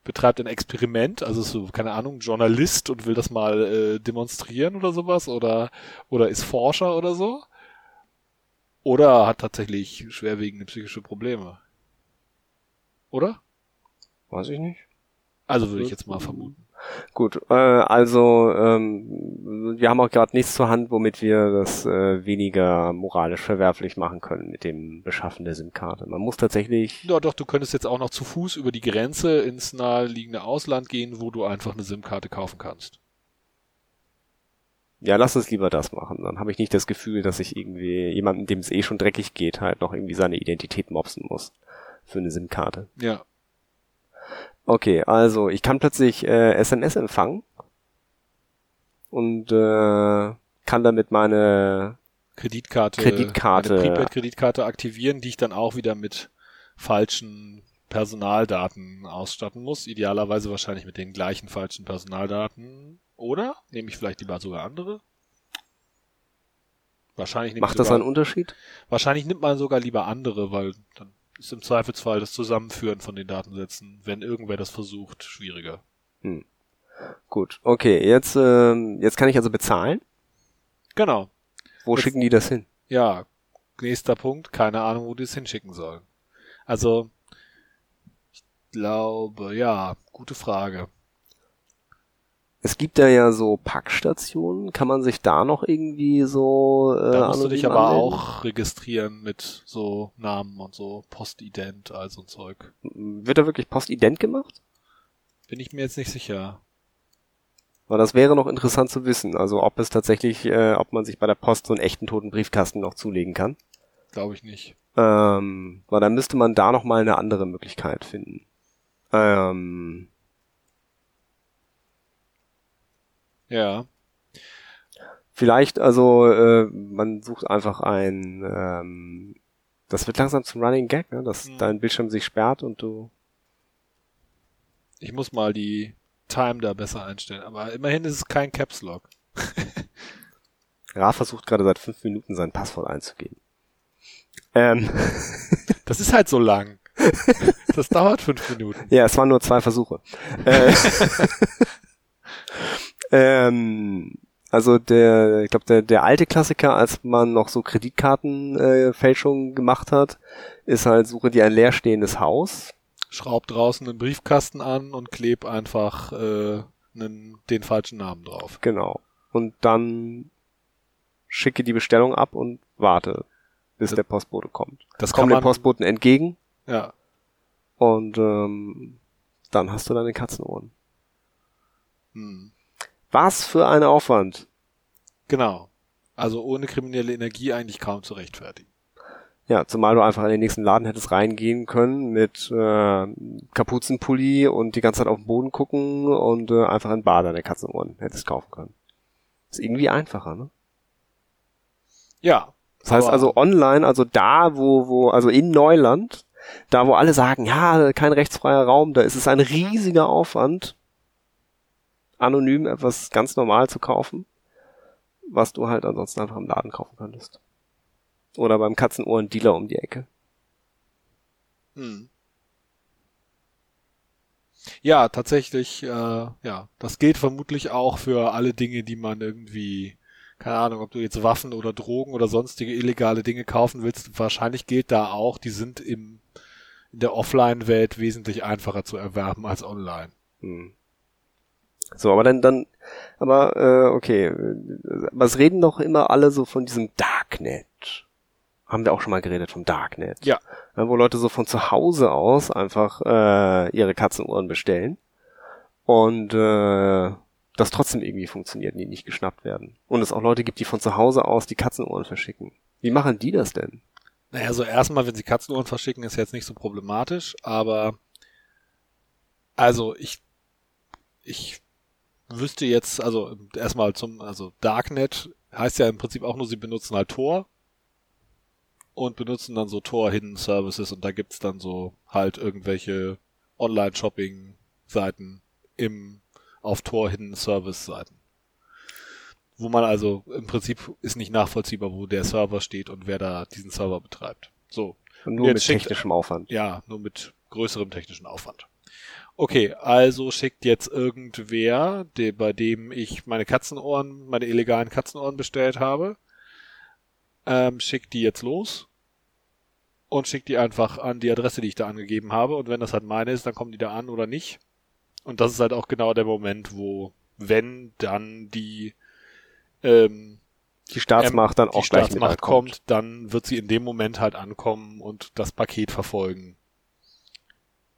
betreibt 0.03 0.39
ein 0.39 0.45
Experiment, 0.45 1.23
also 1.23 1.41
so, 1.41 1.65
keine 1.73 1.93
Ahnung, 1.93 2.19
Journalist 2.19 2.91
und 2.91 3.07
will 3.07 3.15
das 3.15 3.31
mal 3.31 3.95
äh, 3.95 3.99
demonstrieren 3.99 4.75
oder 4.75 4.93
sowas, 4.93 5.27
oder, 5.27 5.71
oder 6.09 6.29
ist 6.29 6.43
Forscher 6.43 6.95
oder 6.95 7.15
so. 7.15 7.43
Oder 8.83 9.25
hat 9.25 9.39
tatsächlich 9.39 10.05
schwerwiegende 10.09 10.65
psychische 10.65 11.01
Probleme. 11.01 11.57
Oder? 13.16 13.39
Weiß 14.30 14.49
ich 14.49 14.59
nicht. 14.59 14.82
Also 15.47 15.70
würde 15.70 15.84
ich 15.84 15.89
jetzt 15.89 16.05
mal 16.05 16.20
vermuten. 16.20 16.66
Gut, 17.13 17.39
äh, 17.49 17.53
also 17.53 18.51
ähm, 18.51 19.78
wir 19.78 19.89
haben 19.89 20.01
auch 20.01 20.09
gerade 20.09 20.36
nichts 20.36 20.53
zur 20.53 20.68
Hand, 20.68 20.91
womit 20.91 21.22
wir 21.22 21.49
das 21.49 21.86
äh, 21.86 22.26
weniger 22.26 22.91
moralisch 22.91 23.39
verwerflich 23.39 23.95
machen 23.95 24.20
können 24.20 24.51
mit 24.51 24.66
dem 24.66 25.01
Beschaffen 25.01 25.45
der 25.45 25.55
SIM-Karte. 25.55 26.09
Man 26.09 26.20
muss 26.20 26.36
tatsächlich. 26.36 27.05
Ja, 27.05 27.22
doch, 27.22 27.34
du 27.34 27.45
könntest 27.45 27.72
jetzt 27.72 27.88
auch 27.88 27.99
noch 27.99 28.09
zu 28.09 28.26
Fuß 28.26 28.57
über 28.57 28.74
die 28.74 28.82
Grenze 28.82 29.39
ins 29.39 29.72
naheliegende 29.72 30.43
Ausland 30.43 30.89
gehen, 30.89 31.22
wo 31.22 31.32
du 31.32 31.45
einfach 31.45 31.72
eine 31.72 31.84
SIM-Karte 31.84 32.28
kaufen 32.28 32.57
kannst. 32.57 32.99
Ja, 34.99 35.16
lass 35.16 35.38
uns 35.38 35.49
lieber 35.49 35.70
das 35.70 35.93
machen. 35.93 36.22
Dann 36.22 36.38
habe 36.38 36.51
ich 36.51 36.57
nicht 36.57 36.74
das 36.74 36.86
Gefühl, 36.86 37.22
dass 37.22 37.39
ich 37.39 37.55
irgendwie 37.55 38.09
jemandem, 38.09 38.45
dem 38.45 38.59
es 38.59 38.72
eh 38.72 38.84
schon 38.84 38.97
dreckig 38.97 39.34
geht, 39.34 39.61
halt 39.61 39.80
noch 39.80 39.93
irgendwie 39.93 40.16
seine 40.16 40.36
Identität 40.36 40.91
mopsen 40.91 41.24
muss 41.30 41.53
für 42.05 42.19
eine 42.19 42.31
SIM-Karte. 42.31 42.87
Ja. 42.95 43.25
Okay, 44.65 45.03
also 45.03 45.49
ich 45.49 45.61
kann 45.61 45.79
plötzlich 45.79 46.25
äh, 46.25 46.53
SMS 46.53 46.95
empfangen 46.95 47.43
und 49.09 49.51
äh, 49.51 50.33
kann 50.65 50.83
damit 50.83 51.11
meine 51.11 51.97
Kreditkarte, 52.35 53.01
Kreditkarte, 53.01 53.77
Prepaid-Kreditkarte 53.77 54.65
aktivieren, 54.65 55.21
die 55.21 55.29
ich 55.29 55.37
dann 55.37 55.53
auch 55.53 55.75
wieder 55.75 55.95
mit 55.95 56.29
falschen 56.75 57.63
Personaldaten 57.89 59.05
ausstatten 59.05 59.61
muss. 59.61 59.87
Idealerweise 59.87 60.49
wahrscheinlich 60.49 60.85
mit 60.85 60.97
den 60.97 61.13
gleichen 61.13 61.47
falschen 61.47 61.85
Personaldaten. 61.85 62.99
Oder? 63.15 63.55
Nehme 63.71 63.89
ich 63.89 63.97
vielleicht 63.97 64.19
lieber 64.19 64.39
sogar 64.39 64.65
andere? 64.65 64.99
Wahrscheinlich 67.15 67.55
Macht 67.61 67.79
das 67.79 67.87
sogar, 67.87 68.01
einen 68.01 68.07
Unterschied? 68.07 68.55
Wahrscheinlich 68.89 69.25
nimmt 69.25 69.39
man 69.39 69.57
sogar 69.57 69.79
lieber 69.79 70.07
andere, 70.07 70.51
weil 70.51 70.73
dann 70.95 71.13
ist 71.38 71.53
im 71.53 71.61
Zweifelsfall 71.61 72.19
das 72.19 72.31
Zusammenführen 72.31 73.01
von 73.01 73.15
den 73.15 73.27
Datensätzen, 73.27 73.99
wenn 74.03 74.21
irgendwer 74.21 74.57
das 74.57 74.69
versucht, 74.69 75.23
schwieriger. 75.23 75.83
Hm. 76.21 76.45
Gut, 77.29 77.59
okay, 77.63 78.07
jetzt, 78.07 78.36
äh, 78.36 78.73
jetzt 79.01 79.17
kann 79.17 79.27
ich 79.27 79.36
also 79.36 79.49
bezahlen. 79.49 80.01
Genau. 80.95 81.29
Wo 81.83 81.95
jetzt, 81.95 82.03
schicken 82.03 82.21
die 82.21 82.29
das 82.29 82.47
hin? 82.47 82.65
Ja, 82.88 83.25
nächster 83.81 84.15
Punkt, 84.15 84.53
keine 84.53 84.81
Ahnung, 84.81 85.05
wo 85.07 85.13
die 85.13 85.23
es 85.23 85.33
hinschicken 85.33 85.73
sollen. 85.73 86.01
Also, 86.65 87.11
ich 88.31 88.43
glaube, 88.71 89.55
ja, 89.55 89.97
gute 90.11 90.36
Frage. 90.36 90.88
Es 92.66 92.80
gibt 92.80 92.97
da 92.97 93.07
ja 93.07 93.32
so 93.32 93.59
Packstationen. 93.63 94.74
Kann 94.74 94.88
man 94.88 95.03
sich 95.03 95.22
da 95.22 95.45
noch 95.45 95.61
irgendwie 95.61 96.24
so. 96.24 96.95
Äh, 96.97 97.11
da 97.11 97.28
musst 97.28 97.43
du 97.43 97.47
dich 97.47 97.63
aber 97.63 97.80
anmelden? 97.80 98.13
auch 98.13 98.43
registrieren 98.43 99.22
mit 99.22 99.61
so 99.68 100.13
Namen 100.18 100.59
und 100.59 100.74
so 100.74 101.03
Postident, 101.11 101.91
also 101.91 102.22
ein 102.22 102.28
Zeug. 102.28 102.74
Wird 102.82 103.38
da 103.38 103.45
wirklich 103.45 103.70
Postident 103.70 104.20
gemacht? 104.20 104.63
Bin 105.47 105.59
ich 105.59 105.74
mir 105.74 105.82
jetzt 105.82 105.95
nicht 105.95 106.09
sicher. 106.09 106.59
Weil 107.88 107.99
das 107.99 108.16
wäre 108.16 108.36
noch 108.36 108.47
interessant 108.47 108.89
zu 108.89 109.05
wissen. 109.05 109.38
Also 109.38 109.61
ob 109.61 109.78
es 109.78 109.91
tatsächlich, 109.91 110.43
äh, 110.47 110.74
ob 110.74 110.91
man 110.91 111.05
sich 111.05 111.20
bei 111.20 111.28
der 111.28 111.36
Post 111.36 111.68
so 111.68 111.74
einen 111.76 111.84
echten 111.84 112.07
toten 112.07 112.32
Briefkasten 112.32 112.80
noch 112.80 112.95
zulegen 112.95 113.36
kann. 113.36 113.57
Glaube 114.11 114.34
ich 114.34 114.41
nicht. 114.41 114.76
Ähm, 114.97 115.84
weil 115.88 116.01
dann 116.01 116.16
müsste 116.16 116.36
man 116.36 116.55
da 116.55 116.72
noch 116.72 116.84
mal 116.84 117.01
eine 117.01 117.20
andere 117.20 117.45
Möglichkeit 117.45 118.05
finden. 118.05 118.41
Ähm, 119.13 120.07
Ja. 123.49 123.85
Vielleicht, 125.31 125.79
also, 125.79 126.31
äh, 126.31 126.65
man 126.71 127.21
sucht 127.21 127.49
einfach 127.49 127.81
ein, 127.81 128.43
ähm, 128.43 129.35
das 129.89 130.07
wird 130.07 130.17
langsam 130.17 130.43
zum 130.43 130.63
Running 130.63 130.87
Gag, 130.87 131.11
ne? 131.11 131.23
dass 131.23 131.49
mhm. 131.49 131.57
dein 131.57 131.79
Bildschirm 131.79 132.09
sich 132.09 132.23
sperrt 132.23 132.63
und 132.63 132.81
du. 132.81 133.11
Ich 134.99 135.11
muss 135.11 135.33
mal 135.33 135.51
die 135.51 135.93
Time 136.27 136.61
da 136.61 136.73
besser 136.73 137.05
einstellen, 137.05 137.43
aber 137.43 137.73
immerhin 137.73 138.05
ist 138.05 138.15
es 138.15 138.25
kein 138.25 138.51
Caps 138.51 138.81
Lock. 138.81 139.09
Ra 140.95 141.11
versucht 141.11 141.45
gerade 141.45 141.65
seit 141.65 141.79
fünf 141.79 142.03
Minuten 142.03 142.35
sein 142.35 142.51
Passwort 142.51 142.87
einzugeben. 142.87 143.37
Ähm. 144.53 144.89
Das 145.87 145.99
ist 145.99 146.13
halt 146.13 146.27
so 146.27 146.39
lang. 146.39 146.79
Das 147.75 147.89
dauert 147.89 148.21
fünf 148.21 148.49
Minuten. 148.49 148.87
Ja, 148.89 149.05
es 149.05 149.17
waren 149.17 149.27
nur 149.27 149.41
zwei 149.41 149.59
Versuche. 149.59 149.99
äh, 150.45 150.73
ähm, 153.11 154.13
also 154.51 154.77
der, 154.77 155.41
ich 155.41 155.49
glaube, 155.49 155.65
der, 155.65 155.81
der 155.81 156.03
alte 156.03 156.25
Klassiker, 156.25 156.75
als 156.75 157.03
man 157.03 157.33
noch 157.33 157.49
so 157.49 157.61
Kreditkartenfälschungen 157.61 159.51
äh, 159.51 159.53
gemacht 159.53 159.91
hat, 159.91 160.17
ist 160.65 160.85
halt, 160.85 161.07
suche 161.07 161.29
dir 161.29 161.45
ein 161.45 161.51
leerstehendes 161.51 162.19
Haus. 162.19 162.73
Schraub 163.09 163.47
draußen 163.47 163.87
einen 163.87 163.97
Briefkasten 163.97 164.61
an 164.61 164.93
und 164.93 165.11
kleb 165.11 165.45
einfach 165.45 166.11
äh, 166.11 166.63
einen, 166.95 167.37
den 167.49 167.63
falschen 167.63 167.97
Namen 167.97 168.23
drauf. 168.23 168.59
Genau. 168.61 169.01
Und 169.31 169.53
dann 169.61 170.31
schicke 171.27 171.63
die 171.63 171.73
Bestellung 171.73 172.15
ab 172.15 172.33
und 172.33 172.59
warte, 172.77 173.25
bis 173.77 173.89
das, 173.89 173.95
der 173.97 174.03
Postbote 174.03 174.47
kommt. 174.47 174.85
Das 174.99 175.11
kommt 175.11 175.31
dem 175.31 175.41
Postboten 175.41 175.85
entgegen. 175.85 176.37
Ja. 176.65 176.93
Und 177.77 178.17
ähm, 178.17 178.99
dann 179.51 179.71
hast 179.71 179.89
du 179.89 179.93
deine 179.93 180.13
Katzenohren. 180.13 180.71
Hm. 182.13 182.51
Was 183.16 183.45
für 183.45 183.66
ein 183.66 183.82
Aufwand. 183.82 184.49
Genau. 185.30 185.70
Also 186.18 186.43
ohne 186.43 186.66
kriminelle 186.66 187.13
Energie 187.13 187.53
eigentlich 187.53 187.80
kaum 187.80 188.03
zu 188.03 188.13
rechtfertigen. 188.13 188.68
Ja, 189.47 189.66
zumal 189.66 189.95
du 189.95 190.01
einfach 190.01 190.26
in 190.26 190.32
den 190.32 190.41
nächsten 190.41 190.63
Laden 190.63 190.86
hättest 190.86 191.11
reingehen 191.11 191.66
können 191.66 192.09
mit 192.09 192.51
äh, 192.51 193.07
Kapuzenpulli 193.53 194.47
und 194.47 194.76
die 194.76 194.82
ganze 194.82 194.97
Zeit 194.97 195.07
auf 195.07 195.16
den 195.16 195.28
Boden 195.28 195.53
gucken 195.53 196.07
und 196.07 196.51
äh, 196.51 196.66
einfach 196.66 196.89
ein 196.89 197.03
Bad 197.03 197.26
an 197.26 197.36
der 197.36 197.43
Katzenohren 197.43 197.95
hättest 197.99 198.28
kaufen 198.28 198.51
können. 198.51 198.74
Ist 199.49 199.61
irgendwie 199.61 199.88
einfacher, 199.88 200.36
ne? 200.36 200.49
Ja. 202.20 202.49
Das 202.82 202.91
heißt 202.91 203.07
also 203.07 203.38
online, 203.38 203.88
also 203.88 204.03
da, 204.03 204.57
wo, 204.57 204.89
wo, 204.89 205.07
also 205.07 205.30
in 205.30 205.51
Neuland, 205.51 206.26
da 206.70 206.86
wo 206.86 206.95
alle 206.95 207.13
sagen, 207.13 207.45
ja, 207.45 207.93
kein 207.93 208.11
rechtsfreier 208.11 208.66
Raum, 208.66 208.93
da 208.93 209.03
ist 209.03 209.16
es 209.16 209.30
ein 209.30 209.39
riesiger 209.39 210.09
Aufwand, 210.09 210.76
anonym 212.18 212.66
etwas 212.68 213.09
ganz 213.09 213.36
normal 213.36 213.70
zu 213.70 213.80
kaufen, 213.80 214.26
was 215.30 215.53
du 215.53 215.68
halt 215.68 215.86
ansonsten 215.86 216.22
einfach 216.22 216.38
im 216.38 216.47
Laden 216.47 216.72
kaufen 216.72 216.95
könntest. 216.97 217.39
Oder 218.38 218.59
beim 218.59 218.76
Katzenohren-Dealer 218.76 219.55
um 219.55 219.68
die 219.68 219.78
Ecke. 219.78 220.07
Hm. 221.76 222.09
Ja, 224.82 225.09
tatsächlich, 225.09 225.84
äh, 225.84 225.88
ja, 225.88 226.70
das 226.80 226.99
gilt 226.99 227.18
vermutlich 227.18 227.70
auch 227.72 227.97
für 227.97 228.34
alle 228.34 228.53
Dinge, 228.53 228.84
die 228.84 228.95
man 228.95 229.22
irgendwie, 229.22 229.97
keine 230.39 230.57
Ahnung, 230.57 230.82
ob 230.82 230.91
du 230.91 230.99
jetzt 230.99 231.22
Waffen 231.24 231.53
oder 231.53 231.74
Drogen 231.74 232.13
oder 232.13 232.28
sonstige 232.28 232.74
illegale 232.74 233.24
Dinge 233.24 233.43
kaufen 233.43 233.84
willst, 233.84 234.18
wahrscheinlich 234.18 234.66
gilt 234.66 234.91
da 234.91 235.11
auch, 235.11 235.38
die 235.38 235.49
sind 235.49 235.80
im, 235.80 236.20
in 236.91 236.99
der 236.99 237.13
Offline-Welt 237.13 237.99
wesentlich 237.99 238.43
einfacher 238.43 238.86
zu 238.86 238.97
erwerben 238.97 239.45
als 239.45 239.63
online. 239.63 240.09
Hm. 240.39 240.74
So, 241.95 242.11
aber 242.11 242.23
dann, 242.23 242.41
dann, 242.41 242.65
aber 243.19 243.55
äh, 243.55 243.95
okay, 243.95 244.31
es 245.19 245.38
reden 245.38 245.61
doch 245.61 245.79
immer 245.79 246.09
alle 246.09 246.31
so 246.31 246.45
von 246.45 246.65
diesem 246.65 246.89
Darknet. 246.97 248.05
Haben 248.65 248.86
wir 248.86 248.93
auch 248.93 249.01
schon 249.01 249.11
mal 249.11 249.21
geredet 249.21 249.51
vom 249.51 249.63
Darknet. 249.63 250.25
Ja. 250.25 250.39
ja 250.75 250.88
wo 250.88 250.95
Leute 250.95 251.17
so 251.17 251.29
von 251.29 251.45
zu 251.45 251.71
Hause 251.71 252.11
aus 252.11 252.49
einfach 252.49 253.01
äh, 253.05 253.69
ihre 253.69 253.93
Katzenohren 253.93 254.47
bestellen 254.47 254.97
und 255.86 256.33
äh, 256.33 257.11
das 257.55 257.69
trotzdem 257.71 258.01
irgendwie 258.01 258.27
funktioniert, 258.27 258.75
die 258.77 258.86
nicht 258.86 259.05
geschnappt 259.05 259.45
werden. 259.45 259.77
Und 259.88 260.01
es 260.01 260.11
auch 260.11 260.21
Leute 260.21 260.43
gibt, 260.43 260.59
die 260.59 260.65
von 260.65 260.79
zu 260.79 260.97
Hause 260.97 261.25
aus 261.25 261.45
die 261.45 261.55
Katzenohren 261.55 262.05
verschicken. 262.05 262.51
Wie 262.81 262.91
machen 262.91 263.19
die 263.19 263.31
das 263.31 263.53
denn? 263.53 263.81
Naja, 264.31 264.51
so 264.51 264.63
erstmal, 264.63 265.07
wenn 265.07 265.15
sie 265.15 265.23
Katzenohren 265.23 265.65
verschicken, 265.65 266.03
ist 266.03 266.17
jetzt 266.17 266.33
nicht 266.33 266.45
so 266.45 266.53
problematisch, 266.53 267.36
aber 267.43 267.97
also 269.55 269.95
ich 269.95 270.21
ich 271.23 271.61
wüsste 272.30 272.65
jetzt, 272.65 273.01
also 273.01 273.36
erstmal 273.55 273.93
zum, 273.93 274.21
also 274.21 274.53
Darknet 274.61 275.30
heißt 275.51 275.80
ja 275.80 275.88
im 275.88 275.97
Prinzip 275.97 276.23
auch 276.23 276.36
nur, 276.36 276.47
sie 276.47 276.55
benutzen 276.55 276.95
halt 276.95 277.09
Tor 277.09 277.47
und 278.93 279.15
benutzen 279.15 279.55
dann 279.55 279.67
so 279.67 279.80
Tor 279.80 280.11
Hidden 280.11 280.36
Services 280.36 280.91
und 280.91 281.03
da 281.03 281.11
gibt's 281.11 281.39
dann 281.39 281.59
so 281.59 281.93
halt 282.07 282.38
irgendwelche 282.38 283.17
Online-Shopping-Seiten 283.57 285.41
im 285.78 286.21
auf 286.61 286.82
Tor 286.82 287.09
Hidden 287.09 287.36
Service 287.36 287.86
Seiten. 287.86 288.15
Wo 289.57 289.69
man 289.69 289.84
also 289.84 290.23
im 290.28 290.47
Prinzip 290.47 290.80
ist 291.01 291.15
nicht 291.15 291.32
nachvollziehbar, 291.32 291.93
wo 291.93 292.07
der 292.07 292.23
Server 292.23 292.59
steht 292.59 292.89
und 292.89 293.07
wer 293.07 293.19
da 293.19 293.45
diesen 293.45 293.69
Server 293.69 294.01
betreibt. 294.01 294.51
So. 294.67 294.97
Und 295.26 295.36
nur 295.36 295.47
mit 295.47 295.61
schickt, 295.61 295.84
technischem 295.84 296.11
Aufwand. 296.11 296.49
Ja, 296.51 296.84
nur 296.88 296.99
mit 296.99 297.34
größerem 297.51 297.89
technischen 297.89 298.26
Aufwand. 298.26 298.67
Okay, 299.38 299.73
also 299.73 300.31
schickt 300.31 300.63
jetzt 300.63 300.88
irgendwer, 300.88 302.05
der, 302.15 302.31
bei 302.31 302.53
dem 302.53 302.91
ich 302.91 303.25
meine 303.25 303.45
Katzenohren, 303.45 304.27
meine 304.27 304.45
illegalen 304.45 304.89
Katzenohren 304.89 305.36
bestellt 305.36 305.79
habe, 305.79 306.15
ähm, 307.45 307.79
schickt 307.79 308.13
die 308.13 308.21
jetzt 308.21 308.43
los 308.43 308.88
und 310.07 310.27
schickt 310.27 310.47
die 310.47 310.57
einfach 310.57 310.97
an 310.97 311.19
die 311.19 311.31
Adresse, 311.31 311.59
die 311.59 311.67
ich 311.67 311.75
da 311.75 311.88
angegeben 311.88 312.31
habe. 312.31 312.55
Und 312.55 312.69
wenn 312.69 312.79
das 312.79 312.93
halt 312.93 313.03
meine 313.03 313.31
ist, 313.31 313.45
dann 313.45 313.53
kommen 313.53 313.73
die 313.73 313.77
da 313.77 313.91
an 313.91 314.09
oder 314.09 314.25
nicht. 314.25 314.59
Und 315.23 315.41
das 315.41 315.51
ist 315.51 315.59
halt 315.59 315.73
auch 315.73 315.88
genau 315.88 316.13
der 316.13 316.25
Moment, 316.25 316.73
wo, 316.73 317.11
wenn 317.38 317.93
dann 317.97 318.49
die 318.51 318.93
ähm, 319.83 320.39
die 320.91 320.99
Staatsmacht 320.99 321.59
dann 321.59 321.69
die 321.69 321.75
auch 321.75 321.86
gleich 321.88 322.05
Staatsmacht 322.05 322.41
kommt, 322.41 322.83
dann 322.86 323.33
wird 323.33 323.45
sie 323.47 323.57
in 323.57 323.67
dem 323.67 323.83
Moment 323.83 324.19
halt 324.19 324.36
ankommen 324.36 325.01
und 325.01 325.31
das 325.36 325.51
Paket 325.51 325.91
verfolgen. 325.91 326.57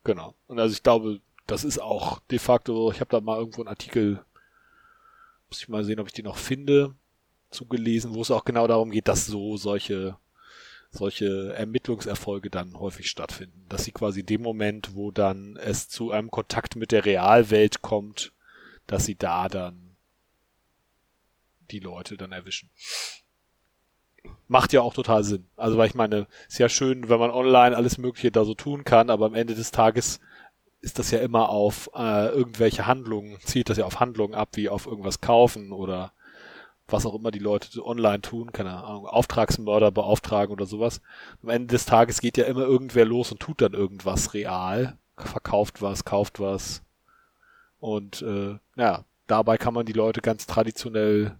Genau. 0.03 0.35
Und 0.47 0.57
also 0.57 0.73
ich 0.73 0.83
glaube, 0.83 1.19
das 1.47 1.63
ist 1.63 1.81
auch 1.81 2.19
de 2.31 2.39
facto, 2.39 2.91
ich 2.91 2.99
habe 2.99 3.09
da 3.09 3.21
mal 3.21 3.39
irgendwo 3.39 3.61
einen 3.61 3.69
Artikel, 3.69 4.23
muss 5.49 5.61
ich 5.61 5.69
mal 5.69 5.83
sehen, 5.83 5.99
ob 5.99 6.07
ich 6.07 6.13
die 6.13 6.23
noch 6.23 6.37
finde, 6.37 6.93
zugelesen, 7.49 8.13
wo 8.13 8.21
es 8.21 8.31
auch 8.31 8.45
genau 8.45 8.67
darum 8.67 8.91
geht, 8.91 9.07
dass 9.07 9.25
so 9.25 9.57
solche 9.57 10.17
solche 10.89 11.53
Ermittlungserfolge 11.53 12.49
dann 12.49 12.79
häufig 12.79 13.09
stattfinden. 13.09 13.65
Dass 13.69 13.83
sie 13.83 13.91
quasi 13.91 14.23
dem 14.23 14.41
Moment, 14.41 14.95
wo 14.95 15.11
dann 15.11 15.57
es 15.57 15.89
zu 15.89 16.11
einem 16.11 16.31
Kontakt 16.31 16.75
mit 16.75 16.91
der 16.91 17.05
Realwelt 17.05 17.81
kommt, 17.81 18.31
dass 18.87 19.05
sie 19.05 19.15
da 19.15 19.49
dann 19.49 19.95
die 21.71 21.79
Leute 21.79 22.17
dann 22.17 22.31
erwischen. 22.31 22.69
Macht 24.47 24.73
ja 24.73 24.81
auch 24.81 24.93
total 24.93 25.23
Sinn. 25.23 25.47
Also 25.57 25.77
weil 25.77 25.87
ich 25.87 25.95
meine, 25.95 26.27
ist 26.47 26.59
ja 26.59 26.69
schön, 26.69 27.09
wenn 27.09 27.19
man 27.19 27.31
online 27.31 27.75
alles 27.75 27.97
Mögliche 27.97 28.31
da 28.31 28.45
so 28.45 28.53
tun 28.53 28.83
kann, 28.83 29.09
aber 29.09 29.25
am 29.25 29.35
Ende 29.35 29.55
des 29.55 29.71
Tages 29.71 30.19
ist 30.81 30.99
das 30.99 31.11
ja 31.11 31.19
immer 31.19 31.49
auf 31.49 31.89
äh, 31.95 32.29
irgendwelche 32.29 32.85
Handlungen, 32.85 33.37
zielt 33.41 33.69
das 33.69 33.77
ja 33.77 33.85
auf 33.85 33.99
Handlungen 33.99 34.35
ab, 34.35 34.49
wie 34.53 34.69
auf 34.69 34.85
irgendwas 34.87 35.21
kaufen 35.21 35.71
oder 35.71 36.11
was 36.87 37.05
auch 37.05 37.15
immer 37.15 37.31
die 37.31 37.39
Leute 37.39 37.85
online 37.85 38.21
tun, 38.21 38.51
keine 38.53 38.83
Ahnung, 38.83 39.07
Auftragsmörder 39.07 39.91
beauftragen 39.91 40.53
oder 40.53 40.65
sowas. 40.65 41.01
Am 41.43 41.49
Ende 41.49 41.67
des 41.67 41.85
Tages 41.85 42.21
geht 42.21 42.37
ja 42.37 42.45
immer 42.45 42.61
irgendwer 42.61 43.05
los 43.05 43.31
und 43.31 43.39
tut 43.39 43.61
dann 43.61 43.73
irgendwas 43.73 44.33
real, 44.33 44.97
verkauft 45.17 45.81
was, 45.81 46.05
kauft 46.05 46.39
was. 46.39 46.83
Und 47.79 48.21
äh, 48.21 48.57
ja, 48.77 49.03
dabei 49.27 49.57
kann 49.57 49.73
man 49.73 49.85
die 49.85 49.93
Leute 49.93 50.21
ganz 50.21 50.47
traditionell 50.47 51.37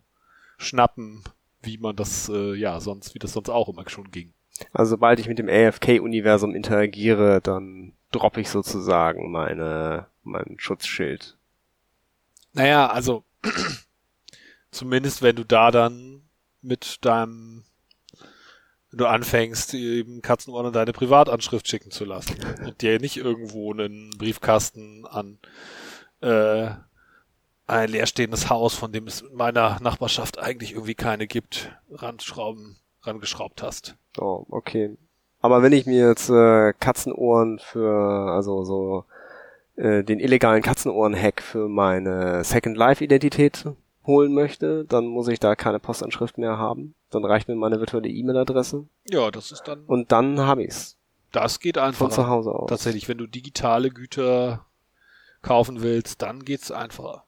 schnappen, 0.57 1.23
wie 1.61 1.77
man 1.77 1.95
das 1.95 2.29
äh, 2.29 2.53
ja 2.55 2.79
sonst, 2.79 3.15
wie 3.15 3.19
das 3.19 3.33
sonst 3.33 3.49
auch 3.49 3.69
immer 3.69 3.87
schon 3.89 4.11
ging. 4.11 4.33
Also 4.73 4.91
sobald 4.91 5.19
ich 5.19 5.27
mit 5.27 5.39
dem 5.39 5.49
AFK-Universum 5.49 6.55
interagiere, 6.55 7.41
dann 7.41 7.93
droppe 8.11 8.41
ich 8.41 8.49
sozusagen 8.49 9.31
meine, 9.31 10.07
mein 10.23 10.55
Schutzschild. 10.57 11.37
Naja, 12.53 12.87
also 12.87 13.23
zumindest 14.71 15.21
wenn 15.21 15.35
du 15.35 15.43
da 15.43 15.71
dann 15.71 16.21
mit 16.61 17.05
deinem, 17.05 17.63
wenn 18.91 18.97
du 18.97 19.05
anfängst, 19.05 19.73
eben 19.73 20.21
Katzenohren 20.21 20.73
deine 20.73 20.93
Privatanschrift 20.93 21.67
schicken 21.67 21.91
zu 21.91 22.05
lassen 22.05 22.35
und 22.65 22.81
dir 22.81 22.99
nicht 22.99 23.17
irgendwo 23.17 23.71
einen 23.71 24.09
Briefkasten 24.17 25.05
an 25.05 25.37
äh, 26.21 26.71
ein 27.67 27.89
leerstehendes 27.89 28.49
Haus, 28.49 28.73
von 28.73 28.91
dem 28.91 29.07
es 29.07 29.21
in 29.21 29.35
meiner 29.35 29.79
Nachbarschaft 29.81 30.39
eigentlich 30.39 30.71
irgendwie 30.71 30.95
keine 30.95 31.27
gibt, 31.27 31.71
ranschrauben, 31.91 32.77
rangeschraubt 33.07 33.63
hast. 33.63 33.95
Oh, 34.19 34.45
okay. 34.49 34.97
Aber 35.41 35.61
wenn 35.61 35.73
ich 35.73 35.85
mir 35.85 36.09
jetzt 36.09 36.29
äh, 36.29 36.73
Katzenohren 36.73 37.59
für, 37.59 38.31
also 38.31 38.63
so 38.63 39.05
äh, 39.75 40.03
den 40.03 40.19
illegalen 40.19 40.63
Katzenohren-Hack 40.63 41.41
für 41.41 41.67
meine 41.67 42.43
Second 42.43 42.75
Life-Identität 42.75 43.65
holen 44.05 44.33
möchte, 44.33 44.85
dann 44.85 45.05
muss 45.05 45.27
ich 45.27 45.39
da 45.39 45.55
keine 45.55 45.79
Postanschrift 45.79 46.37
mehr 46.37 46.57
haben. 46.57 46.95
Dann 47.11 47.23
reicht 47.25 47.47
mir 47.47 47.55
meine 47.55 47.79
virtuelle 47.79 48.09
E-Mail-Adresse. 48.09 48.87
Ja, 49.09 49.29
das 49.31 49.51
ist 49.51 49.63
dann. 49.67 49.83
Und 49.85 50.11
dann 50.11 50.39
habe 50.39 50.63
ich's. 50.63 50.97
Das 51.31 51.59
geht 51.59 51.77
einfach. 51.77 51.99
Von 51.99 52.11
zu 52.11 52.27
Hause 52.27 52.51
aus. 52.51 52.69
Tatsächlich, 52.69 53.07
wenn 53.07 53.17
du 53.17 53.27
digitale 53.27 53.89
Güter 53.89 54.65
kaufen 55.41 55.81
willst, 55.81 56.21
dann 56.21 56.43
geht's 56.43 56.71
einfacher. 56.71 57.23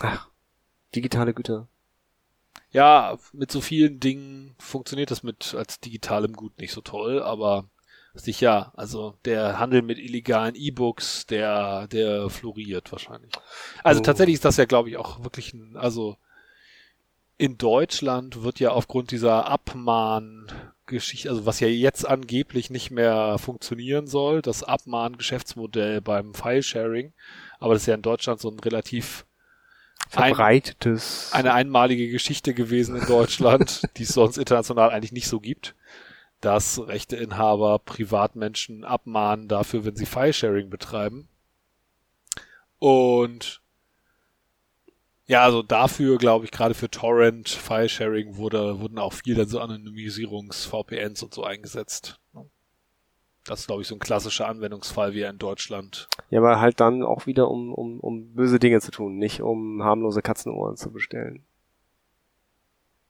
Ach, 0.00 0.28
digitale 0.94 1.34
Güter 1.34 1.68
ja, 2.72 3.18
mit 3.32 3.52
so 3.52 3.60
vielen 3.60 4.00
Dingen 4.00 4.54
funktioniert 4.58 5.10
das 5.10 5.22
mit 5.22 5.54
als 5.54 5.78
digitalem 5.80 6.32
Gut 6.32 6.58
nicht 6.58 6.72
so 6.72 6.80
toll, 6.80 7.22
aber 7.22 7.66
sicher, 8.14 8.72
also 8.76 9.14
der 9.24 9.58
Handel 9.58 9.82
mit 9.82 9.98
illegalen 9.98 10.54
E-Books, 10.54 11.26
der, 11.26 11.86
der 11.88 12.30
floriert 12.30 12.90
wahrscheinlich. 12.90 13.32
Also 13.82 14.00
oh. 14.00 14.02
tatsächlich 14.02 14.34
ist 14.34 14.44
das 14.44 14.56
ja, 14.56 14.64
glaube 14.64 14.88
ich, 14.88 14.96
auch 14.96 15.22
wirklich 15.22 15.52
ein, 15.52 15.76
also 15.76 16.16
in 17.36 17.58
Deutschland 17.58 18.42
wird 18.42 18.60
ja 18.60 18.70
aufgrund 18.70 19.10
dieser 19.10 19.48
Abmahn-Geschichte, 19.48 21.28
also 21.28 21.44
was 21.44 21.60
ja 21.60 21.68
jetzt 21.68 22.06
angeblich 22.06 22.70
nicht 22.70 22.90
mehr 22.90 23.38
funktionieren 23.38 24.06
soll, 24.06 24.40
das 24.40 24.62
Abmahn-Geschäftsmodell 24.62 26.00
beim 26.00 26.34
File-Sharing, 26.34 27.12
aber 27.58 27.74
das 27.74 27.82
ist 27.82 27.86
ja 27.86 27.94
in 27.94 28.02
Deutschland 28.02 28.40
so 28.40 28.48
ein 28.48 28.60
relativ 28.60 29.26
verbreitetes. 30.08 31.30
Ein, 31.32 31.40
eine 31.40 31.54
einmalige 31.54 32.10
Geschichte 32.10 32.54
gewesen 32.54 32.96
in 32.96 33.06
Deutschland, 33.06 33.82
die 33.96 34.02
es 34.04 34.10
sonst 34.10 34.38
international 34.38 34.90
eigentlich 34.90 35.12
nicht 35.12 35.28
so 35.28 35.40
gibt, 35.40 35.74
dass 36.40 36.86
Rechteinhaber 36.86 37.78
Privatmenschen 37.78 38.84
abmahnen 38.84 39.48
dafür, 39.48 39.84
wenn 39.84 39.96
sie 39.96 40.06
File-Sharing 40.06 40.70
betreiben. 40.70 41.28
Und 42.78 43.62
ja, 45.26 45.44
also 45.44 45.62
dafür, 45.62 46.18
glaube 46.18 46.44
ich, 46.44 46.50
gerade 46.50 46.74
für 46.74 46.90
Torrent, 46.90 47.48
File-Sharing 47.48 48.36
wurde, 48.36 48.80
wurden 48.80 48.98
auch 48.98 49.12
viel 49.12 49.34
dann 49.34 49.48
so 49.48 49.60
Anonymisierungs-VPNs 49.60 51.22
und 51.22 51.32
so 51.32 51.44
eingesetzt. 51.44 52.20
Das 53.44 53.60
ist, 53.60 53.66
glaube 53.66 53.82
ich, 53.82 53.88
so 53.88 53.96
ein 53.96 54.00
klassischer 54.00 54.46
Anwendungsfall 54.48 55.14
wie 55.14 55.22
in 55.22 55.38
Deutschland. 55.38 56.08
Ja, 56.30 56.38
aber 56.38 56.60
halt 56.60 56.78
dann 56.78 57.02
auch 57.02 57.26
wieder, 57.26 57.50
um, 57.50 57.74
um, 57.74 57.98
um 57.98 58.34
böse 58.34 58.60
Dinge 58.60 58.80
zu 58.80 58.92
tun, 58.92 59.16
nicht 59.16 59.42
um 59.42 59.82
harmlose 59.82 60.22
Katzenohren 60.22 60.76
zu 60.76 60.92
bestellen. 60.92 61.42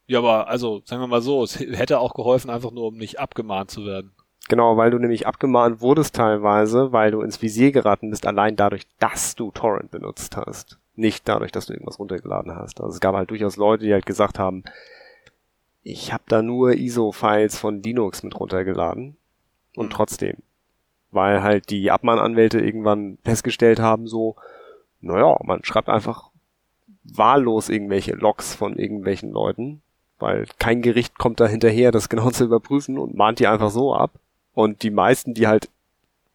Ja, 0.07 0.19
aber 0.19 0.49
also, 0.49 0.83
sagen 0.85 1.03
wir 1.03 1.07
mal 1.07 1.23
so, 1.23 1.43
es 1.43 1.59
hätte 1.61 1.99
auch 1.99 2.15
geholfen, 2.15 2.51
einfach 2.51 2.71
nur, 2.71 2.89
um 2.89 2.97
nicht 2.97 3.21
abgemahnt 3.21 3.71
zu 3.71 3.85
werden. 3.85 4.13
Genau, 4.49 4.77
weil 4.77 4.91
du 4.91 4.99
nämlich 4.99 5.27
abgemahnt 5.27 5.81
wurdest 5.81 6.17
teilweise, 6.17 6.93
weil 6.93 7.11
du 7.11 7.21
ins 7.21 7.41
Visier 7.41 7.71
geraten 7.71 8.11
bist, 8.11 8.27
allein 8.27 8.57
dadurch, 8.57 8.87
dass 8.99 9.35
du 9.37 9.51
Torrent 9.51 9.91
benutzt 9.91 10.37
hast. 10.37 10.79
Nicht 10.95 11.29
dadurch, 11.29 11.53
dass 11.53 11.67
du 11.67 11.73
irgendwas 11.73 11.99
runtergeladen 11.99 12.55
hast. 12.55 12.81
Also 12.81 12.93
es 12.93 13.01
gab 13.01 13.15
halt 13.15 13.31
durchaus 13.31 13.57
Leute, 13.57 13.85
die 13.85 13.93
halt 13.93 14.05
gesagt 14.05 14.39
haben, 14.39 14.65
ich 15.83 16.13
habe 16.13 16.25
da 16.29 16.43
nur 16.43 16.75
ISO-Files 16.75 17.59
von 17.59 17.83
Linux 17.83 18.23
mit 18.23 18.39
runtergeladen 18.39 19.17
und 19.77 19.87
mhm. 19.87 19.91
trotzdem. 19.91 20.37
Weil 21.11 21.43
halt 21.43 21.71
die 21.71 21.91
Abmahnanwälte 21.91 22.61
irgendwann 22.61 23.19
festgestellt 23.25 23.81
haben, 23.81 24.07
so, 24.07 24.37
naja, 25.01 25.37
man 25.45 25.65
schreibt 25.65 25.89
einfach 25.89 26.31
wahllos 27.05 27.69
irgendwelche 27.69 28.13
Logs 28.13 28.55
von 28.55 28.77
irgendwelchen 28.77 29.33
Leuten, 29.33 29.83
weil 30.19 30.47
kein 30.59 30.83
Gericht 30.83 31.19
kommt 31.19 31.41
da 31.41 31.47
hinterher, 31.47 31.93
das 31.93 32.09
genau 32.09 32.31
zu 32.31 32.45
überprüfen 32.45 32.99
und 32.99 33.15
mahnt 33.15 33.41
die 33.41 33.47
einfach 33.47 33.71
so 33.71 33.95
ab. 33.95 34.13
Und 34.55 34.83
die 34.83 34.91
meisten, 34.91 35.35
die 35.35 35.47
halt 35.47 35.69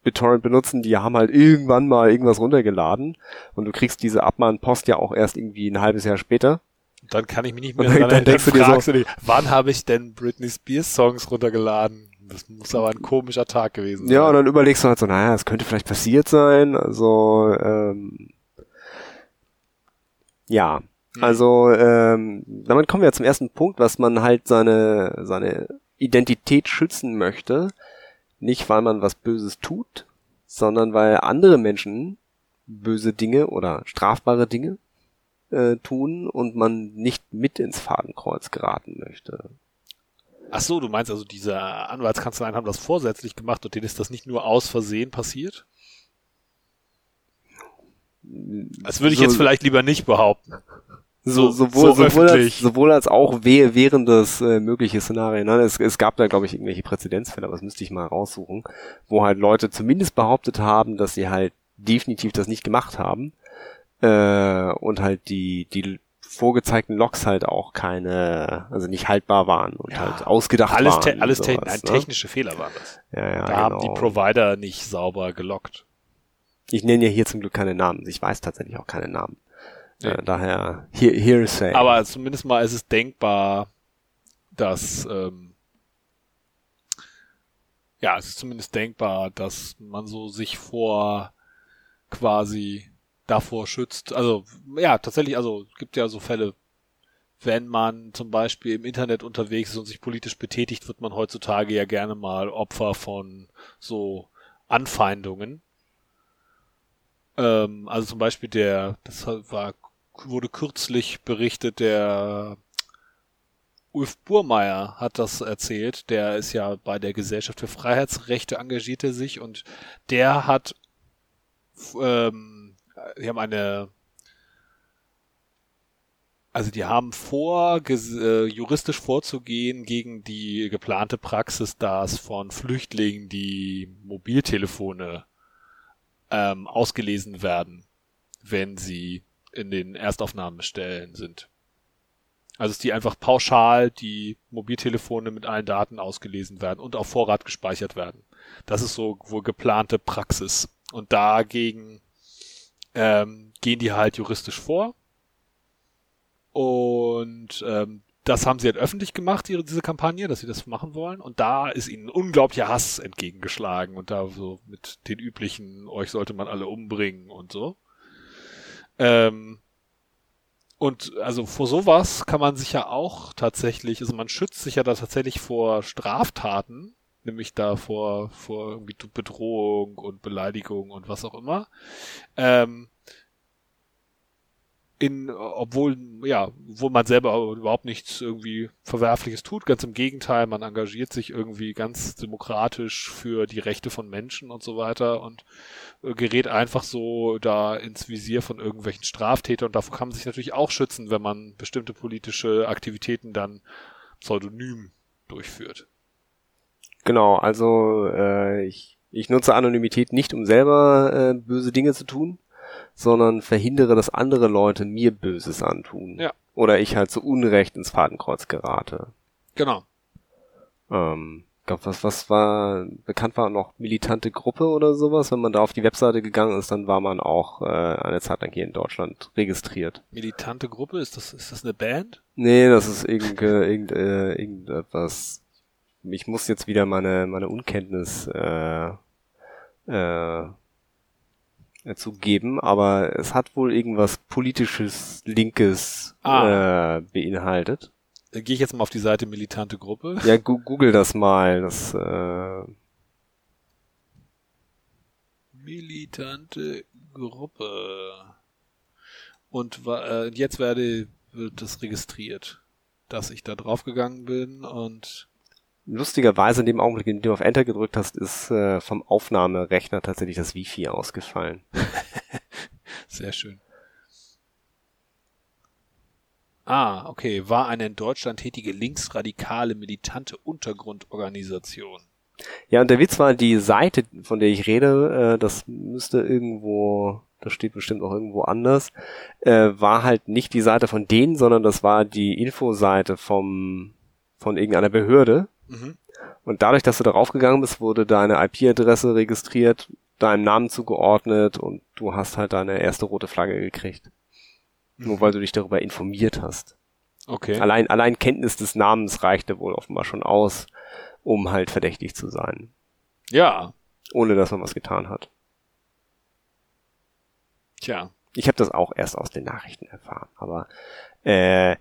BitTorrent 0.03 0.41
benutzen, 0.41 0.81
die 0.81 0.97
haben 0.97 1.17
halt 1.17 1.31
irgendwann 1.31 1.87
mal 1.87 2.09
irgendwas 2.09 2.39
runtergeladen 2.39 3.17
und 3.55 3.65
du 3.65 3.71
kriegst 3.71 4.01
diese 4.03 4.23
Abmahnpost 4.23 4.87
ja 4.87 4.97
auch 4.97 5.13
erst 5.13 5.37
irgendwie 5.37 5.69
ein 5.69 5.81
halbes 5.81 6.05
Jahr 6.05 6.17
später. 6.17 6.61
Dann 7.09 7.27
kann 7.27 7.45
ich 7.45 7.53
mich 7.53 7.61
nicht 7.61 7.77
mehr 7.77 7.87
dann- 7.87 7.95
daran 7.95 8.09
dann 8.09 8.25
erinnern, 8.25 8.25
denkst 8.25 8.45
du 8.45 8.51
dir 8.51 8.59
so- 8.59 8.71
fragst 8.71 8.87
du 8.87 8.93
dich, 8.93 9.05
wann 9.21 9.49
habe 9.49 9.71
ich 9.71 9.85
denn 9.85 10.13
Britney 10.13 10.49
Spears 10.49 10.93
Songs 10.93 11.29
runtergeladen? 11.29 12.09
Das 12.29 12.49
muss 12.49 12.75
aber 12.75 12.89
ein 12.89 13.01
komischer 13.01 13.45
Tag 13.45 13.73
gewesen 13.73 14.07
sein. 14.07 14.13
Ja, 14.13 14.27
und 14.27 14.33
dann 14.33 14.47
überlegst 14.47 14.83
du 14.83 14.89
halt 14.89 14.99
so, 14.99 15.05
naja, 15.05 15.33
es 15.33 15.45
könnte 15.45 15.65
vielleicht 15.65 15.87
passiert 15.87 16.27
sein. 16.27 16.75
Also, 16.75 17.55
ähm, 17.59 18.29
ja. 20.47 20.81
Mhm. 21.15 21.23
Also, 21.23 21.71
ähm, 21.71 22.43
damit 22.45 22.87
kommen 22.87 23.03
wir 23.03 23.11
zum 23.11 23.25
ersten 23.25 23.49
Punkt, 23.49 23.79
was 23.79 23.99
man 23.99 24.21
halt 24.21 24.47
seine, 24.47 25.19
seine 25.23 25.67
Identität 25.97 26.67
schützen 26.67 27.17
möchte. 27.17 27.69
Nicht, 28.39 28.69
weil 28.69 28.81
man 28.81 29.01
was 29.01 29.15
Böses 29.15 29.59
tut, 29.59 30.05
sondern 30.45 30.93
weil 30.93 31.17
andere 31.17 31.57
Menschen 31.57 32.17
böse 32.67 33.13
Dinge 33.13 33.47
oder 33.47 33.81
strafbare 33.85 34.45
Dinge 34.45 34.77
äh, 35.49 35.77
tun 35.77 36.29
und 36.29 36.55
man 36.55 36.93
nicht 36.93 37.33
mit 37.33 37.59
ins 37.59 37.79
Fadenkreuz 37.79 38.51
geraten 38.51 39.01
möchte. 39.05 39.49
Ach 40.51 40.61
so, 40.61 40.79
du 40.79 40.87
meinst 40.89 41.11
also, 41.11 41.23
diese 41.25 41.59
Anwaltskanzleien 41.61 42.55
haben 42.55 42.65
das 42.65 42.77
vorsätzlich 42.77 43.35
gemacht 43.35 43.65
und 43.65 43.75
denen 43.75 43.85
ist 43.85 43.99
das 43.99 44.09
nicht 44.09 44.25
nur 44.27 44.45
aus 44.45 44.67
Versehen 44.67 45.11
passiert? 45.11 45.65
Das 48.23 48.99
würde 49.01 49.13
ich 49.13 49.19
So- 49.19 49.25
jetzt 49.25 49.37
vielleicht 49.37 49.63
lieber 49.63 49.83
nicht 49.83 50.05
behaupten. 50.05 50.53
So, 51.23 51.51
So- 51.51 51.65
sowohl, 51.65 51.95
so 51.95 52.03
sowohl, 52.09 52.29
als, 52.29 52.59
sowohl 52.59 52.91
als 52.93 53.07
auch 53.07 53.43
wehe, 53.43 53.75
während 53.75 54.07
des 54.07 54.39
äh, 54.39 54.61
mögliche 54.61 55.01
Szenarien. 55.01 55.45
Ne? 55.47 55.59
Es, 55.59 55.77
es 55.79 55.97
gab 55.97 56.15
da, 56.15 56.27
glaube 56.27 56.45
ich, 56.45 56.53
irgendwelche 56.53 56.83
Präzedenzfälle, 56.83 57.45
aber 57.47 57.55
das 57.55 57.61
müsste 57.61 57.83
ich 57.83 57.91
mal 57.91 58.05
raussuchen, 58.05 58.63
wo 59.09 59.23
halt 59.25 59.37
Leute 59.37 59.69
zumindest 59.69 60.15
behauptet 60.15 60.59
haben, 60.59 60.95
dass 60.95 61.15
sie 61.15 61.27
halt 61.27 61.51
definitiv 61.75 62.31
das 62.31 62.47
nicht 62.47 62.63
gemacht 62.63 62.97
haben 62.97 63.33
äh, 64.01 64.71
und 64.79 65.01
halt 65.01 65.27
die, 65.27 65.65
die 65.73 65.99
vorgezeigten 66.37 66.95
Logs 66.95 67.25
halt 67.25 67.45
auch 67.45 67.73
keine, 67.73 68.67
also 68.71 68.87
nicht 68.87 69.07
haltbar 69.07 69.47
waren 69.47 69.73
und 69.73 69.91
Ja, 69.93 69.99
halt 69.99 70.27
ausgedacht 70.27 70.73
Alles, 70.73 70.93
waren. 70.93 71.01
te 71.01 71.17
alles 71.21 71.41
te 71.41 71.53
sowas, 71.53 71.65
nein, 71.65 71.79
ne? 71.83 71.91
technische 71.99 72.27
Fehler 72.27 72.57
waren 72.57 72.71
das. 72.77 72.99
Ja, 73.11 73.29
ja, 73.29 73.45
da 73.45 73.55
haben 73.57 73.79
die 73.79 73.87
genau. 73.87 73.99
Provider 73.99 74.55
nicht 74.55 74.83
sauber 74.85 75.33
gelockt. 75.33 75.85
Ich 76.69 76.83
nenne 76.83 77.05
ja 77.05 77.11
hier 77.11 77.25
zum 77.25 77.39
Glück 77.39 77.53
keine 77.53 77.73
Namen. 77.75 78.07
Ich 78.07 78.21
weiß 78.21 78.41
tatsächlich 78.41 78.77
auch 78.77 78.87
keine 78.87 79.07
Namen. 79.07 79.37
Nee. 80.01 80.09
Äh, 80.09 80.23
daher 80.23 80.87
He 80.91 81.09
Hearsay. 81.19 81.73
Aber 81.73 82.03
zumindest 82.05 82.45
mal 82.45 82.63
ist 82.63 82.73
es 82.73 82.85
denkbar, 82.87 83.67
dass 84.51 85.05
ähm, 85.09 85.53
ja, 87.99 88.17
es 88.17 88.27
ist 88.27 88.39
zumindest 88.39 88.75
denkbar, 88.75 89.31
dass 89.31 89.75
man 89.79 90.05
so 90.07 90.27
sich 90.27 90.57
vor 90.57 91.33
quasi 92.09 92.89
davor 93.27 93.67
schützt. 93.67 94.13
Also 94.13 94.45
ja, 94.77 94.97
tatsächlich, 94.97 95.37
also 95.37 95.65
es 95.69 95.75
gibt 95.77 95.95
ja 95.97 96.07
so 96.07 96.19
Fälle, 96.19 96.53
wenn 97.41 97.67
man 97.67 98.13
zum 98.13 98.31
Beispiel 98.31 98.75
im 98.75 98.85
Internet 98.85 99.23
unterwegs 99.23 99.71
ist 99.71 99.77
und 99.77 99.85
sich 99.85 100.01
politisch 100.01 100.37
betätigt, 100.37 100.87
wird 100.87 101.01
man 101.01 101.13
heutzutage 101.13 101.73
ja 101.73 101.85
gerne 101.85 102.15
mal 102.15 102.49
Opfer 102.49 102.95
von 102.95 103.47
so 103.79 104.29
Anfeindungen. 104.67 105.61
Ähm, 107.37 107.87
also 107.87 108.07
zum 108.07 108.19
Beispiel 108.19 108.49
der, 108.49 108.97
das 109.03 109.27
war, 109.27 109.75
wurde 110.25 110.49
kürzlich 110.49 111.21
berichtet, 111.21 111.79
der 111.79 112.57
Ulf 113.91 114.17
Burmeier 114.19 114.95
hat 114.99 115.19
das 115.19 115.41
erzählt. 115.41 116.09
Der 116.09 116.37
ist 116.37 116.53
ja 116.53 116.75
bei 116.75 116.99
der 116.99 117.13
Gesellschaft 117.13 117.59
für 117.59 117.67
Freiheitsrechte 117.67 118.55
engagiert 118.55 119.03
er 119.03 119.13
sich 119.13 119.39
und 119.39 119.63
der 120.09 120.47
hat, 120.47 120.75
ähm, 122.01 122.56
die 123.17 123.27
haben 123.27 123.39
eine, 123.39 123.89
also 126.53 126.71
die 126.71 126.85
haben 126.85 127.11
vor, 127.13 127.81
äh, 127.87 128.45
juristisch 128.45 128.99
vorzugehen 128.99 129.83
gegen 129.83 130.23
die 130.23 130.69
geplante 130.69 131.17
Praxis, 131.17 131.77
dass 131.77 132.17
von 132.17 132.51
Flüchtlingen 132.51 133.29
die 133.29 133.95
Mobiltelefone 134.03 135.25
ähm, 136.31 136.67
ausgelesen 136.67 137.41
werden, 137.41 137.85
wenn 138.41 138.77
sie 138.77 139.23
in 139.53 139.71
den 139.71 139.95
Erstaufnahmestellen 139.95 141.15
sind. 141.15 141.49
Also 142.57 142.71
dass 142.71 142.79
die 142.79 142.93
einfach 142.93 143.19
pauschal 143.19 143.91
die 143.91 144.37
Mobiltelefone 144.49 145.31
mit 145.31 145.45
allen 145.45 145.65
Daten 145.65 145.99
ausgelesen 145.99 146.61
werden 146.61 146.79
und 146.79 146.95
auf 146.95 147.07
Vorrat 147.07 147.45
gespeichert 147.45 147.95
werden. 147.95 148.23
Das 148.65 148.81
ist 148.81 148.95
so 148.95 149.19
wohl 149.25 149.43
geplante 149.43 149.99
Praxis. 149.99 150.69
Und 150.91 151.13
dagegen 151.13 152.01
ähm, 152.97 153.53
gehen 153.61 153.77
die 153.77 153.91
halt 153.91 154.17
juristisch 154.17 154.59
vor. 154.59 154.95
Und 156.51 157.63
ähm, 157.65 158.01
das 158.23 158.47
haben 158.47 158.57
sie 158.57 158.67
halt 158.67 158.77
öffentlich 158.77 159.13
gemacht, 159.13 159.47
ihre, 159.49 159.63
diese 159.63 159.81
Kampagne, 159.81 160.27
dass 160.27 160.39
sie 160.39 160.47
das 160.47 160.65
machen 160.65 160.95
wollen. 160.95 161.21
Und 161.21 161.39
da 161.39 161.69
ist 161.69 161.87
ihnen 161.87 162.09
unglaublicher 162.09 162.67
Hass 162.67 162.97
entgegengeschlagen. 162.97 163.95
Und 163.95 164.09
da 164.09 164.27
so 164.27 164.59
mit 164.65 165.07
den 165.07 165.19
üblichen, 165.19 165.87
euch 165.87 166.09
sollte 166.09 166.33
man 166.33 166.47
alle 166.47 166.65
umbringen 166.65 167.29
und 167.29 167.51
so. 167.51 167.77
Ähm, 168.97 169.59
und 170.79 171.15
also 171.17 171.45
vor 171.45 171.67
sowas 171.67 172.25
kann 172.25 172.39
man 172.39 172.55
sich 172.55 172.73
ja 172.73 172.87
auch 172.87 173.33
tatsächlich, 173.33 174.01
also 174.01 174.15
man 174.15 174.29
schützt 174.29 174.61
sich 174.61 174.75
ja 174.75 174.83
da 174.83 174.95
tatsächlich 174.95 175.39
vor 175.39 175.83
Straftaten, 175.83 176.95
nämlich 177.27 177.53
da 177.53 177.75
vor, 177.75 178.29
vor 178.29 178.83
Bedrohung 179.13 179.95
und 179.97 180.21
Beleidigung 180.21 180.89
und 180.89 181.07
was 181.07 181.23
auch 181.23 181.35
immer. 181.35 181.67
Ähm, 182.35 182.89
in, 184.99 185.29
obwohl, 185.29 185.95
ja, 186.23 186.51
wo 186.57 186.89
man 186.89 187.05
selber 187.05 187.35
überhaupt 187.55 187.85
nichts 187.85 188.19
irgendwie 188.19 188.71
Verwerfliches 188.83 189.43
tut, 189.43 189.67
ganz 189.67 189.83
im 189.83 189.93
Gegenteil, 189.93 190.47
man 190.47 190.63
engagiert 190.63 191.13
sich 191.13 191.29
irgendwie 191.29 191.73
ganz 191.73 192.15
demokratisch 192.15 193.11
für 193.11 193.45
die 193.45 193.59
Rechte 193.59 193.91
von 193.91 194.09
Menschen 194.09 194.49
und 194.49 194.63
so 194.63 194.75
weiter 194.75 195.21
und 195.21 195.45
äh, 196.01 196.13
gerät 196.13 196.47
einfach 196.47 196.81
so 196.81 197.37
da 197.37 197.75
ins 197.75 198.09
Visier 198.09 198.41
von 198.41 198.59
irgendwelchen 198.59 199.03
Straftätern 199.03 199.67
und 199.67 199.75
davor 199.75 199.95
kann 199.95 200.07
man 200.07 200.15
sich 200.15 200.25
natürlich 200.25 200.53
auch 200.53 200.71
schützen, 200.71 201.11
wenn 201.11 201.21
man 201.21 201.53
bestimmte 201.57 201.93
politische 201.93 202.67
Aktivitäten 202.67 203.33
dann 203.33 203.61
pseudonym 204.19 204.91
durchführt. 205.27 205.87
Genau, 207.07 207.37
also 207.37 208.09
äh, 208.13 208.65
ich, 208.65 208.97
ich 209.11 209.29
nutze 209.29 209.55
Anonymität 209.55 210.11
nicht, 210.11 210.33
um 210.33 210.45
selber 210.45 211.13
äh, 211.13 211.33
böse 211.33 211.71
Dinge 211.71 211.93
zu 211.93 212.03
tun, 212.03 212.37
sondern 212.95 213.41
verhindere, 213.41 213.95
dass 213.95 214.09
andere 214.09 214.49
Leute 214.49 214.83
mir 214.83 215.11
Böses 215.11 215.63
antun. 215.63 216.19
Ja. 216.19 216.33
Oder 216.53 216.81
ich 216.81 216.97
halt 216.97 217.09
zu 217.09 217.23
Unrecht 217.23 217.77
ins 217.77 217.91
Fadenkreuz 217.91 218.49
gerate. 218.49 219.07
Genau. 219.55 219.83
Ähm, 220.91 221.45
glaub, 221.65 221.85
was, 221.85 222.03
was 222.03 222.29
war, 222.29 222.85
bekannt 223.05 223.37
war 223.37 223.49
noch 223.49 223.71
militante 223.77 224.29
Gruppe 224.29 224.65
oder 224.67 224.93
sowas. 224.93 225.31
Wenn 225.31 225.39
man 225.39 225.53
da 225.53 225.61
auf 225.61 225.71
die 225.71 225.83
Webseite 225.83 226.21
gegangen 226.21 226.59
ist, 226.59 226.71
dann 226.71 226.87
war 226.87 226.99
man 226.99 227.21
auch 227.21 227.61
äh, 227.61 227.65
eine 227.67 228.19
Zeit 228.19 228.41
lang 228.41 228.51
hier 228.51 228.65
in 228.65 228.73
Deutschland 228.73 229.31
registriert. 229.37 230.03
Militante 230.11 230.67
Gruppe, 230.67 230.99
ist 230.99 231.15
das, 231.15 231.31
ist 231.31 231.53
das 231.53 231.63
eine 231.63 231.73
Band? 231.73 232.21
Nee, 232.35 232.67
das 232.67 232.85
ist 232.85 233.05
irgend, 233.05 233.41
äh, 233.41 233.71
irgend, 233.71 233.93
äh, 233.93 234.33
irgendetwas. 234.33 235.41
Ich 236.11 236.27
muss 236.27 236.47
jetzt 236.47 236.67
wieder 236.67 236.85
meine, 236.85 237.27
meine 237.27 237.49
Unkenntnis 237.49 238.27
äh, 238.27 238.89
äh, 239.87 240.49
zugeben, 241.95 242.59
aber 242.59 243.17
es 243.17 243.33
hat 243.33 243.55
wohl 243.55 243.73
irgendwas 243.73 244.17
politisches, 244.17 245.21
linkes 245.25 246.15
Ah. 246.21 246.97
äh, 246.97 247.01
beinhaltet. 247.01 247.91
Dann 248.31 248.43
gehe 248.43 248.53
ich 248.53 248.59
jetzt 248.59 248.73
mal 248.73 248.81
auf 248.81 248.89
die 248.89 248.99
Seite 248.99 249.25
Militante 249.25 249.77
Gruppe. 249.77 250.19
Ja, 250.25 250.37
gu 250.37 250.59
google 250.59 250.91
das 250.91 251.13
mal. 251.13 251.61
Das 251.61 251.93
äh, 251.93 252.63
Militante 255.53 256.85
Gruppe. 257.13 258.35
Und 259.49 259.81
äh, 259.87 260.27
jetzt 260.29 260.59
werde, 260.59 261.07
wird 261.31 261.61
das 261.61 261.81
registriert, 261.81 262.61
dass 263.09 263.29
ich 263.31 263.43
da 263.43 263.55
draufgegangen 263.55 264.25
bin 264.25 264.63
und 264.65 265.29
lustigerweise 265.87 266.59
in 266.59 266.65
dem 266.65 266.79
Augenblick, 266.79 267.07
in 267.07 267.17
dem 267.17 267.21
du 267.23 267.33
auf 267.33 267.39
Enter 267.39 267.65
gedrückt 267.65 267.97
hast, 267.97 268.17
ist 268.17 268.51
äh, 268.51 268.79
vom 268.81 269.01
Aufnahmerechner 269.01 270.01
tatsächlich 270.01 270.37
das 270.37 270.53
Wifi 270.53 270.87
ausgefallen. 270.87 271.61
sehr 273.07 273.31
schön. 273.31 273.59
Ah, 276.65 277.07
okay, 277.07 277.47
war 277.47 277.69
eine 277.69 277.85
in 277.85 277.95
Deutschland 277.95 278.41
tätige 278.41 278.73
linksradikale 278.73 279.73
militante 279.73 280.35
Untergrundorganisation. 280.37 282.01
Ja, 282.67 282.81
und 282.81 282.89
der 282.89 282.99
Witz 282.99 283.17
war, 283.19 283.33
die 283.33 283.57
Seite, 283.57 284.03
von 284.23 284.39
der 284.39 284.49
ich 284.49 284.67
rede, 284.67 285.35
äh, 285.35 285.39
das 285.39 285.65
müsste 285.65 286.19
irgendwo, 286.19 287.21
das 287.39 287.53
steht 287.53 287.71
bestimmt 287.71 288.03
auch 288.03 288.11
irgendwo 288.11 288.41
anders, 288.41 288.91
äh, 289.39 289.69
war 289.77 290.03
halt 290.03 290.27
nicht 290.27 290.53
die 290.53 290.61
Seite 290.61 290.87
von 290.87 291.07
denen, 291.07 291.37
sondern 291.37 291.63
das 291.63 291.83
war 291.83 292.03
die 292.03 292.33
Infoseite 292.33 293.15
vom, 293.15 293.93
von 294.37 294.57
irgendeiner 294.57 294.89
Behörde. 294.89 295.47
Mhm. 295.67 295.97
Und 296.43 296.61
dadurch, 296.61 296.83
dass 296.83 296.97
du 296.97 297.03
darauf 297.03 297.31
gegangen 297.31 297.61
bist, 297.61 297.79
wurde 297.81 298.05
deine 298.05 298.43
IP-Adresse 298.43 299.15
registriert, 299.15 299.91
deinem 300.19 300.43
Namen 300.43 300.69
zugeordnet 300.69 301.57
und 301.57 301.81
du 301.95 302.13
hast 302.15 302.37
halt 302.37 302.53
deine 302.53 302.79
erste 302.79 303.05
rote 303.05 303.27
Flagge 303.27 303.59
gekriegt. 303.59 304.09
Mhm. 304.97 305.07
Nur 305.07 305.21
weil 305.21 305.31
du 305.31 305.39
dich 305.39 305.51
darüber 305.51 305.81
informiert 305.81 306.41
hast. 306.41 306.75
Okay. 307.27 307.59
Allein, 307.59 307.87
allein 307.89 308.17
Kenntnis 308.17 308.55
des 308.55 308.75
Namens 308.75 309.21
reichte 309.23 309.59
wohl 309.59 309.73
offenbar 309.73 310.05
schon 310.05 310.23
aus, 310.23 310.67
um 311.23 311.51
halt 311.51 311.69
verdächtig 311.69 312.15
zu 312.15 312.29
sein. 312.29 312.71
Ja. 313.29 313.73
Ohne 314.13 314.35
dass 314.35 314.51
man 314.51 314.61
was 314.61 314.73
getan 314.73 315.09
hat. 315.09 315.29
Tja. 317.81 318.11
Ich 318.33 318.47
habe 318.47 318.57
das 318.57 318.71
auch 318.71 318.91
erst 318.95 319.17
aus 319.17 319.29
den 319.29 319.43
Nachrichten 319.43 319.87
erfahren, 319.87 320.29
aber 320.35 320.67
äh, 321.23 321.75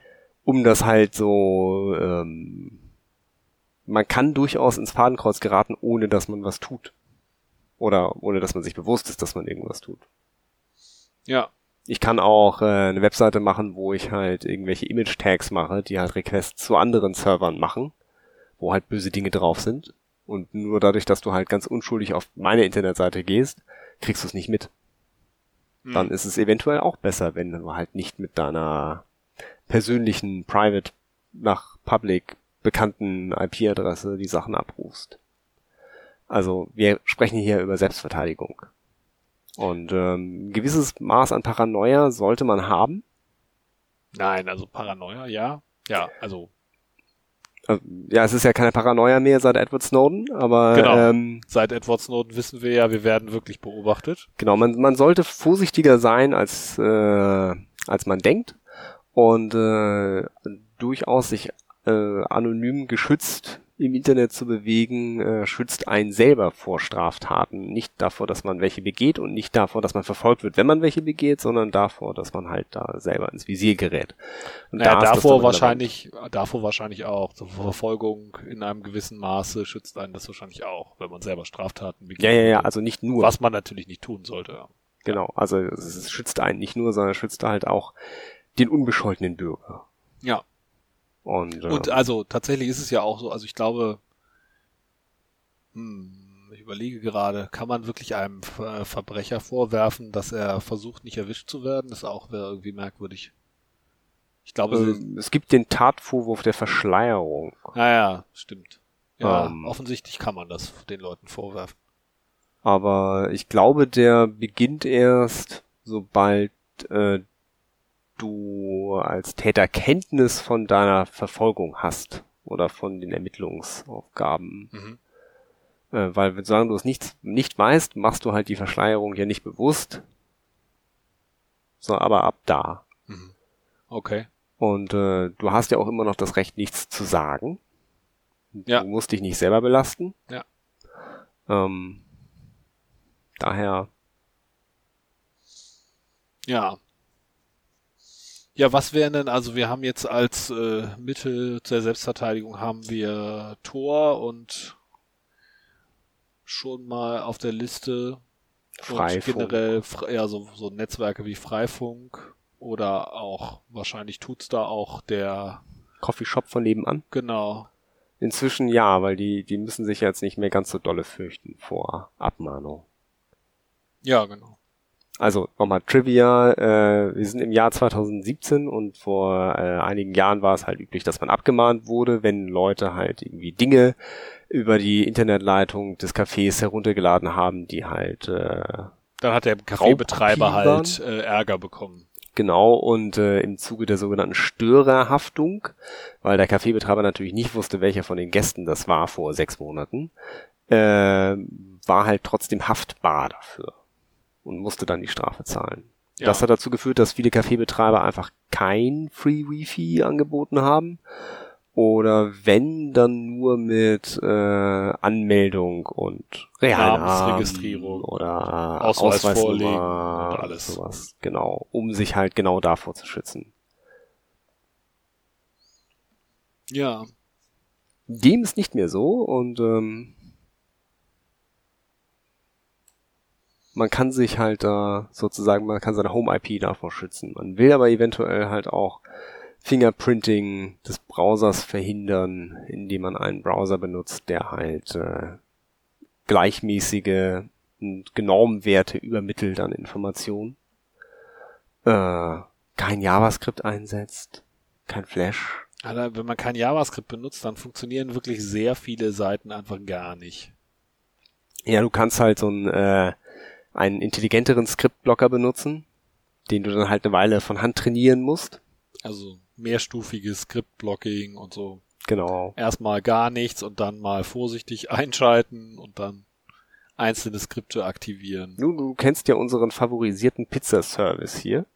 um 0.45 0.65
das 0.65 0.85
halt 0.85 1.15
so, 1.15 1.95
ähm, 2.01 2.86
man 3.87 4.07
kann 4.07 4.35
durchaus 4.35 4.79
ins 4.79 4.93
Fadenkreuz 4.93 5.41
geraten, 5.41 5.77
ohne 5.81 6.09
dass 6.09 6.29
man 6.29 6.43
was 6.43 6.61
tut. 6.61 6.93
Oder 7.79 8.23
ohne 8.23 8.41
dass 8.41 8.55
man 8.55 8.65
sich 8.65 8.75
bewusst 8.75 9.09
ist, 9.11 9.23
dass 9.23 9.35
man 9.35 9.47
irgendwas 9.47 9.81
tut. 9.81 10.01
Ja. 11.27 11.51
Ich 11.87 12.01
kann 12.01 12.19
auch 12.19 12.63
äh, 12.63 12.65
eine 12.65 13.03
Webseite 13.03 13.39
machen, 13.39 13.75
wo 13.77 13.93
ich 13.93 14.11
halt 14.11 14.45
irgendwelche 14.45 14.87
Image-Tags 14.87 15.51
mache, 15.51 15.83
die 15.83 16.01
halt 16.01 16.17
Requests 16.17 16.65
zu 16.65 16.77
anderen 16.77 17.15
Servern 17.15 17.59
machen, 17.59 17.93
wo 18.59 18.73
halt 18.73 18.89
böse 18.89 19.11
Dinge 19.11 19.31
drauf 19.31 19.61
sind. 19.61 19.95
Und 20.27 20.53
nur 20.53 20.81
dadurch, 20.81 21.05
dass 21.05 21.21
du 21.21 21.33
halt 21.33 21.49
ganz 21.49 21.67
unschuldig 21.67 22.13
auf 22.15 22.29
meine 22.35 22.65
Internetseite 22.65 23.23
gehst, 23.23 23.63
kriegst 24.01 24.25
du 24.25 24.27
es 24.27 24.35
nicht 24.35 24.49
mit. 24.49 24.69
Hm. 25.85 25.93
Dann 25.93 26.11
ist 26.11 26.25
es 26.25 26.39
eventuell 26.39 26.81
auch 26.81 26.97
besser, 26.97 27.37
wenn 27.37 27.53
du 27.53 27.75
halt 27.75 27.95
nicht 27.95 28.19
mit 28.19 28.37
deiner 28.37 29.05
persönlichen 29.69 30.45
Private 30.45 30.93
nach 31.33 31.77
Public 31.85 32.37
bekannten 32.67 33.31
IP-Adresse 33.31 34.17
die 34.17 34.27
Sachen 34.27 34.57
abrufst. 34.57 35.21
Also 36.27 36.67
wir 36.75 36.99
sprechen 37.05 37.39
hier 37.39 37.61
über 37.61 37.77
Selbstverteidigung. 37.77 38.61
Und 39.57 39.93
ähm, 39.93 40.49
ein 40.49 40.53
gewisses 40.53 40.99
Maß 40.99 41.31
an 41.31 41.45
Paranoia 41.45 42.11
sollte 42.11 42.43
man 42.43 42.67
haben. 42.67 43.05
Nein, 44.19 44.49
also 44.49 44.67
Paranoia, 44.67 45.27
ja. 45.27 45.63
Ja, 45.89 46.09
also. 46.21 46.51
also 47.69 47.81
ja, 48.11 48.25
es 48.25 48.33
ist 48.33 48.43
ja 48.43 48.53
keine 48.53 48.73
Paranoia 48.73 49.21
mehr 49.21 49.39
seit 49.39 49.57
Edward 49.57 49.85
Snowden, 49.85 50.27
aber 50.35 50.75
genau. 50.75 50.97
ähm, 50.97 51.41
seit 51.47 51.71
Edward 51.71 52.01
Snowden 52.01 52.35
wissen 52.35 52.63
wir 52.63 52.73
ja, 52.73 52.91
wir 52.91 53.05
werden 53.05 53.31
wirklich 53.31 53.61
beobachtet. 53.61 54.27
Genau, 54.39 54.57
man, 54.57 54.73
man 54.73 54.97
sollte 54.97 55.23
vorsichtiger 55.23 56.01
sein, 56.01 56.35
als, 56.35 56.77
äh, 56.79 57.55
als 57.87 58.07
man 58.07 58.19
denkt 58.19 58.57
und 59.13 59.55
äh, 59.55 60.25
durchaus 60.79 61.29
sich 61.29 61.51
äh, 61.87 62.25
anonym 62.29 62.87
geschützt 62.87 63.61
im 63.79 63.95
Internet 63.95 64.33
zu 64.33 64.47
bewegen, 64.47 65.21
äh, 65.21 65.47
schützt 65.47 65.87
einen 65.87 66.11
selber 66.11 66.51
vor 66.51 66.81
Straftaten. 66.81 67.73
Nicht 67.73 67.93
davor, 67.99 68.27
dass 68.27 68.43
man 68.43 68.61
welche 68.61 68.81
begeht 68.81 69.19
und 69.19 69.35
nicht 69.35 69.55
davor, 69.55 69.83
dass 69.83 69.93
man 69.93 70.03
verfolgt 70.03 70.43
wird, 70.43 70.57
wenn 70.57 70.67
man 70.67 70.81
welche 70.81 71.03
begeht, 71.03 71.43
sondern 71.43 71.71
davor, 71.71 72.15
dass 72.15 72.33
man 72.33 72.49
halt 72.49 72.69
da 72.71 72.95
selber 72.99 73.31
ins 73.33 73.49
Visier 73.49 73.75
gerät. 73.75 74.15
Und 74.73 74.79
naja, 74.79 74.99
da 74.99 75.13
davor 75.13 75.43
wahrscheinlich, 75.43 76.11
davor 76.31 76.63
wahrscheinlich 76.63 77.05
auch. 77.05 77.35
Zur 77.35 77.49
Verfolgung 77.49 78.39
in 78.49 78.63
einem 78.63 78.83
gewissen 78.83 79.19
Maße 79.19 79.67
schützt 79.67 79.99
einen 79.99 80.15
das 80.15 80.27
wahrscheinlich 80.27 80.65
auch, 80.65 80.95
wenn 80.99 81.11
man 81.11 81.21
selber 81.21 81.45
Straftaten 81.45 82.09
begeht. 82.09 82.25
Ja, 82.25 82.31
ja, 82.31 82.43
ja, 82.45 82.61
also 82.61 82.81
nicht 82.81 83.03
nur. 83.03 83.25
Was 83.25 83.41
man 83.41 83.53
natürlich 83.53 83.87
nicht 83.89 84.01
tun 84.01 84.25
sollte. 84.25 84.65
Genau, 85.05 85.31
also 85.35 85.59
es 85.59 86.11
schützt 86.11 86.41
einen 86.41 86.59
nicht 86.59 86.77
nur, 86.77 86.95
sondern 86.95 87.15
schützt 87.15 87.43
halt 87.43 87.67
auch 87.67 87.93
den 88.59 88.71
unbescholtenen 88.71 89.37
Bürger. 89.37 89.87
Ja, 90.23 90.45
und, 91.27 91.65
äh, 91.65 91.67
und 91.67 91.91
also 91.91 92.23
tatsächlich 92.23 92.69
ist 92.69 92.79
es 92.79 92.91
ja 92.91 93.03
auch 93.03 93.19
so, 93.19 93.33
also 93.33 93.45
ich 93.47 93.55
glaube, 93.57 93.99
hm, 95.73 96.13
ich 96.53 96.61
überlege 96.61 97.01
gerade, 97.01 97.49
kann 97.51 97.67
man 97.67 97.89
wirklich 97.89 98.15
einem 98.15 98.45
Ver 98.45 98.85
Verbrecher 98.85 99.41
vorwerfen, 99.41 100.13
dass 100.13 100.31
er 100.31 100.61
versucht, 100.61 101.03
nicht 101.03 101.17
erwischt 101.17 101.51
zu 101.51 101.65
werden? 101.65 101.91
Das 101.91 102.05
auch 102.05 102.31
wäre 102.31 102.45
irgendwie 102.51 102.71
merkwürdig. 102.71 103.33
Ich 104.45 104.55
glaube, 104.55 104.77
ähm, 104.77 105.19
es 105.19 105.33
gibt 105.33 105.51
den 105.51 105.69
Tatvorwurf 105.69 106.45
der 106.45 106.55
Verschleierung. 106.55 107.57
Naja, 107.75 108.09
ah 108.09 108.25
stimmt. 108.33 108.79
Ja, 109.19 109.47
ähm, 109.47 109.65
offensichtlich 109.67 110.21
kann 110.21 110.37
man 110.37 110.49
das 110.49 110.73
den 110.87 111.01
Leuten 111.01 111.27
vorwerfen. 111.27 111.77
Aber 112.63 113.33
ich 113.33 113.49
glaube, 113.49 113.89
der 113.89 114.29
beginnt 114.29 114.85
erst, 114.85 115.65
sobald 115.83 116.53
äh, 116.89 117.19
du 118.19 118.97
als 118.97 119.35
Täter 119.35 119.69
Kenntnis 119.69 120.41
von 120.41 120.67
deiner 120.67 121.07
Verfolgung 121.07 121.77
hast 121.77 122.25
oder 122.45 122.69
von 122.69 123.01
den 123.01 123.13
Ermittlungsaufgaben. 123.13 124.71
Mhm. 124.73 124.99
Äh, 125.93 126.15
weil, 126.15 126.45
solange 126.45 126.69
du 126.69 126.75
es 126.75 126.85
nicht, 126.85 127.17
nicht 127.23 127.59
weißt, 127.59 127.97
machst 127.97 128.25
du 128.25 128.33
halt 128.33 128.49
die 128.49 128.57
Verschleierung 128.57 129.15
ja 129.15 129.27
nicht 129.27 129.45
bewusst. 129.45 130.03
So, 131.79 131.97
aber 131.97 132.25
ab 132.25 132.39
da. 132.47 132.85
Mhm. 133.07 133.33
Okay. 133.89 134.27
Und 134.59 134.95
äh, 134.95 135.31
du 135.31 135.51
hast 135.51 135.71
ja 135.71 135.79
auch 135.79 135.89
immer 135.89 136.05
noch 136.05 136.17
das 136.17 136.37
Recht, 136.37 136.57
nichts 136.57 136.89
zu 136.89 137.05
sagen. 137.05 137.59
Ja. 138.53 138.81
Du 138.81 138.89
musst 138.89 139.13
dich 139.13 139.21
nicht 139.21 139.37
selber 139.37 139.61
belasten. 139.61 140.15
Ja. 140.31 140.45
Ähm, 141.49 142.03
daher. 143.39 143.89
Ja, 146.47 146.79
ja, 148.57 148.73
was 148.73 148.95
wären 148.95 149.13
denn, 149.13 149.29
also 149.29 149.55
wir 149.55 149.69
haben 149.69 149.85
jetzt 149.85 150.09
als 150.09 150.51
äh, 150.51 150.89
Mittel 150.99 151.63
zur 151.63 151.83
Selbstverteidigung 151.83 152.59
haben 152.59 152.89
wir 152.89 153.59
Tor 153.63 154.23
und 154.23 154.77
schon 156.45 156.87
mal 156.87 157.21
auf 157.21 157.37
der 157.37 157.53
Liste 157.53 158.19
Freifunk. 158.81 159.37
Und 159.37 159.49
generell 159.49 159.83
ja 160.11 160.27
so, 160.27 160.49
so 160.55 160.71
Netzwerke 160.71 161.27
wie 161.27 161.35
Freifunk 161.35 162.35
oder 162.59 163.13
auch 163.13 163.61
wahrscheinlich 163.69 164.21
tut's 164.21 164.49
da 164.49 164.65
auch 164.65 165.03
der 165.03 165.63
Coffeeshop 166.01 166.47
von 166.49 166.63
nebenan. 166.63 167.03
Genau. 167.11 167.69
Inzwischen 168.21 168.69
ja, 168.69 169.03
weil 169.03 169.17
die 169.17 169.45
die 169.45 169.59
müssen 169.59 169.85
sich 169.85 170.01
jetzt 170.01 170.23
nicht 170.23 170.39
mehr 170.39 170.51
ganz 170.51 170.71
so 170.71 170.79
dolle 170.79 171.05
fürchten 171.05 171.57
vor 171.59 172.11
Abmahnung. 172.17 172.85
Ja, 174.03 174.25
genau. 174.25 174.56
Also 175.19 175.49
nochmal 175.59 175.81
Trivia, 175.87 176.53
äh, 176.53 177.17
wir 177.17 177.25
sind 177.25 177.41
im 177.41 177.51
Jahr 177.51 177.71
2017 177.71 178.69
und 178.69 178.99
vor 178.99 179.55
äh, 179.57 179.79
einigen 179.81 180.13
Jahren 180.13 180.43
war 180.43 180.55
es 180.55 180.67
halt 180.67 180.79
üblich, 180.79 181.05
dass 181.05 181.21
man 181.21 181.31
abgemahnt 181.31 181.87
wurde, 181.87 182.23
wenn 182.23 182.49
Leute 182.49 182.95
halt 182.95 183.23
irgendwie 183.23 183.53
Dinge 183.53 183.95
über 184.49 184.79
die 184.79 185.05
Internetleitung 185.05 185.97
des 185.97 186.15
Cafés 186.15 186.61
heruntergeladen 186.61 187.35
haben, 187.35 187.67
die 187.67 187.87
halt 187.87 188.29
äh, 188.29 188.63
dann 189.21 189.33
hat 189.33 189.47
der 189.47 189.57
Kaffeebetreiber 189.57 190.53
halt 190.53 191.01
äh, 191.01 191.21
Ärger 191.21 191.57
bekommen. 191.57 192.07
Genau, 192.35 192.75
und 192.75 193.17
äh, 193.17 193.41
im 193.41 193.57
Zuge 193.57 193.87
der 193.87 193.97
sogenannten 193.97 194.35
Störerhaftung, 194.35 195.69
weil 196.21 196.37
der 196.37 196.47
Kaffeebetreiber 196.47 197.03
natürlich 197.03 197.33
nicht 197.33 197.55
wusste, 197.55 197.81
welcher 197.81 198.03
von 198.03 198.19
den 198.19 198.31
Gästen 198.31 198.67
das 198.67 198.87
war 198.89 199.09
vor 199.09 199.33
sechs 199.33 199.59
Monaten, 199.59 200.11
äh, 200.69 200.77
war 201.87 202.05
halt 202.05 202.25
trotzdem 202.25 202.69
haftbar 202.69 203.31
dafür 203.31 203.73
und 204.47 204.59
musste 204.59 204.87
dann 204.87 205.01
die 205.01 205.09
Strafe 205.09 205.45
zahlen. 205.45 205.85
Ja. 206.19 206.27
Das 206.27 206.41
hat 206.41 206.49
dazu 206.49 206.71
geführt, 206.71 206.99
dass 206.99 207.13
viele 207.13 207.31
Kaffeebetreiber 207.31 208.03
einfach 208.03 208.31
kein 208.51 209.11
Free 209.13 209.45
Wifi 209.49 210.03
angeboten 210.03 210.61
haben 210.61 210.99
oder 211.75 212.33
wenn 212.45 212.95
dann 212.95 213.37
nur 213.37 213.59
mit 213.59 214.19
äh, 214.23 214.27
Anmeldung 214.27 215.85
und 215.85 216.49
Realnamensregistrierung 216.63 218.03
oder 218.03 218.83
Ausweis 218.83 219.39
vorlegen 219.39 219.75
und 219.75 219.77
alles 219.77 220.69
sowas 220.69 221.15
genau, 221.21 221.67
um 221.73 221.93
sich 221.93 222.17
halt 222.17 222.35
genau 222.35 222.61
davor 222.61 222.95
zu 222.95 223.07
schützen. 223.07 223.53
Ja. 226.71 227.05
Dem 228.07 228.43
ist 228.43 228.57
nicht 228.57 228.75
mehr 228.75 228.89
so 228.89 229.21
und 229.21 229.61
ähm, 229.61 230.16
man 233.77 233.91
kann 233.91 234.11
sich 234.11 234.39
halt 234.39 234.65
da 234.65 235.09
sozusagen, 235.13 235.67
man 235.67 235.81
kann 235.81 235.95
seine 235.95 236.13
Home-IP 236.13 236.61
davor 236.61 236.91
schützen. 236.91 237.33
Man 237.35 237.59
will 237.59 237.73
aber 237.73 237.91
eventuell 237.91 238.49
halt 238.49 238.69
auch 238.69 239.01
Fingerprinting 239.61 240.79
des 240.87 240.99
Browsers 240.99 241.63
verhindern, 241.63 242.57
indem 242.69 243.03
man 243.03 243.17
einen 243.17 243.43
Browser 243.43 243.77
benutzt, 243.77 244.29
der 244.29 244.51
halt 244.51 244.95
äh, 244.95 245.37
gleichmäßige 246.27 247.43
und 247.81 248.15
genormen 248.15 248.65
Werte 248.65 248.97
übermittelt 248.97 249.61
an 249.61 249.73
Informationen. 249.73 250.57
Äh, 251.85 252.39
kein 252.77 253.03
JavaScript 253.03 253.65
einsetzt, 253.65 254.43
kein 254.87 255.05
Flash. 255.05 255.67
Also 255.83 256.17
wenn 256.17 256.27
man 256.27 256.39
kein 256.39 256.55
JavaScript 256.55 257.09
benutzt, 257.09 257.45
dann 257.45 257.57
funktionieren 257.57 258.15
wirklich 258.15 258.43
sehr 258.43 258.75
viele 258.75 259.13
Seiten 259.13 259.53
einfach 259.53 259.79
gar 259.85 260.17
nicht. 260.17 260.53
Ja, 261.65 261.83
du 261.83 261.91
kannst 261.91 262.21
halt 262.21 262.39
so 262.39 262.49
ein 262.49 262.69
äh, 262.69 263.13
einen 263.77 264.01
intelligenteren 264.03 264.67
Skriptblocker 264.67 265.29
benutzen, 265.29 265.85
den 266.51 266.63
du 266.63 266.71
dann 266.73 266.89
halt 266.89 267.05
eine 267.05 267.13
Weile 267.13 267.41
von 267.41 267.61
Hand 267.63 267.77
trainieren 267.77 268.21
musst. 268.21 268.61
Also 269.03 269.39
mehrstufiges 269.57 270.43
Skriptblocking 270.43 271.37
und 271.37 271.55
so. 271.55 271.81
Genau. 272.07 272.55
Erstmal 272.57 273.03
gar 273.03 273.31
nichts 273.31 273.63
und 273.63 273.81
dann 273.81 273.99
mal 273.99 274.25
vorsichtig 274.25 274.91
einschalten 274.91 275.79
und 275.79 275.99
dann 275.99 276.25
einzelne 276.97 277.39
Skripte 277.39 277.85
aktivieren. 277.85 278.55
Nun, 278.59 278.77
du 278.77 278.95
kennst 278.95 279.29
ja 279.29 279.35
unseren 279.35 279.71
favorisierten 279.71 280.47
Pizza-Service 280.47 281.37
hier. 281.37 281.67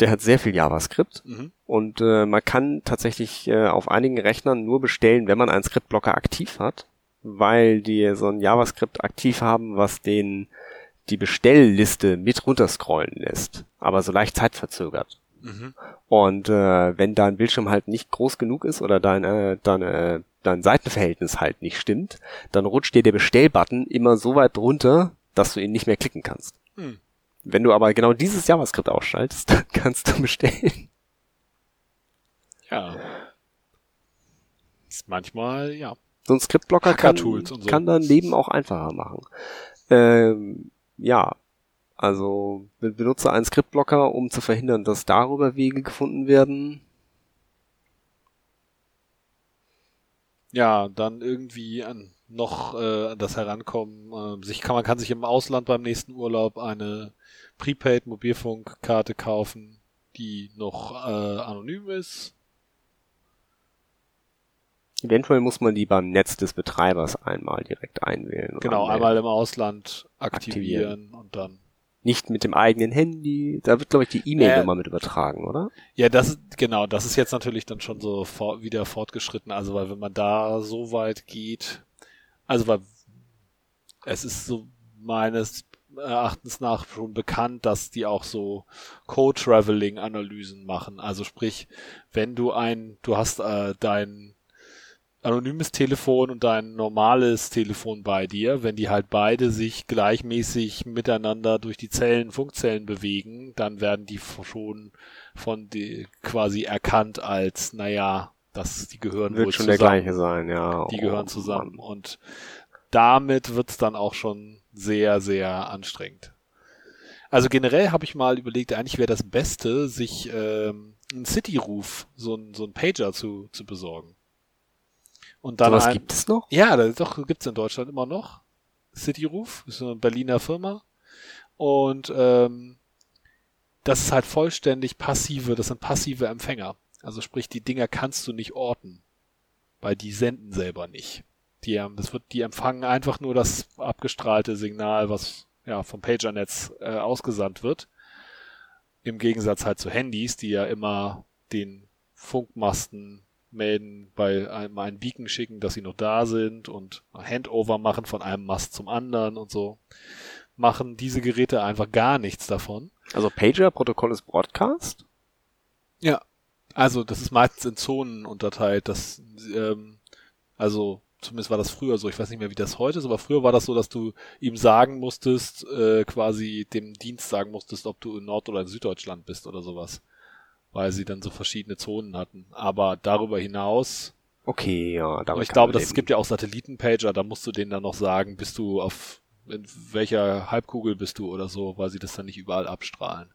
Der 0.00 0.10
hat 0.10 0.20
sehr 0.20 0.38
viel 0.38 0.54
JavaScript 0.54 1.22
Mhm. 1.24 1.52
und 1.66 2.00
äh, 2.00 2.24
man 2.26 2.44
kann 2.44 2.82
tatsächlich 2.84 3.46
äh, 3.48 3.66
auf 3.66 3.88
einigen 3.90 4.18
Rechnern 4.18 4.64
nur 4.64 4.80
bestellen, 4.80 5.26
wenn 5.28 5.38
man 5.38 5.50
einen 5.50 5.62
Skriptblocker 5.64 6.16
aktiv 6.16 6.58
hat, 6.58 6.86
weil 7.22 7.82
die 7.82 8.14
so 8.14 8.28
ein 8.28 8.40
JavaScript 8.40 9.04
aktiv 9.04 9.42
haben, 9.42 9.76
was 9.76 10.00
den 10.00 10.48
die 11.12 11.18
Bestellliste 11.18 12.16
mit 12.16 12.46
runterscrollen 12.46 13.12
lässt, 13.16 13.66
aber 13.78 14.02
so 14.02 14.12
leicht 14.12 14.36
zeitverzögert. 14.36 15.20
Mhm. 15.42 15.74
Und 16.08 16.48
äh, 16.48 16.96
wenn 16.96 17.14
dein 17.14 17.36
Bildschirm 17.36 17.68
halt 17.68 17.86
nicht 17.86 18.10
groß 18.10 18.38
genug 18.38 18.64
ist 18.64 18.80
oder 18.80 18.98
dein, 18.98 19.22
äh, 19.24 19.58
dein, 19.62 19.82
äh, 19.82 20.20
dein 20.42 20.62
Seitenverhältnis 20.62 21.38
halt 21.38 21.60
nicht 21.60 21.78
stimmt, 21.78 22.18
dann 22.50 22.64
rutscht 22.64 22.94
dir 22.94 23.02
der 23.02 23.12
Bestellbutton 23.12 23.86
immer 23.88 24.16
so 24.16 24.34
weit 24.34 24.56
runter, 24.56 25.12
dass 25.34 25.52
du 25.52 25.60
ihn 25.60 25.72
nicht 25.72 25.86
mehr 25.86 25.98
klicken 25.98 26.22
kannst. 26.22 26.54
Hm. 26.76 26.98
Wenn 27.44 27.62
du 27.62 27.74
aber 27.74 27.92
genau 27.92 28.14
dieses 28.14 28.46
JavaScript 28.46 28.88
ausschaltest, 28.88 29.50
dann 29.50 29.64
kannst 29.70 30.08
du 30.08 30.22
bestellen. 30.22 30.88
Ja. 32.70 32.96
Ist 34.88 35.08
manchmal, 35.08 35.74
ja. 35.74 35.92
So 36.24 36.32
ein 36.34 36.40
Skriptblocker 36.40 36.94
kann, 36.94 37.18
so. 37.18 37.38
kann 37.66 37.84
dein 37.84 38.00
Leben 38.00 38.32
auch 38.32 38.48
einfacher 38.48 38.94
machen. 38.94 39.26
Ähm, 39.90 40.70
ja, 41.02 41.36
also 41.96 42.66
be- 42.80 42.92
benutze 42.92 43.32
einen 43.32 43.44
Skriptblocker, 43.44 44.14
um 44.14 44.30
zu 44.30 44.40
verhindern, 44.40 44.84
dass 44.84 45.04
darüber 45.04 45.54
Wege 45.56 45.82
gefunden 45.82 46.26
werden. 46.26 46.80
Ja, 50.52 50.88
dann 50.88 51.22
irgendwie 51.22 51.82
an 51.84 52.10
noch 52.28 52.74
äh, 52.74 53.08
an 53.12 53.18
das 53.18 53.36
Herankommen. 53.36 54.42
Äh, 54.42 54.46
sich 54.46 54.60
kann 54.60 54.74
man 54.74 54.84
kann 54.84 54.98
sich 54.98 55.10
im 55.10 55.24
Ausland 55.24 55.66
beim 55.66 55.82
nächsten 55.82 56.12
Urlaub 56.12 56.58
eine 56.58 57.12
Prepaid 57.58 58.06
Mobilfunkkarte 58.06 59.14
kaufen, 59.14 59.78
die 60.16 60.50
noch 60.56 60.92
äh, 60.92 61.40
anonym 61.40 61.90
ist. 61.90 62.34
Eventuell 65.02 65.40
muss 65.40 65.60
man 65.60 65.74
die 65.74 65.86
beim 65.86 66.10
Netz 66.10 66.36
des 66.36 66.52
Betreibers 66.52 67.16
einmal 67.16 67.64
direkt 67.64 68.04
einwählen. 68.04 68.58
Genau, 68.60 68.84
anmelden. 68.84 68.94
einmal 68.94 69.16
im 69.16 69.26
Ausland 69.26 70.08
aktivieren, 70.22 70.90
Aktivieren. 70.92 71.14
und 71.14 71.36
dann. 71.36 71.58
Nicht 72.04 72.30
mit 72.30 72.42
dem 72.42 72.52
eigenen 72.52 72.90
Handy. 72.90 73.60
Da 73.62 73.78
wird, 73.78 73.90
glaube 73.90 74.02
ich, 74.02 74.08
die 74.08 74.22
E-Mail-Nummer 74.28 74.72
Äh, 74.72 74.76
mit 74.76 74.86
übertragen, 74.88 75.44
oder? 75.46 75.70
Ja, 75.94 76.08
das 76.08 76.30
ist, 76.30 76.58
genau, 76.58 76.88
das 76.88 77.04
ist 77.04 77.14
jetzt 77.14 77.30
natürlich 77.30 77.64
dann 77.64 77.80
schon 77.80 78.00
so 78.00 78.24
vor, 78.24 78.60
wieder 78.62 78.84
fortgeschritten. 78.84 79.52
Also, 79.52 79.74
weil 79.74 79.88
wenn 79.88 80.00
man 80.00 80.12
da 80.12 80.60
so 80.62 80.90
weit 80.90 81.28
geht, 81.28 81.82
also 82.48 82.66
weil 82.66 82.80
es 84.04 84.24
ist 84.24 84.46
so 84.46 84.66
meines 84.98 85.64
Erachtens 85.96 86.58
nach 86.58 86.86
schon 86.88 87.14
bekannt, 87.14 87.66
dass 87.66 87.90
die 87.90 88.06
auch 88.06 88.24
so 88.24 88.64
Co-Traveling-Analysen 89.06 90.64
machen. 90.64 90.98
Also 90.98 91.22
sprich, 91.22 91.68
wenn 92.12 92.34
du 92.34 92.50
ein, 92.52 92.96
du 93.02 93.16
hast 93.16 93.38
äh, 93.40 93.74
dein 93.78 94.31
anonymes 95.22 95.70
Telefon 95.72 96.30
und 96.30 96.44
dein 96.44 96.74
normales 96.74 97.50
Telefon 97.50 98.02
bei 98.02 98.26
dir, 98.26 98.62
wenn 98.62 98.76
die 98.76 98.88
halt 98.88 99.08
beide 99.08 99.50
sich 99.50 99.86
gleichmäßig 99.86 100.84
miteinander 100.86 101.58
durch 101.58 101.76
die 101.76 101.88
Zellen, 101.88 102.32
Funkzellen 102.32 102.86
bewegen, 102.86 103.52
dann 103.56 103.80
werden 103.80 104.04
die 104.06 104.18
schon 104.18 104.92
von 105.34 105.68
die 105.70 106.08
quasi 106.22 106.64
erkannt 106.64 107.22
als, 107.22 107.72
naja, 107.72 108.32
das, 108.52 108.88
die 108.88 108.98
gehören 109.00 109.36
wohl 109.38 109.46
Wird 109.46 109.54
schon 109.54 109.66
zusammen. 109.66 109.78
der 109.78 109.78
gleiche 109.78 110.12
sein, 110.14 110.48
ja. 110.48 110.86
Die 110.90 110.98
Oh, 110.98 111.00
gehören 111.00 111.26
zusammen. 111.26 111.76
Mann. 111.76 111.86
Und 111.86 112.18
damit 112.90 113.54
wird's 113.54 113.78
dann 113.78 113.96
auch 113.96 114.14
schon 114.14 114.60
sehr, 114.72 115.20
sehr 115.20 115.70
anstrengend. 115.70 116.34
Also 117.30 117.48
generell 117.48 117.90
habe 117.90 118.04
ich 118.04 118.14
mal 118.14 118.38
überlegt, 118.38 118.72
eigentlich 118.74 118.98
wäre 118.98 119.06
das 119.06 119.22
Beste, 119.22 119.88
sich 119.88 120.28
ähm, 120.34 120.94
einen 121.12 121.24
City-Ruf, 121.24 122.06
so 122.14 122.34
ein, 122.34 122.52
so 122.54 122.64
ein 122.64 122.74
Pager 122.74 123.12
zu, 123.12 123.48
zu 123.52 123.64
besorgen. 123.64 124.16
Und 125.42 125.60
dann 125.60 125.74
ein, 125.74 125.92
gibt 125.92 126.12
es 126.12 126.28
noch? 126.28 126.46
ja, 126.50 126.76
das 126.76 126.94
doch 126.94 127.26
gibt's 127.26 127.46
in 127.46 127.54
Deutschland 127.54 127.90
immer 127.90 128.06
noch. 128.06 128.40
Cityroof 128.94 129.64
ist 129.66 129.82
eine 129.82 129.96
Berliner 129.96 130.38
Firma 130.38 130.82
und 131.56 132.12
ähm, 132.14 132.78
das 133.84 134.04
ist 134.04 134.12
halt 134.12 134.24
vollständig 134.24 134.98
passive, 134.98 135.54
das 135.54 135.66
sind 135.66 135.80
passive 135.80 136.28
Empfänger. 136.28 136.76
Also 137.02 137.20
sprich, 137.20 137.48
die 137.48 137.60
Dinger 137.60 137.88
kannst 137.88 138.26
du 138.28 138.32
nicht 138.32 138.52
orten, 138.52 139.02
weil 139.80 139.96
die 139.96 140.12
senden 140.12 140.52
selber 140.52 140.86
nicht. 140.86 141.24
Die, 141.64 141.74
ähm, 141.74 141.96
das 141.96 142.12
wird, 142.12 142.22
die 142.32 142.42
empfangen 142.42 142.84
einfach 142.84 143.18
nur 143.18 143.34
das 143.34 143.66
abgestrahlte 143.76 144.56
Signal, 144.56 145.10
was 145.10 145.46
ja 145.66 145.82
vom 145.82 146.00
Pagernetz 146.00 146.72
äh, 146.80 146.96
ausgesandt 146.96 147.62
wird. 147.62 147.88
Im 149.02 149.18
Gegensatz 149.18 149.64
halt 149.64 149.80
zu 149.80 149.90
Handys, 149.90 150.36
die 150.36 150.50
ja 150.50 150.64
immer 150.64 151.24
den 151.52 151.88
Funkmasten 152.14 153.24
melden, 153.52 154.10
bei 154.14 154.50
einem 154.50 154.78
einen 154.78 154.98
Beacon 154.98 155.28
schicken, 155.28 155.60
dass 155.60 155.74
sie 155.74 155.82
noch 155.82 155.94
da 155.94 156.26
sind 156.26 156.68
und 156.68 157.02
Handover 157.14 157.78
machen 157.78 158.04
von 158.06 158.22
einem 158.22 158.44
Mast 158.44 158.74
zum 158.74 158.88
anderen 158.88 159.36
und 159.36 159.50
so. 159.50 159.78
Machen 160.56 160.96
diese 160.96 161.20
Geräte 161.20 161.62
einfach 161.62 161.90
gar 161.90 162.18
nichts 162.18 162.46
davon. 162.46 162.90
Also 163.14 163.30
Pager-Protokoll 163.30 164.12
ist 164.12 164.22
Broadcast? 164.22 165.04
Ja. 166.00 166.20
Also 166.74 167.04
das 167.04 167.20
ist 167.20 167.30
meistens 167.30 167.64
in 167.64 167.76
Zonen 167.76 168.26
unterteilt. 168.26 168.88
Das, 168.88 169.20
ähm, 169.54 169.98
also 170.56 171.02
zumindest 171.20 171.50
war 171.50 171.58
das 171.58 171.70
früher 171.70 171.98
so. 171.98 172.08
Ich 172.08 172.18
weiß 172.18 172.30
nicht 172.30 172.38
mehr, 172.38 172.50
wie 172.50 172.54
das 172.54 172.78
heute 172.78 172.98
ist, 172.98 173.04
aber 173.04 173.18
früher 173.18 173.42
war 173.42 173.52
das 173.52 173.66
so, 173.66 173.74
dass 173.74 173.88
du 173.88 174.12
ihm 174.40 174.56
sagen 174.56 174.98
musstest, 174.98 175.66
äh, 175.68 176.04
quasi 176.04 176.66
dem 176.72 176.94
Dienst 176.94 177.28
sagen 177.28 177.50
musstest, 177.50 177.86
ob 177.86 178.00
du 178.00 178.18
in 178.18 178.24
Nord- 178.24 178.48
oder 178.48 178.62
in 178.62 178.66
Süddeutschland 178.66 179.24
bist 179.24 179.46
oder 179.46 179.62
sowas. 179.62 180.02
Weil 180.72 180.92
sie 180.92 181.04
dann 181.04 181.22
so 181.22 181.30
verschiedene 181.30 181.76
Zonen 181.76 182.16
hatten. 182.16 182.46
Aber 182.50 182.96
darüber 182.96 183.38
hinaus, 183.38 184.14
Okay, 184.44 184.94
ja. 184.94 185.22
Damit 185.22 185.44
ich 185.44 185.48
kann 185.50 185.54
glaube, 185.54 185.72
dass 185.72 185.84
es 185.84 185.94
gibt 185.94 186.10
ja 186.10 186.16
auch 186.16 186.24
Satellitenpager, 186.24 187.12
da 187.12 187.22
musst 187.22 187.46
du 187.46 187.52
denen 187.52 187.70
dann 187.70 187.84
noch 187.84 187.94
sagen, 187.94 188.36
bist 188.36 188.58
du 188.58 188.80
auf 188.80 189.20
in 189.46 189.64
welcher 189.92 190.50
Halbkugel 190.50 190.96
bist 190.96 191.18
du 191.18 191.32
oder 191.32 191.48
so, 191.48 191.78
weil 191.78 191.90
sie 191.90 192.00
das 192.00 192.14
dann 192.14 192.26
nicht 192.26 192.38
überall 192.38 192.66
abstrahlen. 192.66 193.28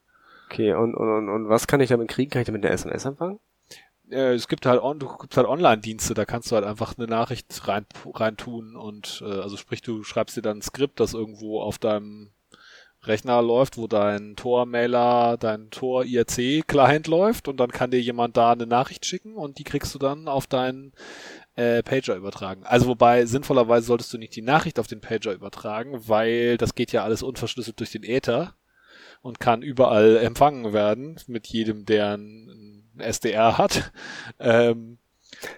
Okay, 0.50 0.74
und, 0.74 0.94
und, 0.94 1.08
und, 1.08 1.28
und 1.28 1.48
was 1.48 1.66
kann 1.66 1.80
ich 1.80 1.88
damit 1.88 2.08
kriegen? 2.08 2.30
Kann 2.30 2.42
ich 2.42 2.46
damit 2.46 2.64
eine 2.64 2.74
SMS 2.74 3.04
empfangen? 3.06 3.38
äh, 4.10 4.34
es 4.34 4.48
gibt 4.48 4.66
halt, 4.66 4.82
on, 4.82 4.98
gibt 4.98 5.36
halt 5.36 5.46
Online-Dienste, 5.46 6.14
da 6.14 6.24
kannst 6.24 6.50
du 6.50 6.56
halt 6.56 6.64
einfach 6.64 6.96
eine 6.96 7.06
Nachricht 7.06 7.68
rein, 7.68 7.86
rein 8.14 8.36
tun 8.36 8.76
und 8.76 9.22
äh, 9.24 9.40
also 9.40 9.56
sprich, 9.56 9.82
du 9.82 10.02
schreibst 10.02 10.36
dir 10.36 10.42
dann 10.42 10.58
ein 10.58 10.62
Skript, 10.62 11.00
das 11.00 11.14
irgendwo 11.14 11.60
auf 11.60 11.78
deinem 11.78 12.30
Rechner 13.04 13.40
läuft, 13.42 13.76
wo 13.76 13.86
dein 13.86 14.34
Tor-Mailer, 14.36 15.36
dein 15.38 15.70
Tor-IRC-Client 15.70 17.06
läuft 17.06 17.48
und 17.48 17.58
dann 17.58 17.70
kann 17.70 17.90
dir 17.90 18.00
jemand 18.00 18.36
da 18.36 18.52
eine 18.52 18.66
Nachricht 18.66 19.06
schicken 19.06 19.34
und 19.34 19.58
die 19.58 19.64
kriegst 19.64 19.94
du 19.94 19.98
dann 19.98 20.26
auf 20.28 20.46
deinen 20.46 20.92
äh, 21.54 21.82
Pager 21.82 22.16
übertragen. 22.16 22.62
Also 22.64 22.86
wobei 22.86 23.24
sinnvollerweise 23.26 23.86
solltest 23.86 24.12
du 24.12 24.18
nicht 24.18 24.34
die 24.34 24.42
Nachricht 24.42 24.78
auf 24.78 24.86
den 24.88 25.00
Pager 25.00 25.32
übertragen, 25.32 26.08
weil 26.08 26.56
das 26.56 26.74
geht 26.74 26.92
ja 26.92 27.04
alles 27.04 27.22
unverschlüsselt 27.22 27.78
durch 27.78 27.92
den 27.92 28.02
Äther 28.02 28.54
und 29.22 29.40
kann 29.40 29.62
überall 29.62 30.16
empfangen 30.18 30.72
werden 30.72 31.20
mit 31.26 31.46
jedem, 31.46 31.84
der 31.86 32.16
ein 32.16 32.84
SDR 32.98 33.58
hat. 33.58 33.92
Ähm, 34.40 34.98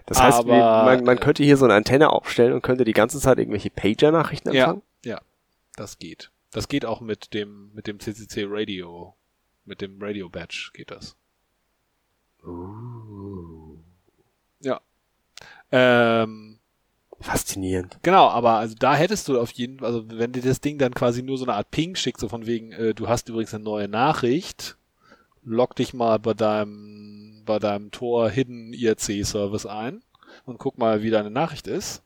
Das 0.06 0.20
heißt, 0.20 0.40
Aber, 0.40 0.84
man, 0.84 1.04
man 1.04 1.20
könnte 1.20 1.42
hier 1.42 1.56
so 1.56 1.64
eine 1.64 1.74
Antenne 1.74 2.10
aufstellen 2.10 2.52
und 2.52 2.62
könnte 2.62 2.84
die 2.84 2.92
ganze 2.92 3.18
Zeit 3.20 3.38
irgendwelche 3.38 3.70
Pager-Nachrichten 3.70 4.52
Ja. 4.52 4.64
empfangen? 4.64 4.82
das 5.76 5.98
geht. 5.98 6.30
Das 6.50 6.68
geht 6.68 6.84
auch 6.84 7.00
mit 7.00 7.34
dem 7.34 7.72
mit 7.74 7.86
dem 7.86 8.00
CCC 8.00 8.44
Radio, 8.48 9.14
mit 9.64 9.80
dem 9.80 9.98
Radio 10.00 10.28
Badge 10.28 10.70
geht 10.74 10.90
das. 10.90 11.16
Ja. 14.60 14.80
Ähm, 15.70 16.58
Faszinierend. 17.20 17.98
Genau, 18.02 18.28
aber 18.28 18.52
also 18.52 18.74
da 18.78 18.94
hättest 18.94 19.28
du 19.28 19.38
auf 19.38 19.50
jeden 19.52 19.84
also 19.84 20.04
wenn 20.08 20.32
dir 20.32 20.42
das 20.42 20.60
Ding 20.60 20.78
dann 20.78 20.94
quasi 20.94 21.22
nur 21.22 21.36
so 21.36 21.44
eine 21.44 21.54
Art 21.54 21.70
Ping 21.70 21.94
schickt, 21.94 22.18
so 22.18 22.28
von 22.28 22.46
wegen, 22.46 22.72
äh, 22.72 22.94
du 22.94 23.08
hast 23.08 23.28
übrigens 23.28 23.54
eine 23.54 23.64
neue 23.64 23.88
Nachricht, 23.88 24.78
log 25.42 25.76
dich 25.76 25.92
mal 25.92 26.18
bei 26.18 26.34
deinem, 26.34 27.42
bei 27.44 27.58
deinem 27.58 27.90
Tor 27.90 28.30
Hidden 28.30 28.72
IRC 28.72 29.24
Service 29.24 29.66
ein 29.66 30.02
und 30.46 30.58
guck 30.58 30.78
mal, 30.78 31.02
wie 31.02 31.10
deine 31.10 31.30
Nachricht 31.30 31.66
ist, 31.66 32.02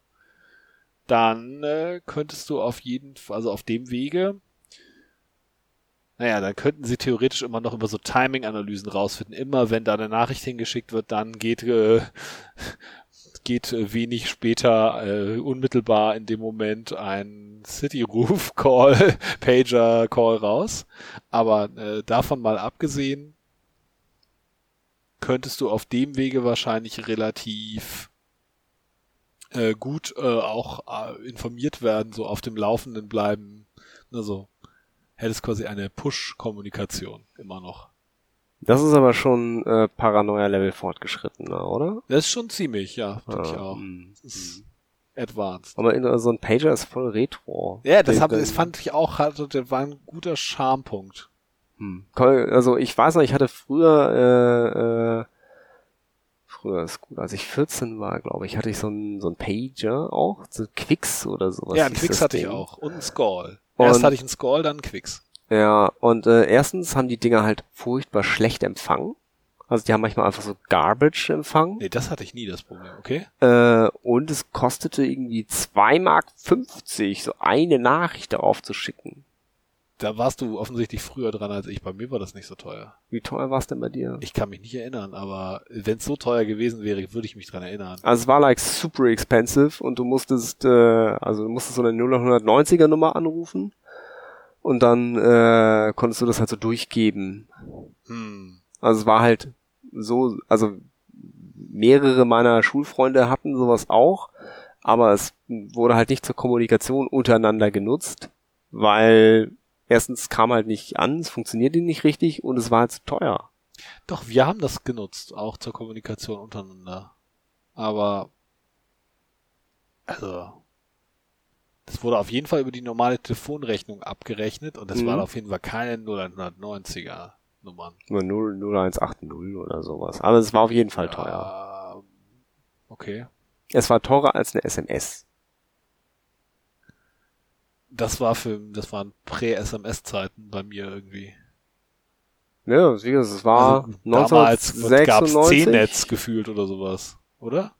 dann 1.06 1.62
äh, 1.62 2.00
könntest 2.06 2.50
du 2.50 2.60
auf 2.60 2.80
jeden 2.80 3.14
also 3.28 3.50
auf 3.50 3.62
dem 3.62 3.90
Wege, 3.90 4.40
naja, 6.16 6.40
dann 6.40 6.54
könnten 6.54 6.84
sie 6.84 6.96
theoretisch 6.96 7.42
immer 7.42 7.60
noch 7.60 7.74
über 7.74 7.88
so 7.88 7.98
Timing-Analysen 7.98 8.88
rausfinden. 8.88 9.34
Immer 9.34 9.70
wenn 9.70 9.84
da 9.84 9.94
eine 9.94 10.08
Nachricht 10.08 10.44
hingeschickt 10.44 10.92
wird, 10.92 11.10
dann 11.10 11.32
geht 11.32 11.62
äh, 11.64 12.00
geht 13.44 13.72
äh, 13.72 13.92
wenig 13.92 14.28
später 14.30 15.02
äh, 15.06 15.38
unmittelbar 15.38 16.16
in 16.16 16.26
dem 16.26 16.40
Moment 16.40 16.92
ein 16.94 17.62
City 17.66 18.02
Roof 18.02 18.54
Call, 18.54 19.18
Pager 19.40 20.08
Call 20.08 20.36
raus. 20.36 20.86
Aber 21.30 21.68
äh, 21.76 22.02
davon 22.04 22.40
mal 22.40 22.58
abgesehen, 22.58 23.34
könntest 25.20 25.60
du 25.60 25.70
auf 25.70 25.84
dem 25.86 26.16
Wege 26.16 26.44
wahrscheinlich 26.44 27.08
relativ 27.08 28.10
äh, 29.54 29.74
gut 29.74 30.14
äh, 30.16 30.20
auch 30.22 30.80
äh, 30.86 31.26
informiert 31.28 31.82
werden, 31.82 32.12
so 32.12 32.26
auf 32.26 32.40
dem 32.40 32.56
Laufenden 32.56 33.08
bleiben. 33.08 33.66
Also 34.12 34.48
hättest 35.16 35.42
quasi 35.42 35.66
eine 35.66 35.90
Push-Kommunikation 35.90 37.24
immer 37.38 37.60
noch. 37.60 37.88
Das 38.60 38.82
ist 38.82 38.94
aber 38.94 39.12
schon 39.12 39.64
äh, 39.66 39.88
Paranoia-Level 39.88 40.72
fortgeschrittener, 40.72 41.68
oder? 41.68 42.02
Das 42.08 42.20
ist 42.26 42.30
schon 42.30 42.48
ziemlich, 42.48 42.96
ja, 42.96 43.20
denke 43.28 43.42
ich 43.48 43.56
Ah, 43.56 43.60
auch. 43.60 43.76
mm, 43.76 44.14
Das 44.22 44.34
ist 44.34 44.64
advanced. 45.16 45.78
Aber 45.78 45.94
in, 45.94 46.18
so 46.18 46.30
ein 46.30 46.38
Pager 46.38 46.72
ist 46.72 46.84
voll 46.84 47.10
retro. 47.10 47.80
Ja, 47.84 48.02
das, 48.02 48.20
hab, 48.20 48.30
das 48.30 48.50
fand 48.50 48.78
ich 48.80 48.92
auch, 48.92 49.18
hatte, 49.18 49.46
das 49.48 49.70
war 49.70 49.80
ein 49.80 50.00
guter 50.06 50.36
Charmepunkt. 50.36 51.28
Hm. 51.76 52.06
Also 52.14 52.76
ich 52.76 52.96
weiß 52.96 53.16
noch, 53.16 53.22
ich 53.22 53.34
hatte 53.34 53.48
früher, 53.48 54.10
äh, 54.14 55.20
äh, 55.20 55.24
früher 56.64 56.86
gut, 57.00 57.18
als 57.18 57.32
ich 57.34 57.44
14 57.46 58.00
war, 58.00 58.20
glaube 58.20 58.46
ich, 58.46 58.56
hatte 58.56 58.70
ich 58.70 58.78
so 58.78 58.88
ein, 58.88 59.20
so 59.20 59.28
ein 59.28 59.36
Pager 59.36 60.12
auch, 60.12 60.44
so 60.48 60.64
Quicks 60.74 61.26
oder 61.26 61.52
sowas. 61.52 61.76
ja, 61.76 61.84
einen 61.86 61.94
Quicks 61.94 62.22
hatte 62.22 62.38
ich 62.38 62.44
Ding. 62.44 62.52
auch. 62.52 62.78
Und 62.78 62.92
einen 62.92 63.02
Skull. 63.02 63.58
Und- 63.76 63.86
Erst 63.86 64.02
hatte 64.02 64.14
ich 64.14 64.20
einen 64.20 64.28
Skull, 64.30 64.62
dann 64.62 64.72
einen 64.76 64.82
Quicks. 64.82 65.22
Ja, 65.50 65.92
und 66.00 66.26
äh, 66.26 66.46
erstens 66.46 66.96
haben 66.96 67.08
die 67.08 67.18
Dinger 67.18 67.42
halt 67.42 67.64
furchtbar 67.74 68.24
schlecht 68.24 68.62
empfangen. 68.62 69.14
Also 69.68 69.84
die 69.84 69.92
haben 69.92 70.00
manchmal 70.00 70.26
einfach 70.26 70.42
so 70.42 70.56
Garbage 70.68 71.30
empfangen. 71.30 71.76
Nee, 71.80 71.88
das 71.90 72.10
hatte 72.10 72.22
ich 72.24 72.32
nie, 72.34 72.46
das 72.46 72.62
Problem, 72.62 72.92
okay? 72.98 73.26
Äh, 73.40 73.88
und 74.02 74.30
es 74.30 74.50
kostete 74.52 75.04
irgendwie 75.04 75.46
2 75.46 75.98
Mark 76.00 76.26
50, 76.36 77.22
so 77.24 77.34
eine 77.38 77.78
Nachricht 77.78 78.32
darauf 78.32 78.62
zu 78.62 78.72
schicken. 78.74 79.24
Da 79.98 80.18
warst 80.18 80.40
du 80.40 80.58
offensichtlich 80.58 81.02
früher 81.02 81.30
dran 81.30 81.52
als 81.52 81.68
ich. 81.68 81.80
Bei 81.80 81.92
mir 81.92 82.10
war 82.10 82.18
das 82.18 82.34
nicht 82.34 82.46
so 82.46 82.56
teuer. 82.56 82.94
Wie 83.10 83.20
teuer 83.20 83.50
war 83.50 83.58
es 83.58 83.68
denn 83.68 83.78
bei 83.78 83.88
dir? 83.88 84.18
Ich 84.20 84.32
kann 84.32 84.48
mich 84.48 84.60
nicht 84.60 84.74
erinnern, 84.74 85.14
aber 85.14 85.62
wenn 85.68 85.98
es 85.98 86.04
so 86.04 86.16
teuer 86.16 86.44
gewesen 86.44 86.82
wäre, 86.82 87.12
würde 87.12 87.26
ich 87.26 87.36
mich 87.36 87.46
dran 87.46 87.62
erinnern. 87.62 88.00
Also 88.02 88.22
es 88.22 88.26
war 88.26 88.40
like 88.40 88.58
super 88.58 89.04
expensive 89.04 89.82
und 89.82 89.98
du 89.98 90.04
musstest, 90.04 90.64
äh, 90.64 90.68
also 90.68 91.44
du 91.44 91.48
musstest 91.48 91.76
so 91.76 91.82
eine 91.82 91.90
0990er 91.90 92.88
Nummer 92.88 93.14
anrufen 93.14 93.72
und 94.62 94.82
dann 94.82 95.16
äh, 95.16 95.92
konntest 95.94 96.22
du 96.22 96.26
das 96.26 96.40
halt 96.40 96.48
so 96.48 96.56
durchgeben. 96.56 97.48
Hm. 98.06 98.58
Also 98.80 99.02
es 99.02 99.06
war 99.06 99.20
halt 99.20 99.52
so, 99.92 100.36
also 100.48 100.72
mehrere 101.74 102.24
meiner 102.24 102.62
Schulfreunde 102.64 103.28
hatten 103.28 103.56
sowas 103.56 103.90
auch, 103.90 104.30
aber 104.82 105.12
es 105.12 105.34
wurde 105.48 105.94
halt 105.94 106.10
nicht 106.10 106.26
zur 106.26 106.34
Kommunikation 106.34 107.06
untereinander 107.06 107.70
genutzt, 107.70 108.30
weil 108.70 109.52
erstens 109.88 110.28
kam 110.28 110.52
halt 110.52 110.66
nicht 110.66 110.98
an, 110.98 111.18
es 111.20 111.28
funktionierte 111.30 111.80
nicht 111.80 112.04
richtig 112.04 112.44
und 112.44 112.56
es 112.58 112.70
war 112.70 112.80
halt 112.80 112.92
zu 112.92 113.04
teuer. 113.04 113.50
Doch, 114.06 114.28
wir 114.28 114.46
haben 114.46 114.60
das 114.60 114.84
genutzt, 114.84 115.34
auch 115.34 115.56
zur 115.56 115.72
Kommunikation 115.72 116.38
untereinander. 116.38 117.14
Aber, 117.74 118.30
also, 120.06 120.62
das 121.86 122.02
wurde 122.02 122.18
auf 122.18 122.30
jeden 122.30 122.46
Fall 122.46 122.60
über 122.60 122.70
die 122.70 122.82
normale 122.82 123.18
Telefonrechnung 123.18 124.02
abgerechnet 124.02 124.78
und 124.78 124.90
das 124.90 124.98
Mhm. 125.02 125.06
waren 125.06 125.20
auf 125.20 125.34
jeden 125.34 125.48
Fall 125.48 125.58
keine 125.60 125.96
0190er 125.96 127.32
Nummern. 127.62 127.94
Nur 128.08 128.22
0, 128.22 128.56
0180 128.58 129.32
oder 129.56 129.82
sowas. 129.82 130.20
Aber 130.20 130.38
es 130.38 130.52
war 130.52 130.62
auf 130.62 130.70
jeden 130.70 130.90
Fall 130.90 131.08
teuer. 131.10 132.02
Okay. 132.88 133.26
Es 133.72 133.90
war 133.90 134.00
teurer 134.02 134.34
als 134.34 134.54
eine 134.54 134.62
SMS. 134.64 135.26
Das 137.96 138.20
war 138.20 138.34
für, 138.34 138.58
das 138.72 138.92
waren 138.92 139.12
Prä-SMS-Zeiten 139.24 140.50
bei 140.50 140.62
mir 140.62 140.86
irgendwie. 140.86 141.32
Ja, 142.66 143.00
wie 143.02 143.10
gesagt, 143.10 143.36
es 143.38 143.44
war 143.44 143.84
Also, 143.84 143.98
damals 144.04 144.74
1996. 144.74 145.64
C-Netz 145.64 146.06
gefühlt 146.08 146.48
oder 146.48 146.66
sowas, 146.66 147.18
oder? 147.38 147.74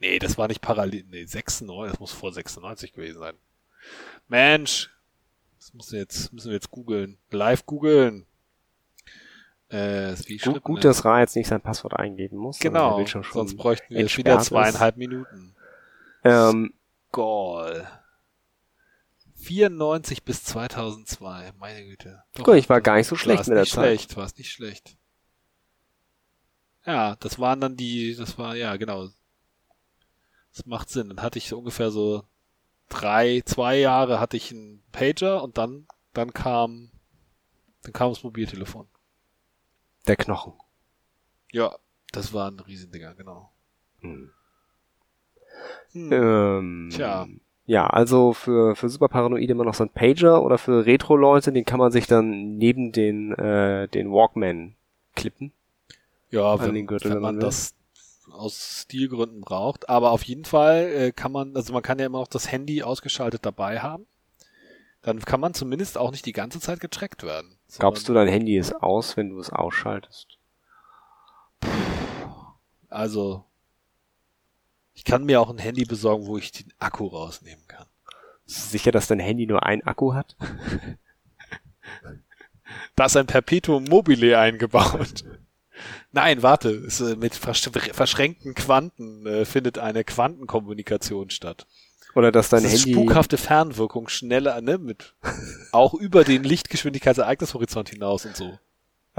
Nee, 0.00 0.18
das 0.18 0.36
war 0.36 0.48
nicht 0.48 0.60
parallel. 0.60 1.04
Nee, 1.10 1.24
96, 1.24 1.92
das 1.92 2.00
muss 2.00 2.12
vor 2.12 2.32
96 2.32 2.92
gewesen 2.92 3.18
sein. 3.20 3.34
Mensch, 4.28 4.90
das 5.58 5.72
müssen 5.74 5.92
wir 5.92 6.00
jetzt, 6.00 6.32
müssen 6.32 6.48
wir 6.48 6.54
jetzt 6.54 6.70
googeln. 6.70 7.18
Live 7.30 7.64
googeln. 7.66 8.26
Äh, 9.70 10.14
wie 10.26 10.38
Gut, 10.38 10.62
gut 10.62 10.74
man- 10.76 10.82
dass 10.82 11.04
Ra 11.04 11.20
jetzt 11.20 11.36
nicht 11.36 11.46
sein 11.48 11.60
Passwort 11.60 11.94
eingeben 11.94 12.36
muss. 12.36 12.58
Genau, 12.58 13.04
sonst 13.32 13.56
bräuchten 13.56 13.94
wir 13.94 14.00
jetzt 14.02 14.16
wieder 14.18 14.32
entsperrt 14.34 14.40
ist. 14.42 14.48
zweieinhalb 14.48 14.96
Minuten. 14.96 15.54
Ähm, 16.24 16.72
Goal. 17.12 17.86
94 19.48 20.24
bis 20.24 20.44
2002, 20.44 21.52
meine 21.58 21.82
Güte. 21.86 22.22
Doch, 22.34 22.44
Guck, 22.44 22.54
ich 22.56 22.68
war 22.68 22.82
gar 22.82 22.96
nicht 22.96 23.06
so 23.06 23.16
schlecht 23.16 23.46
mit 23.48 23.54
der 23.56 23.62
nicht 23.62 23.72
Zeit. 23.72 23.84
schlecht, 23.86 24.16
war 24.16 24.26
es 24.26 24.36
nicht 24.36 24.52
schlecht. 24.52 24.96
Ja, 26.84 27.16
das 27.16 27.38
waren 27.38 27.58
dann 27.60 27.74
die, 27.76 28.14
das 28.14 28.36
war, 28.36 28.56
ja, 28.56 28.76
genau. 28.76 29.08
Das 30.52 30.66
macht 30.66 30.90
Sinn. 30.90 31.08
Dann 31.08 31.22
hatte 31.22 31.38
ich 31.38 31.48
so 31.48 31.58
ungefähr 31.58 31.90
so 31.90 32.24
drei, 32.90 33.42
zwei 33.46 33.78
Jahre 33.78 34.20
hatte 34.20 34.36
ich 34.36 34.50
einen 34.52 34.82
Pager 34.92 35.42
und 35.42 35.56
dann, 35.56 35.86
dann 36.12 36.34
kam, 36.34 36.90
dann 37.84 37.92
kam 37.94 38.10
das 38.10 38.22
Mobiltelefon. 38.22 38.86
der 40.06 40.16
Knochen. 40.16 40.52
Ja, 41.52 41.74
das 42.12 42.34
waren 42.34 42.60
Riesendinger, 42.60 43.14
genau. 43.14 43.50
Hm. 44.00 44.30
Hm. 45.92 46.12
Ähm, 46.12 46.90
Tja. 46.92 47.26
Ja, 47.68 47.86
also 47.86 48.32
für, 48.32 48.74
für 48.76 48.88
super 48.88 49.08
Paranoide 49.08 49.52
immer 49.52 49.64
noch 49.64 49.74
so 49.74 49.84
ein 49.84 49.90
Pager 49.90 50.42
oder 50.42 50.56
für 50.56 50.86
Retro-Leute, 50.86 51.52
den 51.52 51.66
kann 51.66 51.78
man 51.78 51.92
sich 51.92 52.06
dann 52.06 52.56
neben 52.56 52.92
den, 52.92 53.32
äh, 53.32 53.88
den 53.88 54.10
Walkman 54.10 54.74
klippen. 55.14 55.52
Ja, 56.30 56.54
an 56.54 56.60
wenn, 56.60 56.74
den 56.74 56.86
Gürtel, 56.86 57.10
wenn 57.10 57.20
man 57.20 57.34
man 57.34 57.44
das 57.44 57.74
aus 58.32 58.84
Stilgründen 58.84 59.42
braucht. 59.42 59.90
Aber 59.90 60.12
auf 60.12 60.22
jeden 60.22 60.46
Fall 60.46 60.84
äh, 60.84 61.12
kann 61.12 61.30
man, 61.30 61.54
also 61.56 61.74
man 61.74 61.82
kann 61.82 61.98
ja 61.98 62.06
immer 62.06 62.20
noch 62.20 62.28
das 62.28 62.50
Handy 62.50 62.82
ausgeschaltet 62.82 63.44
dabei 63.44 63.80
haben. 63.80 64.06
Dann 65.02 65.20
kann 65.20 65.38
man 65.38 65.52
zumindest 65.52 65.98
auch 65.98 66.10
nicht 66.10 66.24
die 66.24 66.32
ganze 66.32 66.60
Zeit 66.60 66.80
getrackt 66.80 67.22
werden. 67.22 67.58
Glaubst 67.78 68.08
du, 68.08 68.14
dein 68.14 68.28
Handy 68.28 68.56
ist 68.56 68.82
aus, 68.82 69.18
wenn 69.18 69.28
du 69.28 69.38
es 69.40 69.50
ausschaltest? 69.50 70.38
Also, 72.88 73.44
ich 74.98 75.04
kann 75.04 75.22
mir 75.22 75.40
auch 75.40 75.48
ein 75.48 75.58
Handy 75.58 75.84
besorgen, 75.84 76.26
wo 76.26 76.38
ich 76.38 76.50
den 76.50 76.72
Akku 76.80 77.06
rausnehmen 77.06 77.64
kann. 77.68 77.86
Sicher, 78.46 78.90
dass 78.90 79.06
dein 79.06 79.20
Handy 79.20 79.46
nur 79.46 79.64
einen 79.64 79.82
Akku 79.82 80.12
hat? 80.12 80.36
Da 82.96 83.04
ist 83.04 83.16
ein 83.16 83.28
Perpetuum 83.28 83.84
mobile 83.84 84.36
eingebaut. 84.36 85.24
Nein, 86.10 86.42
warte, 86.42 86.70
es, 86.70 87.00
äh, 87.00 87.14
mit 87.14 87.36
versch 87.36 87.70
verschränkten 87.92 88.54
Quanten 88.54 89.24
äh, 89.24 89.44
findet 89.44 89.78
eine 89.78 90.02
Quantenkommunikation 90.02 91.30
statt. 91.30 91.68
Oder 92.16 92.32
dass 92.32 92.48
dein 92.48 92.64
das 92.64 92.72
Handy... 92.72 92.94
spukhafte 92.94 93.38
Fernwirkung 93.38 94.08
schneller, 94.08 94.60
ne, 94.60 94.78
mit 94.78 95.14
auch 95.70 95.94
über 95.94 96.24
den 96.24 96.42
Lichtgeschwindigkeitsereignishorizont 96.42 97.90
hinaus 97.90 98.26
und 98.26 98.36
so. 98.36 98.58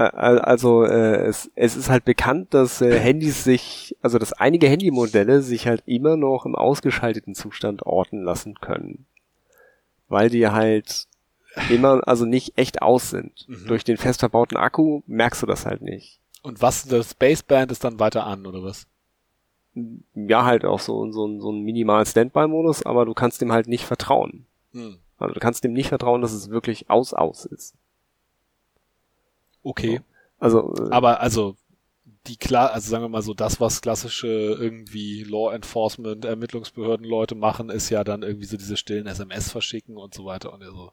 Also 0.08 0.84
äh, 0.84 1.26
es, 1.26 1.50
es 1.54 1.76
ist 1.76 1.90
halt 1.90 2.06
bekannt, 2.06 2.54
dass 2.54 2.80
äh, 2.80 2.98
Handys 2.98 3.44
sich, 3.44 3.96
also 4.00 4.18
dass 4.18 4.32
einige 4.32 4.66
Handymodelle 4.66 5.42
sich 5.42 5.66
halt 5.66 5.82
immer 5.84 6.16
noch 6.16 6.46
im 6.46 6.54
ausgeschalteten 6.54 7.34
Zustand 7.34 7.84
orten 7.84 8.22
lassen 8.22 8.54
können. 8.54 9.04
Weil 10.08 10.30
die 10.30 10.48
halt 10.48 11.06
immer, 11.68 12.00
also 12.08 12.24
nicht 12.24 12.56
echt 12.56 12.80
aus 12.80 13.10
sind. 13.10 13.46
Mhm. 13.46 13.66
Durch 13.66 13.84
den 13.84 13.98
fest 13.98 14.20
verbauten 14.20 14.56
Akku 14.56 15.02
merkst 15.06 15.42
du 15.42 15.46
das 15.46 15.66
halt 15.66 15.82
nicht. 15.82 16.18
Und 16.42 16.62
was, 16.62 16.88
das 16.88 17.12
Baseband 17.12 17.70
ist 17.70 17.84
dann 17.84 18.00
weiter 18.00 18.26
an, 18.26 18.46
oder 18.46 18.62
was? 18.62 18.86
Ja, 20.14 20.46
halt 20.46 20.64
auch 20.64 20.80
so, 20.80 21.12
so, 21.12 21.38
so 21.40 21.52
ein 21.52 21.60
minimal 21.60 22.06
Standby-Modus, 22.06 22.86
aber 22.86 23.04
du 23.04 23.12
kannst 23.12 23.42
dem 23.42 23.52
halt 23.52 23.68
nicht 23.68 23.84
vertrauen. 23.84 24.46
Hm. 24.72 24.98
Also 25.18 25.34
du 25.34 25.40
kannst 25.40 25.62
dem 25.62 25.74
nicht 25.74 25.90
vertrauen, 25.90 26.22
dass 26.22 26.32
es 26.32 26.48
wirklich 26.48 26.88
aus 26.88 27.12
aus 27.12 27.44
ist. 27.44 27.74
Okay. 29.62 30.00
Also 30.38 30.74
äh, 30.78 30.90
Aber 30.90 31.20
also 31.20 31.56
die 32.26 32.36
klar, 32.36 32.72
also 32.72 32.90
sagen 32.90 33.04
wir 33.04 33.08
mal 33.08 33.22
so, 33.22 33.34
das, 33.34 33.60
was 33.60 33.80
klassische 33.80 34.26
irgendwie 34.28 35.24
Law 35.24 35.52
Enforcement, 35.54 36.24
Ermittlungsbehörden 36.24 37.06
Leute 37.06 37.34
machen, 37.34 37.70
ist 37.70 37.88
ja 37.88 38.04
dann 38.04 38.22
irgendwie 38.22 38.46
so 38.46 38.56
diese 38.56 38.76
stillen 38.76 39.06
SMS 39.06 39.50
verschicken 39.50 39.96
und 39.96 40.14
so 40.14 40.24
weiter 40.24 40.52
und 40.52 40.62
so. 40.62 40.92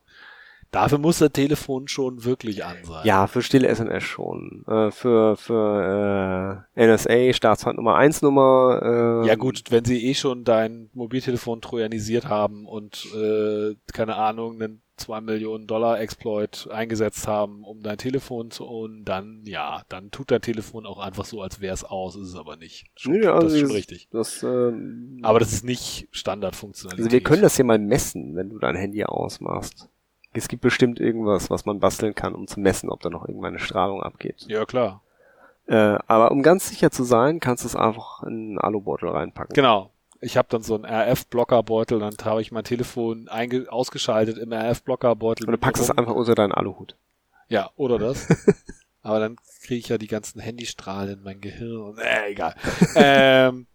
Dafür 0.72 0.98
muss 0.98 1.19
das 1.19 1.31
Telefon 1.31 1.88
schon 1.88 2.26
wirklich 2.26 2.65
an 2.65 2.76
sein. 2.84 3.06
Ja, 3.06 3.27
für 3.27 3.41
stille 3.41 3.69
SMS 3.69 4.03
schon. 4.03 4.65
Äh, 4.68 4.91
für 4.91 5.38
für 5.38 6.65
äh, 6.76 6.85
NSA, 6.88 7.34
Staatsfeind 7.34 7.77
Nummer 7.77 7.95
1 7.95 8.22
Nummer. 8.22 9.23
Äh, 9.23 9.27
Ja 9.27 9.35
gut, 9.35 9.64
wenn 9.69 9.85
sie 9.85 10.06
eh 10.06 10.14
schon 10.14 10.44
dein 10.44 10.89
Mobiltelefon 10.94 11.61
trojanisiert 11.61 12.27
haben 12.27 12.65
und 12.65 13.06
äh, 13.15 13.76
keine 13.94 14.18
Ahnung, 14.18 14.61
einen 14.61 14.81
2 14.98 15.22
Millionen 15.22 15.68
Dollar 15.68 15.99
Exploit 15.99 16.68
eingesetzt 16.72 17.28
haben, 17.28 17.64
um 17.64 17.82
dein 17.82 17.98
Telefon 17.98 18.52
zu 18.52 18.68
ownen, 18.68 19.06
dann 19.06 19.41
ja, 19.45 19.84
dann 19.90 20.11
tut 20.11 20.32
dein 20.32 20.41
Telefon 20.41 20.86
auch 20.86 20.99
einfach 20.99 21.26
so, 21.26 21.41
als 21.41 21.61
wäre 21.61 21.74
es 21.74 21.84
aus, 21.84 22.15
ist 22.15 22.30
es 22.30 22.36
aber 22.36 22.56
nicht. 22.57 22.88
Schon, 22.95 23.14
Nee, 23.14 23.28
also 23.28 23.48
das 23.48 23.53
ist 23.53 23.60
schon 23.61 23.72
richtig. 23.72 24.07
Das, 24.11 24.44
ähm, 24.44 25.19
Aber 25.24 25.40
das 25.40 25.53
ist 25.53 25.64
nicht 25.64 26.07
Standardfunktionalität. 26.11 27.06
also 27.06 27.11
wir 27.11 27.22
können 27.24 27.41
das 27.41 27.56
hier 27.56 27.65
mal 27.65 27.80
messen, 27.80 28.36
wenn 28.36 28.49
du 28.49 28.60
dein 28.60 28.76
Handy 28.76 29.03
ausmachst. 29.03 29.88
Es 30.34 30.48
gibt 30.48 30.61
bestimmt 30.61 30.99
irgendwas, 30.99 31.49
was 31.49 31.65
man 31.65 31.80
basteln 31.80 32.14
kann, 32.14 32.36
um 32.36 32.48
zu 32.48 32.60
messen, 32.60 32.90
ob 32.90 33.02
da 33.02 33.10
noch 33.10 33.28
irgendeine 33.28 33.60
Strahlung 33.60 34.03
abgeht. 34.03 34.45
Ja, 34.48 34.65
klar. 34.65 35.02
Äh, 35.68 35.98
aber 36.07 36.32
um 36.32 36.44
ganz 36.44 36.69
sicher 36.69 36.91
zu 36.91 37.03
sein, 37.03 37.40
kannst 37.40 37.64
du 37.64 37.68
es 37.68 37.76
einfach 37.76 38.24
in 38.24 38.30
einen 38.30 38.60
Alubeutel 38.60 39.10
reinpacken. 39.10 39.53
Genau. 39.53 39.91
Ich 40.22 40.38
habe 40.38 40.48
dann 40.49 40.64
so 40.64 40.76
einen 40.76 40.85
RF-Blockerbeutel, 40.85 41.99
dann 41.99 42.15
habe 42.23 42.41
ich 42.41 42.52
mein 42.52 42.64
Telefon 42.64 43.30
ausgeschaltet 43.30 44.38
im 44.38 44.52
RF-Blockerbeutel. 44.52 45.45
Und 45.45 45.52
du 45.52 45.57
packst 45.57 45.84
es 45.84 45.91
einfach 45.91 46.14
unter 46.14 46.35
deinen 46.35 46.52
Aluhut. 46.52 46.95
Ja, 47.49 47.69
oder 47.76 47.98
das. 47.98 48.27
Aber 49.02 49.19
dann 49.19 49.38
kriege 49.61 49.80
ich 49.80 49.89
ja 49.89 49.98
die 49.98 50.07
ganzen 50.07 50.41
Handystrahlen 50.41 51.19
in 51.19 51.23
mein 51.23 51.39
Gehirn 51.39 51.81
und 51.81 51.99
äh, 51.99 52.30
egal. 52.30 52.56
ähm, 52.95 53.68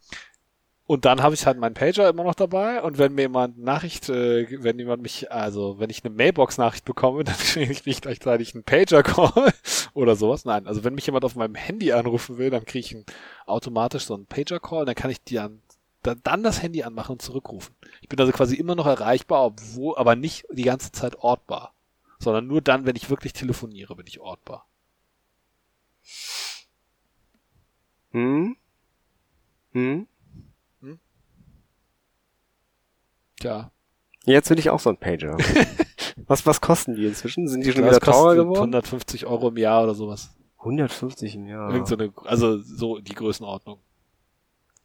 und 0.84 1.06
dann 1.06 1.22
habe 1.22 1.34
ich 1.34 1.46
halt 1.46 1.58
meinen 1.58 1.72
Pager 1.72 2.08
immer 2.08 2.24
noch 2.24 2.34
dabei 2.34 2.82
und 2.82 2.98
wenn 2.98 3.14
mir 3.14 3.22
jemand 3.22 3.58
Nachricht, 3.58 4.10
äh, 4.10 4.62
wenn 4.62 4.78
jemand 4.78 5.00
mich, 5.00 5.32
also 5.32 5.78
wenn 5.78 5.88
ich 5.88 6.04
eine 6.04 6.14
Mailbox-Nachricht 6.14 6.84
bekomme, 6.84 7.24
dann 7.24 7.36
kriege 7.36 7.72
ich 7.72 7.86
nicht 7.86 8.02
gleichzeitig 8.02 8.54
einen 8.54 8.64
Pager-Call 8.64 9.54
oder 9.94 10.16
sowas. 10.16 10.44
Nein, 10.44 10.66
also 10.66 10.84
wenn 10.84 10.94
mich 10.94 11.06
jemand 11.06 11.24
auf 11.24 11.34
meinem 11.34 11.54
Handy 11.54 11.92
anrufen 11.92 12.36
will, 12.36 12.50
dann 12.50 12.66
kriege 12.66 12.84
ich 12.84 12.94
einen, 12.94 13.06
automatisch 13.46 14.04
so 14.04 14.14
einen 14.14 14.26
Pager-Call, 14.26 14.84
dann 14.84 14.94
kann 14.94 15.10
ich 15.10 15.22
die 15.22 15.36
dann, 15.36 15.62
dann 16.02 16.42
das 16.42 16.62
Handy 16.62 16.82
anmachen 16.82 17.12
und 17.12 17.22
zurückrufen. 17.22 17.74
Ich 18.00 18.08
bin 18.08 18.18
also 18.18 18.32
quasi 18.32 18.56
immer 18.56 18.74
noch 18.74 18.86
erreichbar, 18.86 19.44
obwohl, 19.44 19.96
aber 19.96 20.16
nicht 20.16 20.46
die 20.50 20.64
ganze 20.64 20.92
Zeit 20.92 21.16
ortbar, 21.16 21.74
sondern 22.18 22.46
nur 22.46 22.60
dann, 22.60 22.86
wenn 22.86 22.96
ich 22.96 23.10
wirklich 23.10 23.32
telefoniere, 23.32 23.94
bin 23.94 24.06
ich 24.06 24.20
ortbar. 24.20 24.66
Hm? 28.10 28.56
Hm? 29.72 30.06
Tja. 33.42 33.72
Jetzt 34.24 34.50
will 34.50 34.58
ich 34.58 34.70
auch 34.70 34.78
so 34.78 34.90
ein 34.90 34.96
Pager. 34.96 35.36
was, 36.26 36.46
was 36.46 36.60
kosten 36.60 36.94
die 36.94 37.06
inzwischen? 37.06 37.48
Sind 37.48 37.64
die 37.64 37.72
schon 37.72 37.84
wieder 37.84 37.98
teurer 37.98 38.36
geworden? 38.36 38.74
150 38.74 39.26
Euro 39.26 39.48
im 39.48 39.56
Jahr 39.56 39.82
oder 39.82 39.94
sowas. 39.94 40.30
150 40.58 41.34
im 41.34 41.48
Jahr. 41.48 41.72
Irgend 41.72 41.88
so 41.88 41.96
eine, 41.96 42.12
also 42.24 42.58
so 42.58 43.00
die 43.00 43.14
Größenordnung. 43.14 43.80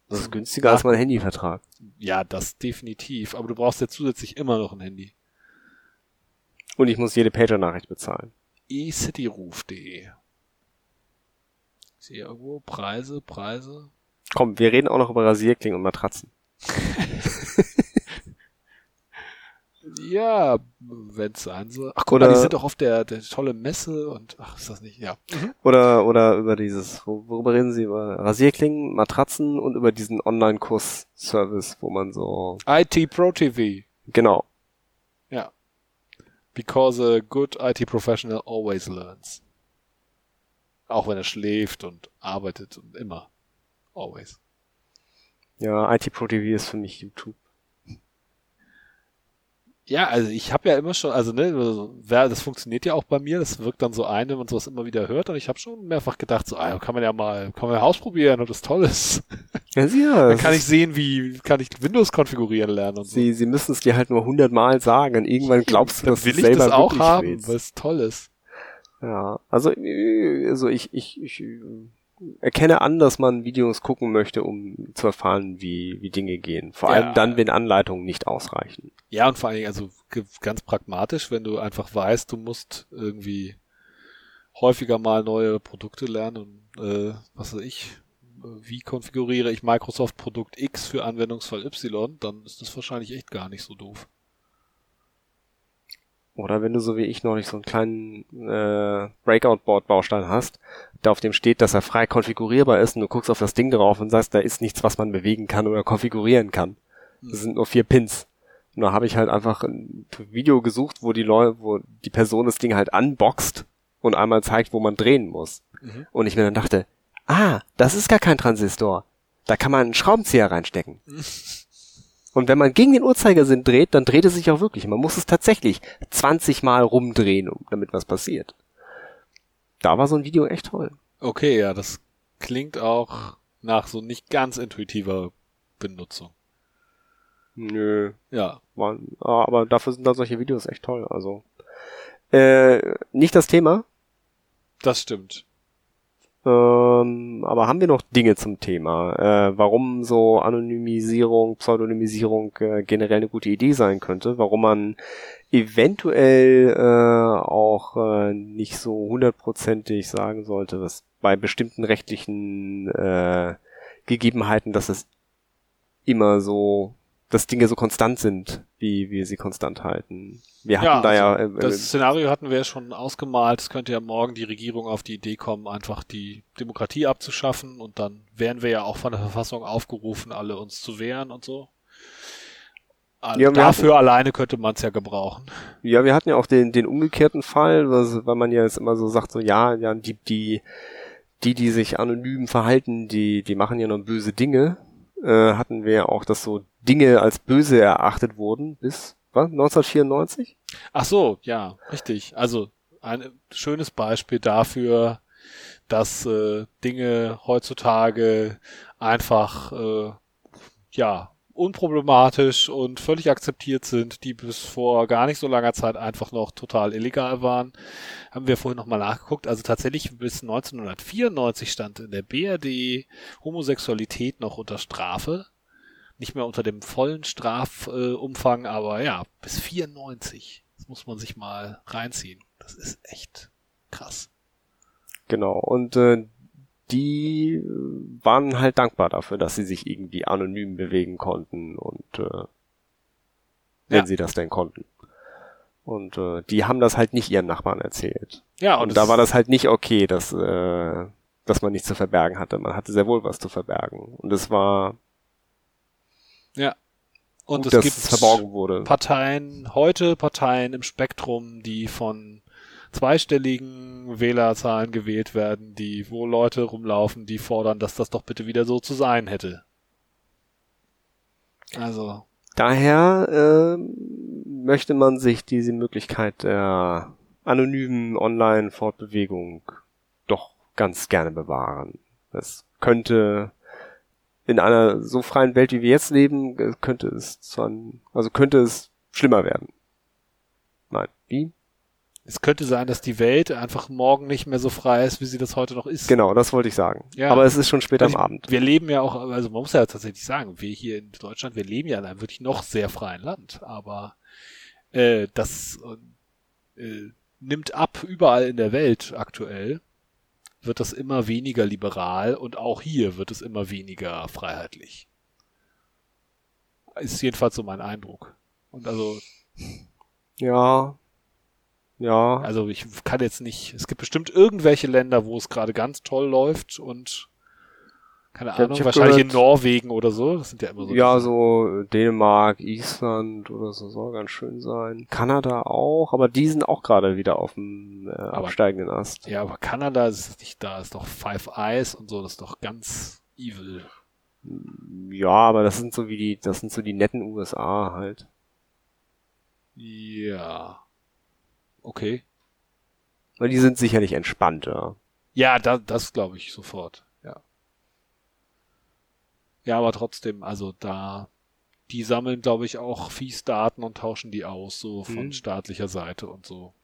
Das 0.08 0.20
ist 0.20 0.32
günstiger 0.32 0.70
als 0.70 0.84
mein 0.84 0.96
Handyvertrag. 0.96 1.60
Ja, 1.98 2.24
das 2.24 2.56
definitiv. 2.56 3.34
Aber 3.34 3.48
du 3.48 3.54
brauchst 3.54 3.80
ja 3.80 3.88
zusätzlich 3.88 4.36
immer 4.36 4.58
noch 4.58 4.72
ein 4.72 4.80
Handy. 4.80 5.12
Und 6.76 6.88
ich 6.88 6.96
muss 6.96 7.14
jede 7.14 7.30
Pager-Nachricht 7.30 7.88
bezahlen. 7.88 8.32
eCityruf.de. 8.70 10.08
Ich 11.98 12.06
sehe 12.06 12.24
irgendwo 12.24 12.60
Preise, 12.60 13.20
Preise. 13.20 13.90
Komm, 14.34 14.58
wir 14.58 14.72
reden 14.72 14.88
auch 14.88 14.98
noch 14.98 15.10
über 15.10 15.24
Rasierklingen 15.26 15.76
und 15.76 15.82
Matratzen. 15.82 16.30
Ja, 20.10 20.58
wenn's 20.80 21.42
sein 21.42 21.70
soll. 21.70 21.92
Ach 21.94 22.04
guck 22.06 22.16
Oder- 22.16 22.28
mal, 22.28 22.34
die 22.34 22.40
sind 22.40 22.52
doch 22.52 22.64
auf 22.64 22.74
der, 22.74 23.04
der 23.04 23.20
tolle 23.22 23.52
Messe 23.54 24.08
und 24.08 24.36
ach, 24.38 24.56
ist 24.58 24.70
das 24.70 24.80
nicht, 24.80 24.98
ja. 24.98 25.16
Oder, 25.62 26.04
oder 26.06 26.36
über 26.36 26.56
dieses, 26.56 27.06
wo- 27.06 27.24
worüber 27.26 27.52
reden 27.54 27.72
Sie? 27.72 27.82
Über 27.84 28.18
Rasierklingen, 28.18 28.94
Matratzen 28.94 29.58
und 29.58 29.74
über 29.76 29.92
diesen 29.92 30.20
Online-Kurs-Service, 30.20 31.76
wo 31.80 31.90
man 31.90 32.12
so, 32.12 32.58
IT 32.66 33.10
Pro 33.10 33.32
TV. 33.32 33.84
genau. 34.06 34.44
Ja. 35.30 35.52
Because 36.54 37.02
a 37.02 37.20
good 37.20 37.56
IT 37.60 37.86
professional 37.86 38.42
always 38.46 38.88
learns. 38.88 39.42
Auch 40.88 41.06
wenn 41.06 41.18
er 41.18 41.24
schläft 41.24 41.84
und 41.84 42.10
arbeitet 42.18 42.78
und 42.78 42.96
immer. 42.96 43.28
Always. 43.94 44.40
Ja, 45.58 45.92
IT 45.94 46.10
Pro 46.12 46.26
TV 46.26 46.54
ist 46.54 46.68
für 46.68 46.76
mich 46.78 47.00
YouTube. 47.00 47.34
Ja, 49.88 50.08
also 50.08 50.28
ich 50.28 50.52
habe 50.52 50.68
ja 50.68 50.76
immer 50.76 50.92
schon, 50.92 51.12
also 51.12 51.32
ne, 51.32 51.88
das 52.08 52.42
funktioniert 52.42 52.84
ja 52.84 52.92
auch 52.92 53.04
bei 53.04 53.18
mir, 53.18 53.38
das 53.38 53.58
wirkt 53.58 53.80
dann 53.80 53.94
so 53.94 54.04
ein, 54.04 54.28
wenn 54.28 54.36
man 54.36 54.46
sowas 54.46 54.66
immer 54.66 54.84
wieder 54.84 55.08
hört 55.08 55.30
und 55.30 55.36
ich 55.36 55.48
habe 55.48 55.58
schon 55.58 55.86
mehrfach 55.86 56.18
gedacht, 56.18 56.46
so, 56.46 56.58
ah, 56.58 56.78
kann 56.78 56.94
man 56.94 57.02
ja 57.02 57.12
mal, 57.14 57.52
kann 57.52 57.70
man 57.70 57.78
ja 57.78 57.82
ausprobieren, 57.82 58.40
ob 58.42 58.48
das 58.48 58.60
toll 58.62 58.84
ist. 58.84 59.22
Ja, 59.74 59.84
ja, 59.84 60.28
Dann 60.30 60.38
kann 60.38 60.54
ich 60.54 60.64
sehen, 60.64 60.96
wie 60.96 61.38
kann 61.44 61.60
ich 61.60 61.68
Windows 61.80 62.10
konfigurieren 62.10 62.70
lernen 62.70 62.98
und 62.98 63.04
so. 63.04 63.14
Sie, 63.14 63.32
Sie 63.32 63.46
müssen 63.46 63.72
es 63.72 63.80
dir 63.80 63.96
halt 63.96 64.10
nur 64.10 64.24
hundertmal 64.24 64.80
sagen 64.80 65.16
und 65.16 65.24
irgendwann 65.24 65.62
glaubst 65.62 66.02
du, 66.02 66.06
Dann 66.06 66.14
dass 66.14 66.24
will 66.24 66.32
du 66.32 66.38
ich 66.38 66.44
selber 66.46 66.64
das 66.64 66.72
auch 66.72 66.98
haben, 66.98 67.46
weil 67.46 67.56
es 67.56 67.74
toll 67.74 68.00
ist. 68.00 68.30
Ja, 69.00 69.38
also, 69.48 69.70
äh, 69.70 70.48
also 70.48 70.68
ich, 70.68 70.92
ich, 70.92 71.22
ich 71.22 71.40
äh, 71.40 71.60
erkenne 72.40 72.80
an, 72.80 72.98
dass 72.98 73.18
man 73.18 73.44
Videos 73.44 73.80
gucken 73.80 74.12
möchte, 74.12 74.42
um 74.42 74.88
zu 74.94 75.06
erfahren, 75.08 75.60
wie, 75.60 75.98
wie 76.00 76.10
Dinge 76.10 76.38
gehen. 76.38 76.72
Vor 76.72 76.90
Ja. 76.90 76.96
allem 76.96 77.14
dann, 77.14 77.36
wenn 77.36 77.48
Anleitungen 77.50 78.04
nicht 78.04 78.26
ausreichen. 78.26 78.92
Ja, 79.08 79.28
und 79.28 79.38
vor 79.38 79.48
allen 79.50 79.56
Dingen, 79.56 79.68
also 79.68 79.90
ganz 80.40 80.62
pragmatisch, 80.62 81.30
wenn 81.30 81.44
du 81.44 81.58
einfach 81.58 81.94
weißt, 81.94 82.30
du 82.32 82.36
musst 82.36 82.86
irgendwie 82.90 83.54
häufiger 84.60 84.98
mal 84.98 85.22
neue 85.22 85.60
Produkte 85.60 86.06
lernen 86.06 86.36
und 86.76 86.84
äh, 86.84 87.14
was 87.34 87.54
weiß 87.54 87.62
ich, 87.62 87.90
wie 88.60 88.80
konfiguriere 88.80 89.50
ich 89.50 89.62
Microsoft 89.62 90.16
Produkt 90.16 90.60
X 90.60 90.86
für 90.86 91.04
Anwendungsfall 91.04 91.64
Y, 91.66 92.18
dann 92.20 92.44
ist 92.44 92.60
das 92.60 92.74
wahrscheinlich 92.76 93.12
echt 93.12 93.30
gar 93.30 93.48
nicht 93.48 93.62
so 93.62 93.74
doof. 93.74 94.08
Oder 96.38 96.62
wenn 96.62 96.72
du 96.72 96.78
so 96.78 96.96
wie 96.96 97.04
ich 97.04 97.24
noch 97.24 97.34
nicht 97.34 97.48
so 97.48 97.56
einen 97.56 97.64
kleinen 97.64 98.24
äh, 98.48 99.08
Breakout-Board-Baustein 99.24 100.28
hast, 100.28 100.60
da 101.02 101.10
auf 101.10 101.18
dem 101.18 101.32
steht, 101.32 101.60
dass 101.60 101.74
er 101.74 101.82
frei 101.82 102.06
konfigurierbar 102.06 102.78
ist 102.78 102.94
und 102.94 103.02
du 103.02 103.08
guckst 103.08 103.28
auf 103.28 103.40
das 103.40 103.54
Ding 103.54 103.72
drauf 103.72 104.00
und 104.00 104.10
sagst, 104.10 104.34
da 104.34 104.38
ist 104.38 104.60
nichts, 104.60 104.84
was 104.84 104.98
man 104.98 105.10
bewegen 105.10 105.48
kann 105.48 105.66
oder 105.66 105.82
konfigurieren 105.82 106.52
kann. 106.52 106.76
Das 107.22 107.40
sind 107.40 107.56
nur 107.56 107.66
vier 107.66 107.82
Pins. 107.82 108.28
Und 108.76 108.82
da 108.82 108.92
habe 108.92 109.06
ich 109.06 109.16
halt 109.16 109.28
einfach 109.28 109.64
ein 109.64 110.06
Video 110.30 110.62
gesucht, 110.62 110.98
wo 111.02 111.12
die 111.12 111.24
Leute, 111.24 111.58
wo 111.58 111.80
die 112.04 112.10
Person 112.10 112.46
das 112.46 112.58
Ding 112.58 112.76
halt 112.76 112.92
unboxt 112.92 113.64
und 114.00 114.14
einmal 114.14 114.44
zeigt, 114.44 114.72
wo 114.72 114.78
man 114.78 114.94
drehen 114.94 115.28
muss. 115.28 115.62
Mhm. 115.80 116.06
Und 116.12 116.28
ich 116.28 116.36
mir 116.36 116.44
dann 116.44 116.54
dachte, 116.54 116.86
ah, 117.26 117.62
das 117.76 117.96
ist 117.96 118.08
gar 118.08 118.20
kein 118.20 118.38
Transistor. 118.38 119.04
Da 119.46 119.56
kann 119.56 119.72
man 119.72 119.80
einen 119.80 119.94
Schraubenzieher 119.94 120.52
reinstecken. 120.52 121.00
Und 122.38 122.46
wenn 122.46 122.56
man 122.58 122.72
gegen 122.72 122.92
den 122.92 123.02
Uhrzeigersinn 123.02 123.64
dreht, 123.64 123.94
dann 123.94 124.04
dreht 124.04 124.24
es 124.24 124.34
sich 124.34 124.48
auch 124.52 124.60
wirklich. 124.60 124.86
Man 124.86 125.00
muss 125.00 125.16
es 125.16 125.26
tatsächlich 125.26 125.80
20 126.10 126.62
Mal 126.62 126.84
rumdrehen, 126.84 127.48
um, 127.48 127.66
damit 127.68 127.92
was 127.92 128.04
passiert. 128.04 128.54
Da 129.82 129.98
war 129.98 130.06
so 130.06 130.14
ein 130.14 130.22
Video 130.22 130.46
echt 130.46 130.66
toll. 130.66 130.92
Okay, 131.18 131.58
ja, 131.58 131.74
das 131.74 131.98
klingt 132.38 132.78
auch 132.78 133.36
nach 133.60 133.88
so 133.88 134.00
nicht 134.00 134.30
ganz 134.30 134.56
intuitiver 134.56 135.32
Benutzung. 135.80 136.30
Nö, 137.56 138.12
Ja, 138.30 138.60
war, 138.76 138.96
aber 139.18 139.66
dafür 139.66 139.92
sind 139.92 140.06
da 140.06 140.14
solche 140.14 140.38
Videos 140.38 140.66
echt 140.66 140.84
toll. 140.84 141.08
Also 141.10 141.42
äh, 142.30 142.94
nicht 143.10 143.34
das 143.34 143.48
Thema, 143.48 143.84
das 144.80 145.00
stimmt. 145.00 145.44
Ähm, 146.48 147.44
aber 147.44 147.66
haben 147.66 147.80
wir 147.80 147.88
noch 147.88 148.02
Dinge 148.02 148.34
zum 148.36 148.58
Thema? 148.60 149.12
Äh, 149.18 149.58
warum 149.58 150.04
so 150.04 150.38
Anonymisierung, 150.38 151.56
Pseudonymisierung 151.56 152.52
äh, 152.60 152.82
generell 152.82 153.18
eine 153.18 153.28
gute 153.28 153.50
Idee 153.50 153.72
sein 153.72 154.00
könnte? 154.00 154.38
Warum 154.38 154.62
man 154.62 154.96
eventuell 155.52 156.74
äh, 156.76 157.40
auch 157.40 157.96
äh, 157.96 158.32
nicht 158.32 158.78
so 158.78 158.92
hundertprozentig 158.92 160.08
sagen 160.08 160.44
sollte, 160.44 160.78
dass 160.78 161.04
bei 161.20 161.36
bestimmten 161.36 161.84
rechtlichen 161.84 162.88
äh, 162.88 163.54
Gegebenheiten, 164.06 164.72
dass 164.72 164.88
es 164.88 165.06
immer 166.04 166.40
so, 166.40 166.94
dass 167.28 167.46
Dinge 167.46 167.68
so 167.68 167.74
konstant 167.74 168.18
sind, 168.18 168.64
wie 168.78 169.10
wir 169.10 169.26
sie 169.26 169.36
konstant 169.36 169.82
halten. 169.84 170.42
Wir 170.64 170.78
hatten 170.80 170.86
Ja, 170.86 171.02
da 171.02 171.14
ja 171.14 171.32
also 171.34 171.56
äh, 171.58 171.60
Das 171.60 171.86
Szenario 171.88 172.30
hatten 172.30 172.50
wir 172.50 172.58
ja 172.58 172.64
schon 172.64 172.92
ausgemalt. 172.92 173.60
Es 173.60 173.70
könnte 173.70 173.92
ja 173.92 174.00
morgen 174.00 174.34
die 174.34 174.44
Regierung 174.44 174.86
auf 174.86 175.02
die 175.02 175.14
Idee 175.14 175.36
kommen, 175.36 175.66
einfach 175.66 176.04
die 176.04 176.42
Demokratie 176.60 177.06
abzuschaffen 177.06 177.80
und 177.80 177.98
dann 177.98 178.20
wären 178.36 178.62
wir 178.62 178.70
ja 178.70 178.82
auch 178.82 178.96
von 178.96 179.12
der 179.12 179.20
Verfassung 179.20 179.64
aufgerufen, 179.64 180.32
alle 180.32 180.56
uns 180.58 180.80
zu 180.80 180.98
wehren 180.98 181.30
und 181.30 181.44
so. 181.44 181.68
Also 183.20 183.40
Ja, 183.40 183.50
dafür 183.50 183.96
alleine 183.96 184.30
könnte 184.30 184.56
man 184.58 184.74
es 184.76 184.82
ja 184.82 184.90
gebrauchen. 184.90 185.46
Ja, 185.82 186.04
wir 186.04 186.14
hatten 186.14 186.28
ja 186.28 186.36
auch 186.36 186.46
den, 186.46 186.70
den 186.70 186.86
umgekehrten 186.86 187.42
Fall, 187.42 187.90
was- 187.90 188.24
weil 188.24 188.36
man 188.36 188.52
ja 188.52 188.62
jetzt 188.62 188.78
immer 188.78 188.94
so 188.96 189.08
sagt, 189.08 189.32
so 189.32 189.40
ja, 189.40 189.74
ja, 189.74 189.92
die, 189.94 190.14
die, 190.14 190.62
die, 191.42 191.54
die 191.54 191.70
sich 191.70 191.98
anonym 191.98 192.46
verhalten, 192.46 193.08
die, 193.08 193.42
die 193.42 193.56
machen 193.56 193.80
ja 193.80 193.88
noch 193.88 193.98
böse 193.98 194.32
Dinge. 194.32 194.76
Äh, 195.22 195.54
hatten 195.54 195.84
wir 195.84 195.92
ja 195.92 196.06
auch, 196.06 196.24
dass 196.24 196.42
so 196.42 196.64
Dinge 196.80 197.20
als 197.20 197.38
böse 197.38 197.80
erachtet 197.80 198.36
wurden 198.36 198.76
bis 198.76 199.16
was, 199.32 199.50
1994? 199.50 200.56
Ach 200.92 201.04
so, 201.04 201.38
ja, 201.42 201.76
richtig. 201.92 202.36
Also 202.36 202.70
ein 203.00 203.32
schönes 203.50 203.90
Beispiel 203.90 204.38
dafür, 204.38 205.20
dass 205.88 206.26
äh, 206.26 206.66
Dinge 206.84 207.40
heutzutage 207.46 208.58
einfach 208.98 209.72
äh, 209.72 210.12
ja 210.90 211.30
unproblematisch 211.58 212.68
und 212.68 213.00
völlig 213.00 213.30
akzeptiert 213.30 213.84
sind, 213.84 214.24
die 214.24 214.34
bis 214.34 214.58
vor 214.58 215.06
gar 215.06 215.26
nicht 215.26 215.38
so 215.38 215.48
langer 215.48 215.72
Zeit 215.72 215.96
einfach 215.96 216.32
noch 216.32 216.52
total 216.52 216.94
illegal 216.94 217.42
waren. 217.42 217.72
Haben 218.30 218.46
wir 218.46 218.56
vorhin 218.56 218.76
nochmal 218.76 218.98
nachgeguckt. 218.98 219.46
Also 219.46 219.62
tatsächlich 219.62 220.16
bis 220.16 220.42
1994 220.42 221.70
stand 221.72 222.00
in 222.00 222.10
der 222.10 222.22
BRD 222.22 223.06
Homosexualität 223.42 224.40
noch 224.40 224.58
unter 224.58 224.78
Strafe. 224.78 225.46
Nicht 226.18 226.34
mehr 226.34 226.46
unter 226.46 226.62
dem 226.62 226.82
vollen 226.82 227.24
Strafumfang, 227.24 228.64
äh, 228.64 228.68
aber 228.68 229.02
ja, 229.02 229.24
bis 229.42 229.60
94. 229.60 230.64
Das 230.76 230.88
muss 230.88 231.06
man 231.06 231.18
sich 231.18 231.36
mal 231.36 231.80
reinziehen. 231.86 232.40
Das 232.58 232.74
ist 232.74 232.98
echt 233.02 233.50
krass. 233.90 234.30
Genau. 235.28 235.58
Und 235.58 235.96
äh, 235.96 236.26
die 236.90 237.54
äh, 237.54 238.24
waren 238.24 238.58
halt 238.60 238.78
dankbar 238.78 239.08
dafür, 239.08 239.38
dass 239.38 239.54
sie 239.54 239.64
sich 239.64 239.86
irgendwie 239.86 240.26
anonym 240.26 240.76
bewegen 240.76 241.18
konnten 241.18 241.76
und 241.76 242.18
äh, 242.18 242.44
wenn 243.88 243.98
Ja. 244.00 244.06
sie 244.06 244.16
das 244.16 244.34
denn 244.34 244.48
konnten. 244.50 244.84
Und 245.84 246.18
äh, 246.18 246.42
die 246.50 246.64
haben 246.66 246.80
das 246.80 246.96
halt 246.98 247.14
nicht 247.14 247.30
ihren 247.30 247.46
Nachbarn 247.46 247.80
erzählt. 247.80 248.42
Ja, 248.60 248.76
Und, 248.76 248.88
und, 248.90 248.96
da 248.96 249.08
war 249.08 249.16
das 249.16 249.32
halt 249.32 249.48
nicht 249.48 249.68
okay, 249.68 250.06
dass, 250.06 250.32
äh, 250.34 251.06
dass 251.46 251.62
man 251.62 251.72
nichts 251.72 251.88
zu 251.88 251.94
verbergen 251.94 252.38
hatte. 252.38 252.58
Man 252.58 252.76
hatte 252.76 252.92
sehr 252.92 253.06
wohl 253.06 253.24
was 253.24 253.38
zu 253.38 253.48
verbergen. 253.48 254.00
Und 254.18 254.30
es 254.32 254.50
war 254.50 254.96
ja. 256.56 256.74
Und 257.46 257.62
gut, 257.62 257.66
es 257.66 257.72
dass 257.72 257.84
gibt 257.84 257.96
es 257.96 258.08
verborgen 258.08 258.52
wurde. 258.52 258.84
Parteien, 258.84 259.74
heute 259.74 260.16
Parteien 260.16 260.74
im 260.74 260.82
Spektrum, 260.82 261.62
die 261.62 261.86
von 261.86 262.42
zweistelligen 262.92 264.20
Wählerzahlen 264.20 264.90
gewählt 264.90 265.34
werden, 265.34 265.74
die, 265.74 266.10
wo 266.10 266.26
Leute 266.26 266.62
rumlaufen, 266.62 267.26
die 267.26 267.38
fordern, 267.38 267.78
dass 267.78 267.94
das 267.94 268.10
doch 268.10 268.22
bitte 268.22 268.46
wieder 268.46 268.64
so 268.64 268.80
zu 268.80 268.94
sein 268.94 269.26
hätte. 269.26 269.62
Also, 271.76 272.24
Daher 272.58 273.28
ähm, 273.30 273.94
möchte 274.44 274.94
man 274.94 275.20
sich 275.20 275.44
diese 275.44 275.72
Möglichkeit 275.72 276.42
der 276.42 277.12
anonymen 277.44 278.16
Online-Fortbewegung 278.16 279.62
doch 280.26 280.56
ganz 280.74 281.08
gerne 281.08 281.30
bewahren. 281.30 281.98
Das 282.32 282.64
könnte 282.80 283.52
in 284.46 284.58
einer 284.58 285.02
so 285.02 285.22
freien 285.22 285.54
Welt, 285.54 285.72
wie 285.72 285.82
wir 285.82 285.90
jetzt 285.90 286.10
leben, 286.10 286.58
äh, 286.58 286.72
könnte 286.80 287.06
es 287.08 287.40
zu 287.40 287.62
einem, 287.62 288.00
also 288.12 288.28
könnte 288.30 288.58
es 288.58 288.90
schlimmer 289.12 289.44
werden. 289.44 289.68
Nein, 290.90 291.08
wie? 291.28 291.52
Es 292.28 292.42
könnte 292.42 292.66
sein, 292.66 292.86
dass 292.86 293.00
die 293.00 293.18
Welt 293.18 293.50
einfach 293.50 293.88
morgen 293.88 294.26
nicht 294.26 294.46
mehr 294.46 294.58
so 294.58 294.68
frei 294.68 295.06
ist, 295.06 295.22
wie 295.22 295.24
sie 295.24 295.38
das 295.38 295.56
heute 295.56 295.72
noch 295.72 295.86
ist. 295.86 296.08
Genau, 296.08 296.34
das 296.34 296.52
wollte 296.52 296.68
ich 296.68 296.74
sagen. 296.74 297.08
Ja. 297.16 297.30
Aber 297.30 297.46
es 297.46 297.56
ist 297.56 297.70
schon 297.70 297.80
später 297.80 298.04
Also 298.04 298.18
am 298.18 298.24
Abend. 298.24 298.50
Wir 298.50 298.60
leben 298.60 298.90
ja 298.90 299.00
auch, 299.00 299.14
also 299.30 299.48
man 299.48 299.62
muss 299.62 299.72
ja 299.72 299.86
tatsächlich 299.86 300.26
sagen, 300.26 300.60
wir 300.60 300.70
hier 300.70 300.98
in 300.98 301.10
Deutschland, 301.12 301.56
wir 301.56 301.64
leben 301.64 301.88
ja 301.88 301.98
in 301.98 302.04
einem 302.04 302.20
wirklich 302.20 302.42
noch 302.42 302.62
sehr 302.62 302.90
freien 302.90 303.22
Land, 303.22 303.62
aber 303.62 304.14
äh, 304.92 305.26
das 305.32 305.78
äh, 306.76 307.12
nimmt 307.40 307.74
ab 307.74 308.04
überall 308.06 308.46
in 308.46 308.58
der 308.58 308.72
Welt 308.72 309.14
aktuell, 309.16 309.80
wird 310.60 310.80
das 310.80 310.92
immer 310.92 311.28
weniger 311.28 311.64
liberal 311.64 312.34
und 312.34 312.58
auch 312.58 312.82
hier 312.82 313.16
wird 313.16 313.30
es 313.30 313.40
immer 313.40 313.70
weniger 313.70 314.28
freiheitlich. 314.28 315.08
Ist 316.96 317.22
jedenfalls 317.22 317.54
so 317.54 317.62
mein 317.62 317.80
Eindruck. 317.80 318.36
Und 318.70 318.86
also, 318.86 319.18
Ja. 320.36 320.98
Ja. 322.00 322.38
also 322.40 322.68
ich 322.68 322.86
kann 323.04 323.20
jetzt 323.20 323.40
nicht, 323.40 323.74
es 323.74 323.86
gibt 323.88 323.98
bestimmt 324.00 324.30
irgendwelche 324.30 324.86
Länder, 324.86 325.24
wo 325.24 325.36
es 325.36 325.48
gerade 325.48 325.72
ganz 325.72 326.02
toll 326.02 326.26
läuft 326.28 326.78
und 326.78 327.28
keine 328.34 328.50
Ich 328.50 328.56
hab- 328.58 328.64
Ahnung, 328.66 328.72
ich 328.74 328.78
hab 328.80 328.84
wahrscheinlich 328.86 329.18
in 329.18 329.28
gehört- 329.28 329.42
Norwegen 329.42 329.90
oder 329.90 330.12
so. 330.12 330.36
Das 330.38 330.50
sind 330.50 330.62
ja 330.62 330.68
immer 330.70 330.84
so. 330.86 330.94
ja, 330.94 331.18
so 331.18 331.82
Dänemark, 331.92 332.60
Island 332.60 333.50
oder 333.50 333.72
so 333.72 333.88
soll 333.88 334.12
ganz 334.12 334.30
schön 334.30 334.60
sein. 334.60 335.08
Kanada 335.10 335.62
auch, 335.62 336.12
aber 336.12 336.28
die 336.28 336.46
sind 336.46 336.68
auch 336.68 336.84
gerade 336.84 337.16
wieder 337.16 337.40
auf 337.40 337.54
dem 337.54 338.08
äh, 338.08 338.12
absteigenden 338.12 338.90
Ast. 338.90 339.26
Ja, 339.26 339.42
aber 339.42 339.56
Kanada 339.56 340.06
ist 340.06 340.38
nicht 340.38 340.62
da, 340.62 340.78
ist 340.80 340.94
doch 340.94 341.04
Five 341.04 341.48
Eyes 341.56 341.96
und 341.96 342.08
so, 342.08 342.22
das 342.22 342.32
ist 342.32 342.40
doch 342.42 342.60
ganz 342.60 343.22
evil. 343.36 343.84
Ja, 345.10 345.30
aber 345.30 345.64
das 345.64 345.78
sind 345.78 345.92
so 345.92 346.06
wie 346.06 346.16
die, 346.16 346.38
das 346.40 346.60
sind 346.60 346.70
so 346.70 346.80
die 346.80 346.92
netten 346.92 347.22
USA 347.22 347.92
halt. 347.92 348.28
Ja. 349.74 350.78
Okay. 351.88 352.22
Weil 353.38 353.48
die 353.48 353.58
sind 353.58 353.78
sicherlich 353.78 354.12
entspannter. 354.12 354.96
Ja, 355.32 355.58
da, 355.58 355.78
das 355.78 356.12
glaube 356.12 356.36
ich 356.36 356.52
sofort, 356.52 357.06
ja. 357.24 357.40
Ja, 359.64 359.78
aber 359.78 359.92
trotzdem, 359.92 360.42
also 360.42 360.74
da, 360.80 361.30
die 361.90 362.02
sammeln, 362.02 362.42
glaube 362.42 362.66
ich, 362.66 362.76
auch 362.76 363.10
fies 363.10 363.42
Daten 363.44 363.82
und 363.82 363.96
tauschen 363.96 364.30
die 364.30 364.44
aus, 364.44 364.80
so 364.80 365.02
von 365.04 365.16
Hm. 365.16 365.32
staatlicher 365.32 365.88
Seite 365.88 366.26
und 366.26 366.44
so. 366.44 366.74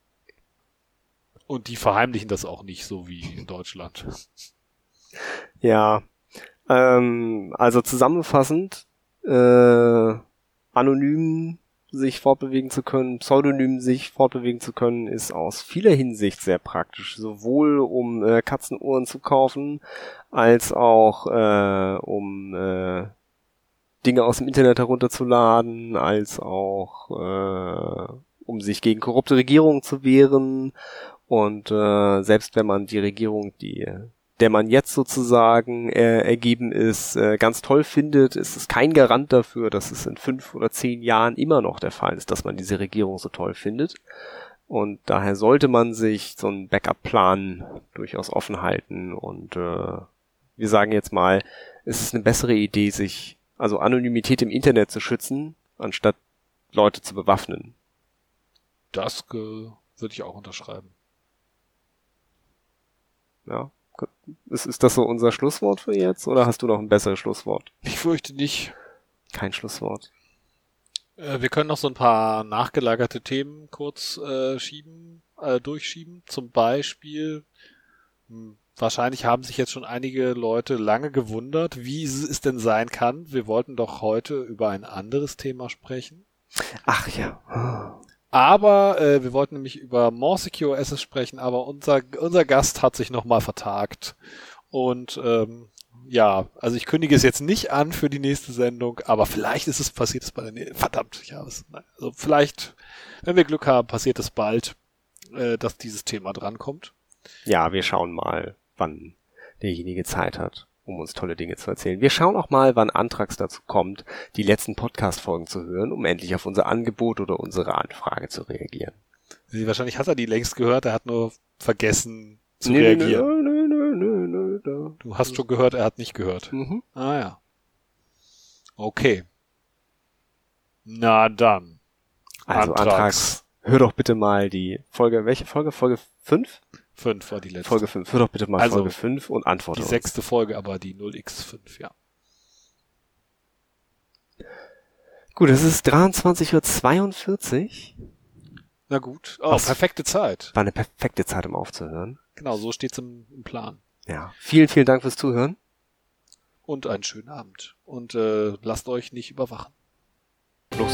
Und 1.47 1.69
die 1.69 1.77
verheimlichen 1.77 2.29
das 2.29 2.47
auch 2.47 2.63
nicht, 2.63 2.87
so 2.87 3.07
wie 3.07 3.21
in 3.21 3.47
Deutschland. 3.47 4.07
Ja. 5.61 6.03
Ähm, 6.71 7.55
also 7.59 7.83
zusammenfassend, 7.83 8.87
äh, 9.23 10.15
anonym 10.73 11.59
sich 11.99 12.21
fortbewegen 12.21 12.71
zu 12.71 12.83
können, 12.83 13.19
pseudonym 13.19 13.81
sich 13.81 14.11
fortbewegen 14.11 14.61
zu 14.61 14.73
können, 14.73 15.07
ist 15.07 15.33
aus 15.33 15.63
vieler 15.63 15.93
Hinsicht 15.93 16.41
sehr 16.41 16.59
praktisch. 16.59 17.17
Sowohl 17.17 17.79
um 17.79 18.25
äh, 18.25 18.43
Katzenohren 18.43 19.07
zu 19.07 19.19
kaufen, 19.19 19.81
als 20.31 20.73
auch 20.73 21.27
äh, 21.27 21.99
um 21.99 22.55
äh, 22.55 23.07
Dinge 24.07 24.25
aus 24.25 24.39
dem 24.39 24.49
Internet 24.49 24.79
herunterzuladen, 24.79 25.97
als 25.97 26.39
auch 26.39 27.11
äh, 27.11 28.13
um 28.45 28.61
sich 28.61 28.81
gegen 28.83 29.01
korrupte 29.01 29.37
Regierungen 29.37 29.83
zu 29.83 30.05
wehren. 30.05 30.73
Und 31.27 31.71
äh, 31.71 32.23
selbst 32.23 32.55
wenn 32.57 32.67
man 32.67 32.87
die 32.87 32.99
Regierung, 32.99 33.53
die 33.61 33.87
der 34.41 34.51
man 34.51 34.69
jetzt 34.69 34.93
sozusagen 34.93 35.91
äh, 35.91 36.21
ergeben 36.21 36.73
ist, 36.73 37.17
äh, 37.17 37.37
ganz 37.37 37.63
toll 37.63 37.85
findet, 37.85 38.35
ist 38.37 38.57
es 38.57 38.67
kein 38.67 38.93
Garant 38.93 39.33
dafür, 39.33 39.71
dass 39.71 39.93
es 39.93 40.07
in 40.07 40.17
fünf 40.17 40.55
oder 40.55 40.71
zehn 40.71 41.03
Jahren 41.03 41.37
immer 41.37 41.63
noch 41.63 41.79
der 41.79 41.93
Fall 41.93 42.17
ist, 42.17 42.31
dass 42.31 42.45
man 42.45 42.57
diese 42.57 42.81
Regierung 42.81 43.19
so 43.19 43.29
toll 43.29 43.55
findet. 43.55 43.95
Und 44.67 44.99
daher 45.07 45.37
sollte 45.37 45.69
man 45.69 45.95
sich 45.95 46.35
so 46.37 46.49
einen 46.49 46.69
Backup-Plan 46.69 47.65
durchaus 47.95 48.33
offen 48.33 48.61
halten. 48.61 49.13
Und 49.13 49.57
äh, 49.57 49.99
wir 50.57 50.69
sagen 50.69 50.93
jetzt 50.93 51.13
mal, 51.13 51.43
es 51.85 52.01
ist 52.01 52.15
eine 52.15 52.25
bessere 52.25 52.55
Idee, 52.55 52.91
sich 52.91 53.37
also 53.57 53.79
Anonymität 53.79 54.43
im 54.43 54.51
Internet 54.51 54.91
zu 54.91 55.01
schützen, 55.01 55.55
anstatt 55.79 56.17
Leute 56.73 57.03
zu 57.03 57.15
bewaffnen. 57.15 57.75
Das 58.91 59.25
äh, 59.33 59.35
würde 59.35 60.13
ich 60.13 60.23
auch 60.23 60.35
unterschreiben. 60.35 60.91
Ja. 63.47 63.71
Ist, 64.47 64.67
ist 64.67 64.83
das 64.83 64.95
so 64.95 65.03
unser 65.03 65.33
Schlusswort 65.33 65.81
für 65.81 65.97
jetzt 65.97 66.27
oder 66.27 66.47
hast 66.47 66.63
du 66.63 66.67
noch 66.67 66.79
ein 66.79 66.89
besseres 66.89 67.19
Schlusswort? 67.19 67.73
Ich 67.83 67.99
fürchte 67.99 68.35
nicht. 68.35 68.73
Kein 69.33 69.53
Schlusswort. 69.53 70.11
Äh, 71.17 71.41
wir 71.41 71.49
können 71.49 71.69
noch 71.69 71.77
so 71.77 71.89
ein 71.89 71.95
paar 71.95 72.45
nachgelagerte 72.45 73.21
Themen 73.21 73.69
kurz 73.71 74.19
äh, 74.19 74.59
schieben, 74.59 75.23
äh, 75.41 75.61
durchschieben. 75.61 76.23
Zum 76.27 76.51
Beispiel, 76.51 77.45
hm, 78.29 78.57
wahrscheinlich 78.77 79.25
haben 79.25 79.43
sich 79.43 79.57
jetzt 79.57 79.73
schon 79.73 79.85
einige 79.85 80.33
Leute 80.33 80.77
lange 80.77 81.11
gewundert, 81.11 81.85
wie 81.85 82.05
es 82.05 82.41
denn 82.41 82.59
sein 82.59 82.89
kann. 82.89 83.31
Wir 83.33 83.47
wollten 83.47 83.77
doch 83.77 84.01
heute 84.03 84.41
über 84.43 84.71
ein 84.71 84.85
anderes 84.85 85.37
Thema 85.37 85.69
sprechen. 85.69 86.25
Ach 86.85 87.09
ja. 87.09 88.01
Aber 88.35 89.01
äh, 89.01 89.23
wir 89.23 89.33
wollten 89.33 89.55
nämlich 89.55 89.77
über 89.77 90.11
More 90.11 90.39
Secure 90.39 90.77
Access 90.77 91.01
sprechen, 91.01 91.39
aber 91.39 91.69
unser, 91.69 92.01
unser 92.19 92.45
Gast 92.45 92.83
hat 92.83 92.97
sich 92.97 93.11
nochmal 93.11 93.41
vertagt. 93.41 94.17
Und 94.71 95.21
ähm, 95.23 95.69
ja, 96.09 96.49
also 96.59 96.77
ich 96.77 96.85
kündige 96.87 97.15
es 97.15 97.23
jetzt 97.23 97.41
nicht 97.41 97.71
an 97.71 97.93
für 97.93 98.11
die 98.11 98.19
nächste 98.19 98.53
Sendung, 98.53 98.99
aber 99.05 99.27
vielleicht 99.27 99.69
ist 99.69 99.79
es 99.79 99.91
passiert 99.93 100.25
es 100.25 100.33
bei 100.33 100.43
der 100.43 100.53
nä- 100.53 100.75
verdammt, 100.75 101.21
ich 101.23 101.33
habe 101.33 101.47
es. 101.47 101.65
Also 101.95 102.11
vielleicht, 102.11 102.75
wenn 103.23 103.37
wir 103.37 103.45
Glück 103.45 103.69
haben, 103.69 103.87
passiert 103.87 104.19
es 104.19 104.33
bald, 104.33 104.75
äh, 105.33 105.57
dass 105.57 105.79
dieses 105.79 106.05
Thema 106.05 106.33
drankommt. 106.33 106.93
Ja, 107.45 107.73
wir 107.73 107.85
schauen 107.85 108.11
mal, 108.13 108.57
wann 108.77 109.15
derjenige 109.63 110.03
Zeit 110.03 110.41
hat, 110.41 110.67
um 110.85 111.01
uns 111.01 111.13
tolle 111.15 111.37
Dinge 111.37 111.57
zu 111.57 111.71
erzählen. 111.71 112.01
Wir 112.01 112.11
schauen 112.11 112.37
auch 112.37 112.51
mal, 112.51 112.77
wann 112.77 112.91
Antrax 112.91 113.37
dazu 113.37 113.63
kommt, 113.67 114.05
die 114.37 114.43
letzten 114.43 114.75
Podcast-Folgen 114.77 115.47
zu 115.47 115.65
hören, 115.65 115.93
um 115.93 116.05
endlich 116.05 116.35
auf 116.35 116.47
unser 116.47 116.67
Angebot 116.67 117.21
oder 117.21 117.41
unsere 117.41 117.75
Anfrage 117.77 118.29
zu 118.29 118.43
reagieren. 118.43 118.93
Sie- 119.47 119.67
Wahrscheinlich 119.67 119.99
hat 119.99 120.09
er 120.09 120.15
die 120.15 120.27
längst 120.27 120.57
gehört, 120.57 120.85
er 120.85 120.93
hat 120.93 121.07
nur 121.07 121.33
vergessen 121.59 122.39
zu 122.59 122.71
Nö, 122.73 122.79
nö, 122.81 122.85
reagieren. 122.87 123.45
Nö, 123.45 123.67
nö, 123.67 123.95
nö, 123.95 124.27
nö, 124.27 124.61
nö. 124.65 124.91
Du 124.99 125.17
hast 125.19 125.35
schon 125.37 125.47
gehört, 125.47 125.75
er 125.75 125.85
hat 125.85 125.99
nicht 125.99 126.15
gehört. 126.15 126.53
Mhm. 126.53 126.83
Ah 126.95 127.15
ja. 127.19 127.41
Okay. 128.77 129.25
Na 130.85 131.29
dann. 131.29 131.81
Also 132.47 132.73
Antrax. 132.75 132.81
Antrax, 132.93 133.45
hör 133.63 133.79
doch 133.79 133.93
bitte 133.93 134.15
mal 134.15 134.51
die 134.51 134.81
Folge, 134.91 135.25
welche 135.25 135.47
Folge? 135.47 135.73
Folge 135.73 135.99
5? 136.25 136.61
Fünf 136.95 137.33
war 137.33 137.41
die 137.41 137.49
letzte. 137.49 137.69
Folge 137.69 137.87
5. 137.89 138.13
Hör 138.13 138.21
doch 138.21 138.29
bitte 138.29 138.49
mal 138.49 138.61
Also, 138.61 138.77
Folge 138.77 138.91
5 138.91 139.31
und 139.31 139.47
antworte 139.47 139.81
die 139.81 139.83
uns. 139.83 139.91
sechste 139.91 140.23
Folge, 140.23 140.57
aber 140.57 140.79
die 140.79 140.95
0x5, 140.95 141.81
ja. 141.81 141.91
Gut, 145.35 145.51
es 145.51 145.65
ist 145.65 145.87
23.42 145.89 147.95
Uhr. 147.99 148.09
Na 148.89 148.99
gut. 148.99 149.39
Oh, 149.43 149.53
Was? 149.53 149.67
perfekte 149.67 150.05
Zeit. 150.05 150.53
War 150.55 150.61
eine 150.61 150.71
perfekte 150.73 151.25
Zeit, 151.25 151.47
um 151.47 151.57
aufzuhören. 151.57 152.21
Genau, 152.37 152.57
so 152.57 152.71
steht's 152.71 152.99
im, 152.99 153.27
im 153.33 153.43
Plan. 153.43 153.81
Ja. 154.07 154.33
Vielen, 154.39 154.69
vielen 154.69 154.87
Dank 154.87 155.03
fürs 155.03 155.17
Zuhören. 155.17 155.57
Und 156.63 156.87
einen 156.87 157.03
schönen 157.03 157.29
Abend. 157.29 157.75
Und 157.85 158.15
äh, 158.15 158.51
lasst 158.63 158.89
euch 158.89 159.13
nicht 159.13 159.31
überwachen. 159.33 159.73
Los. 160.79 160.93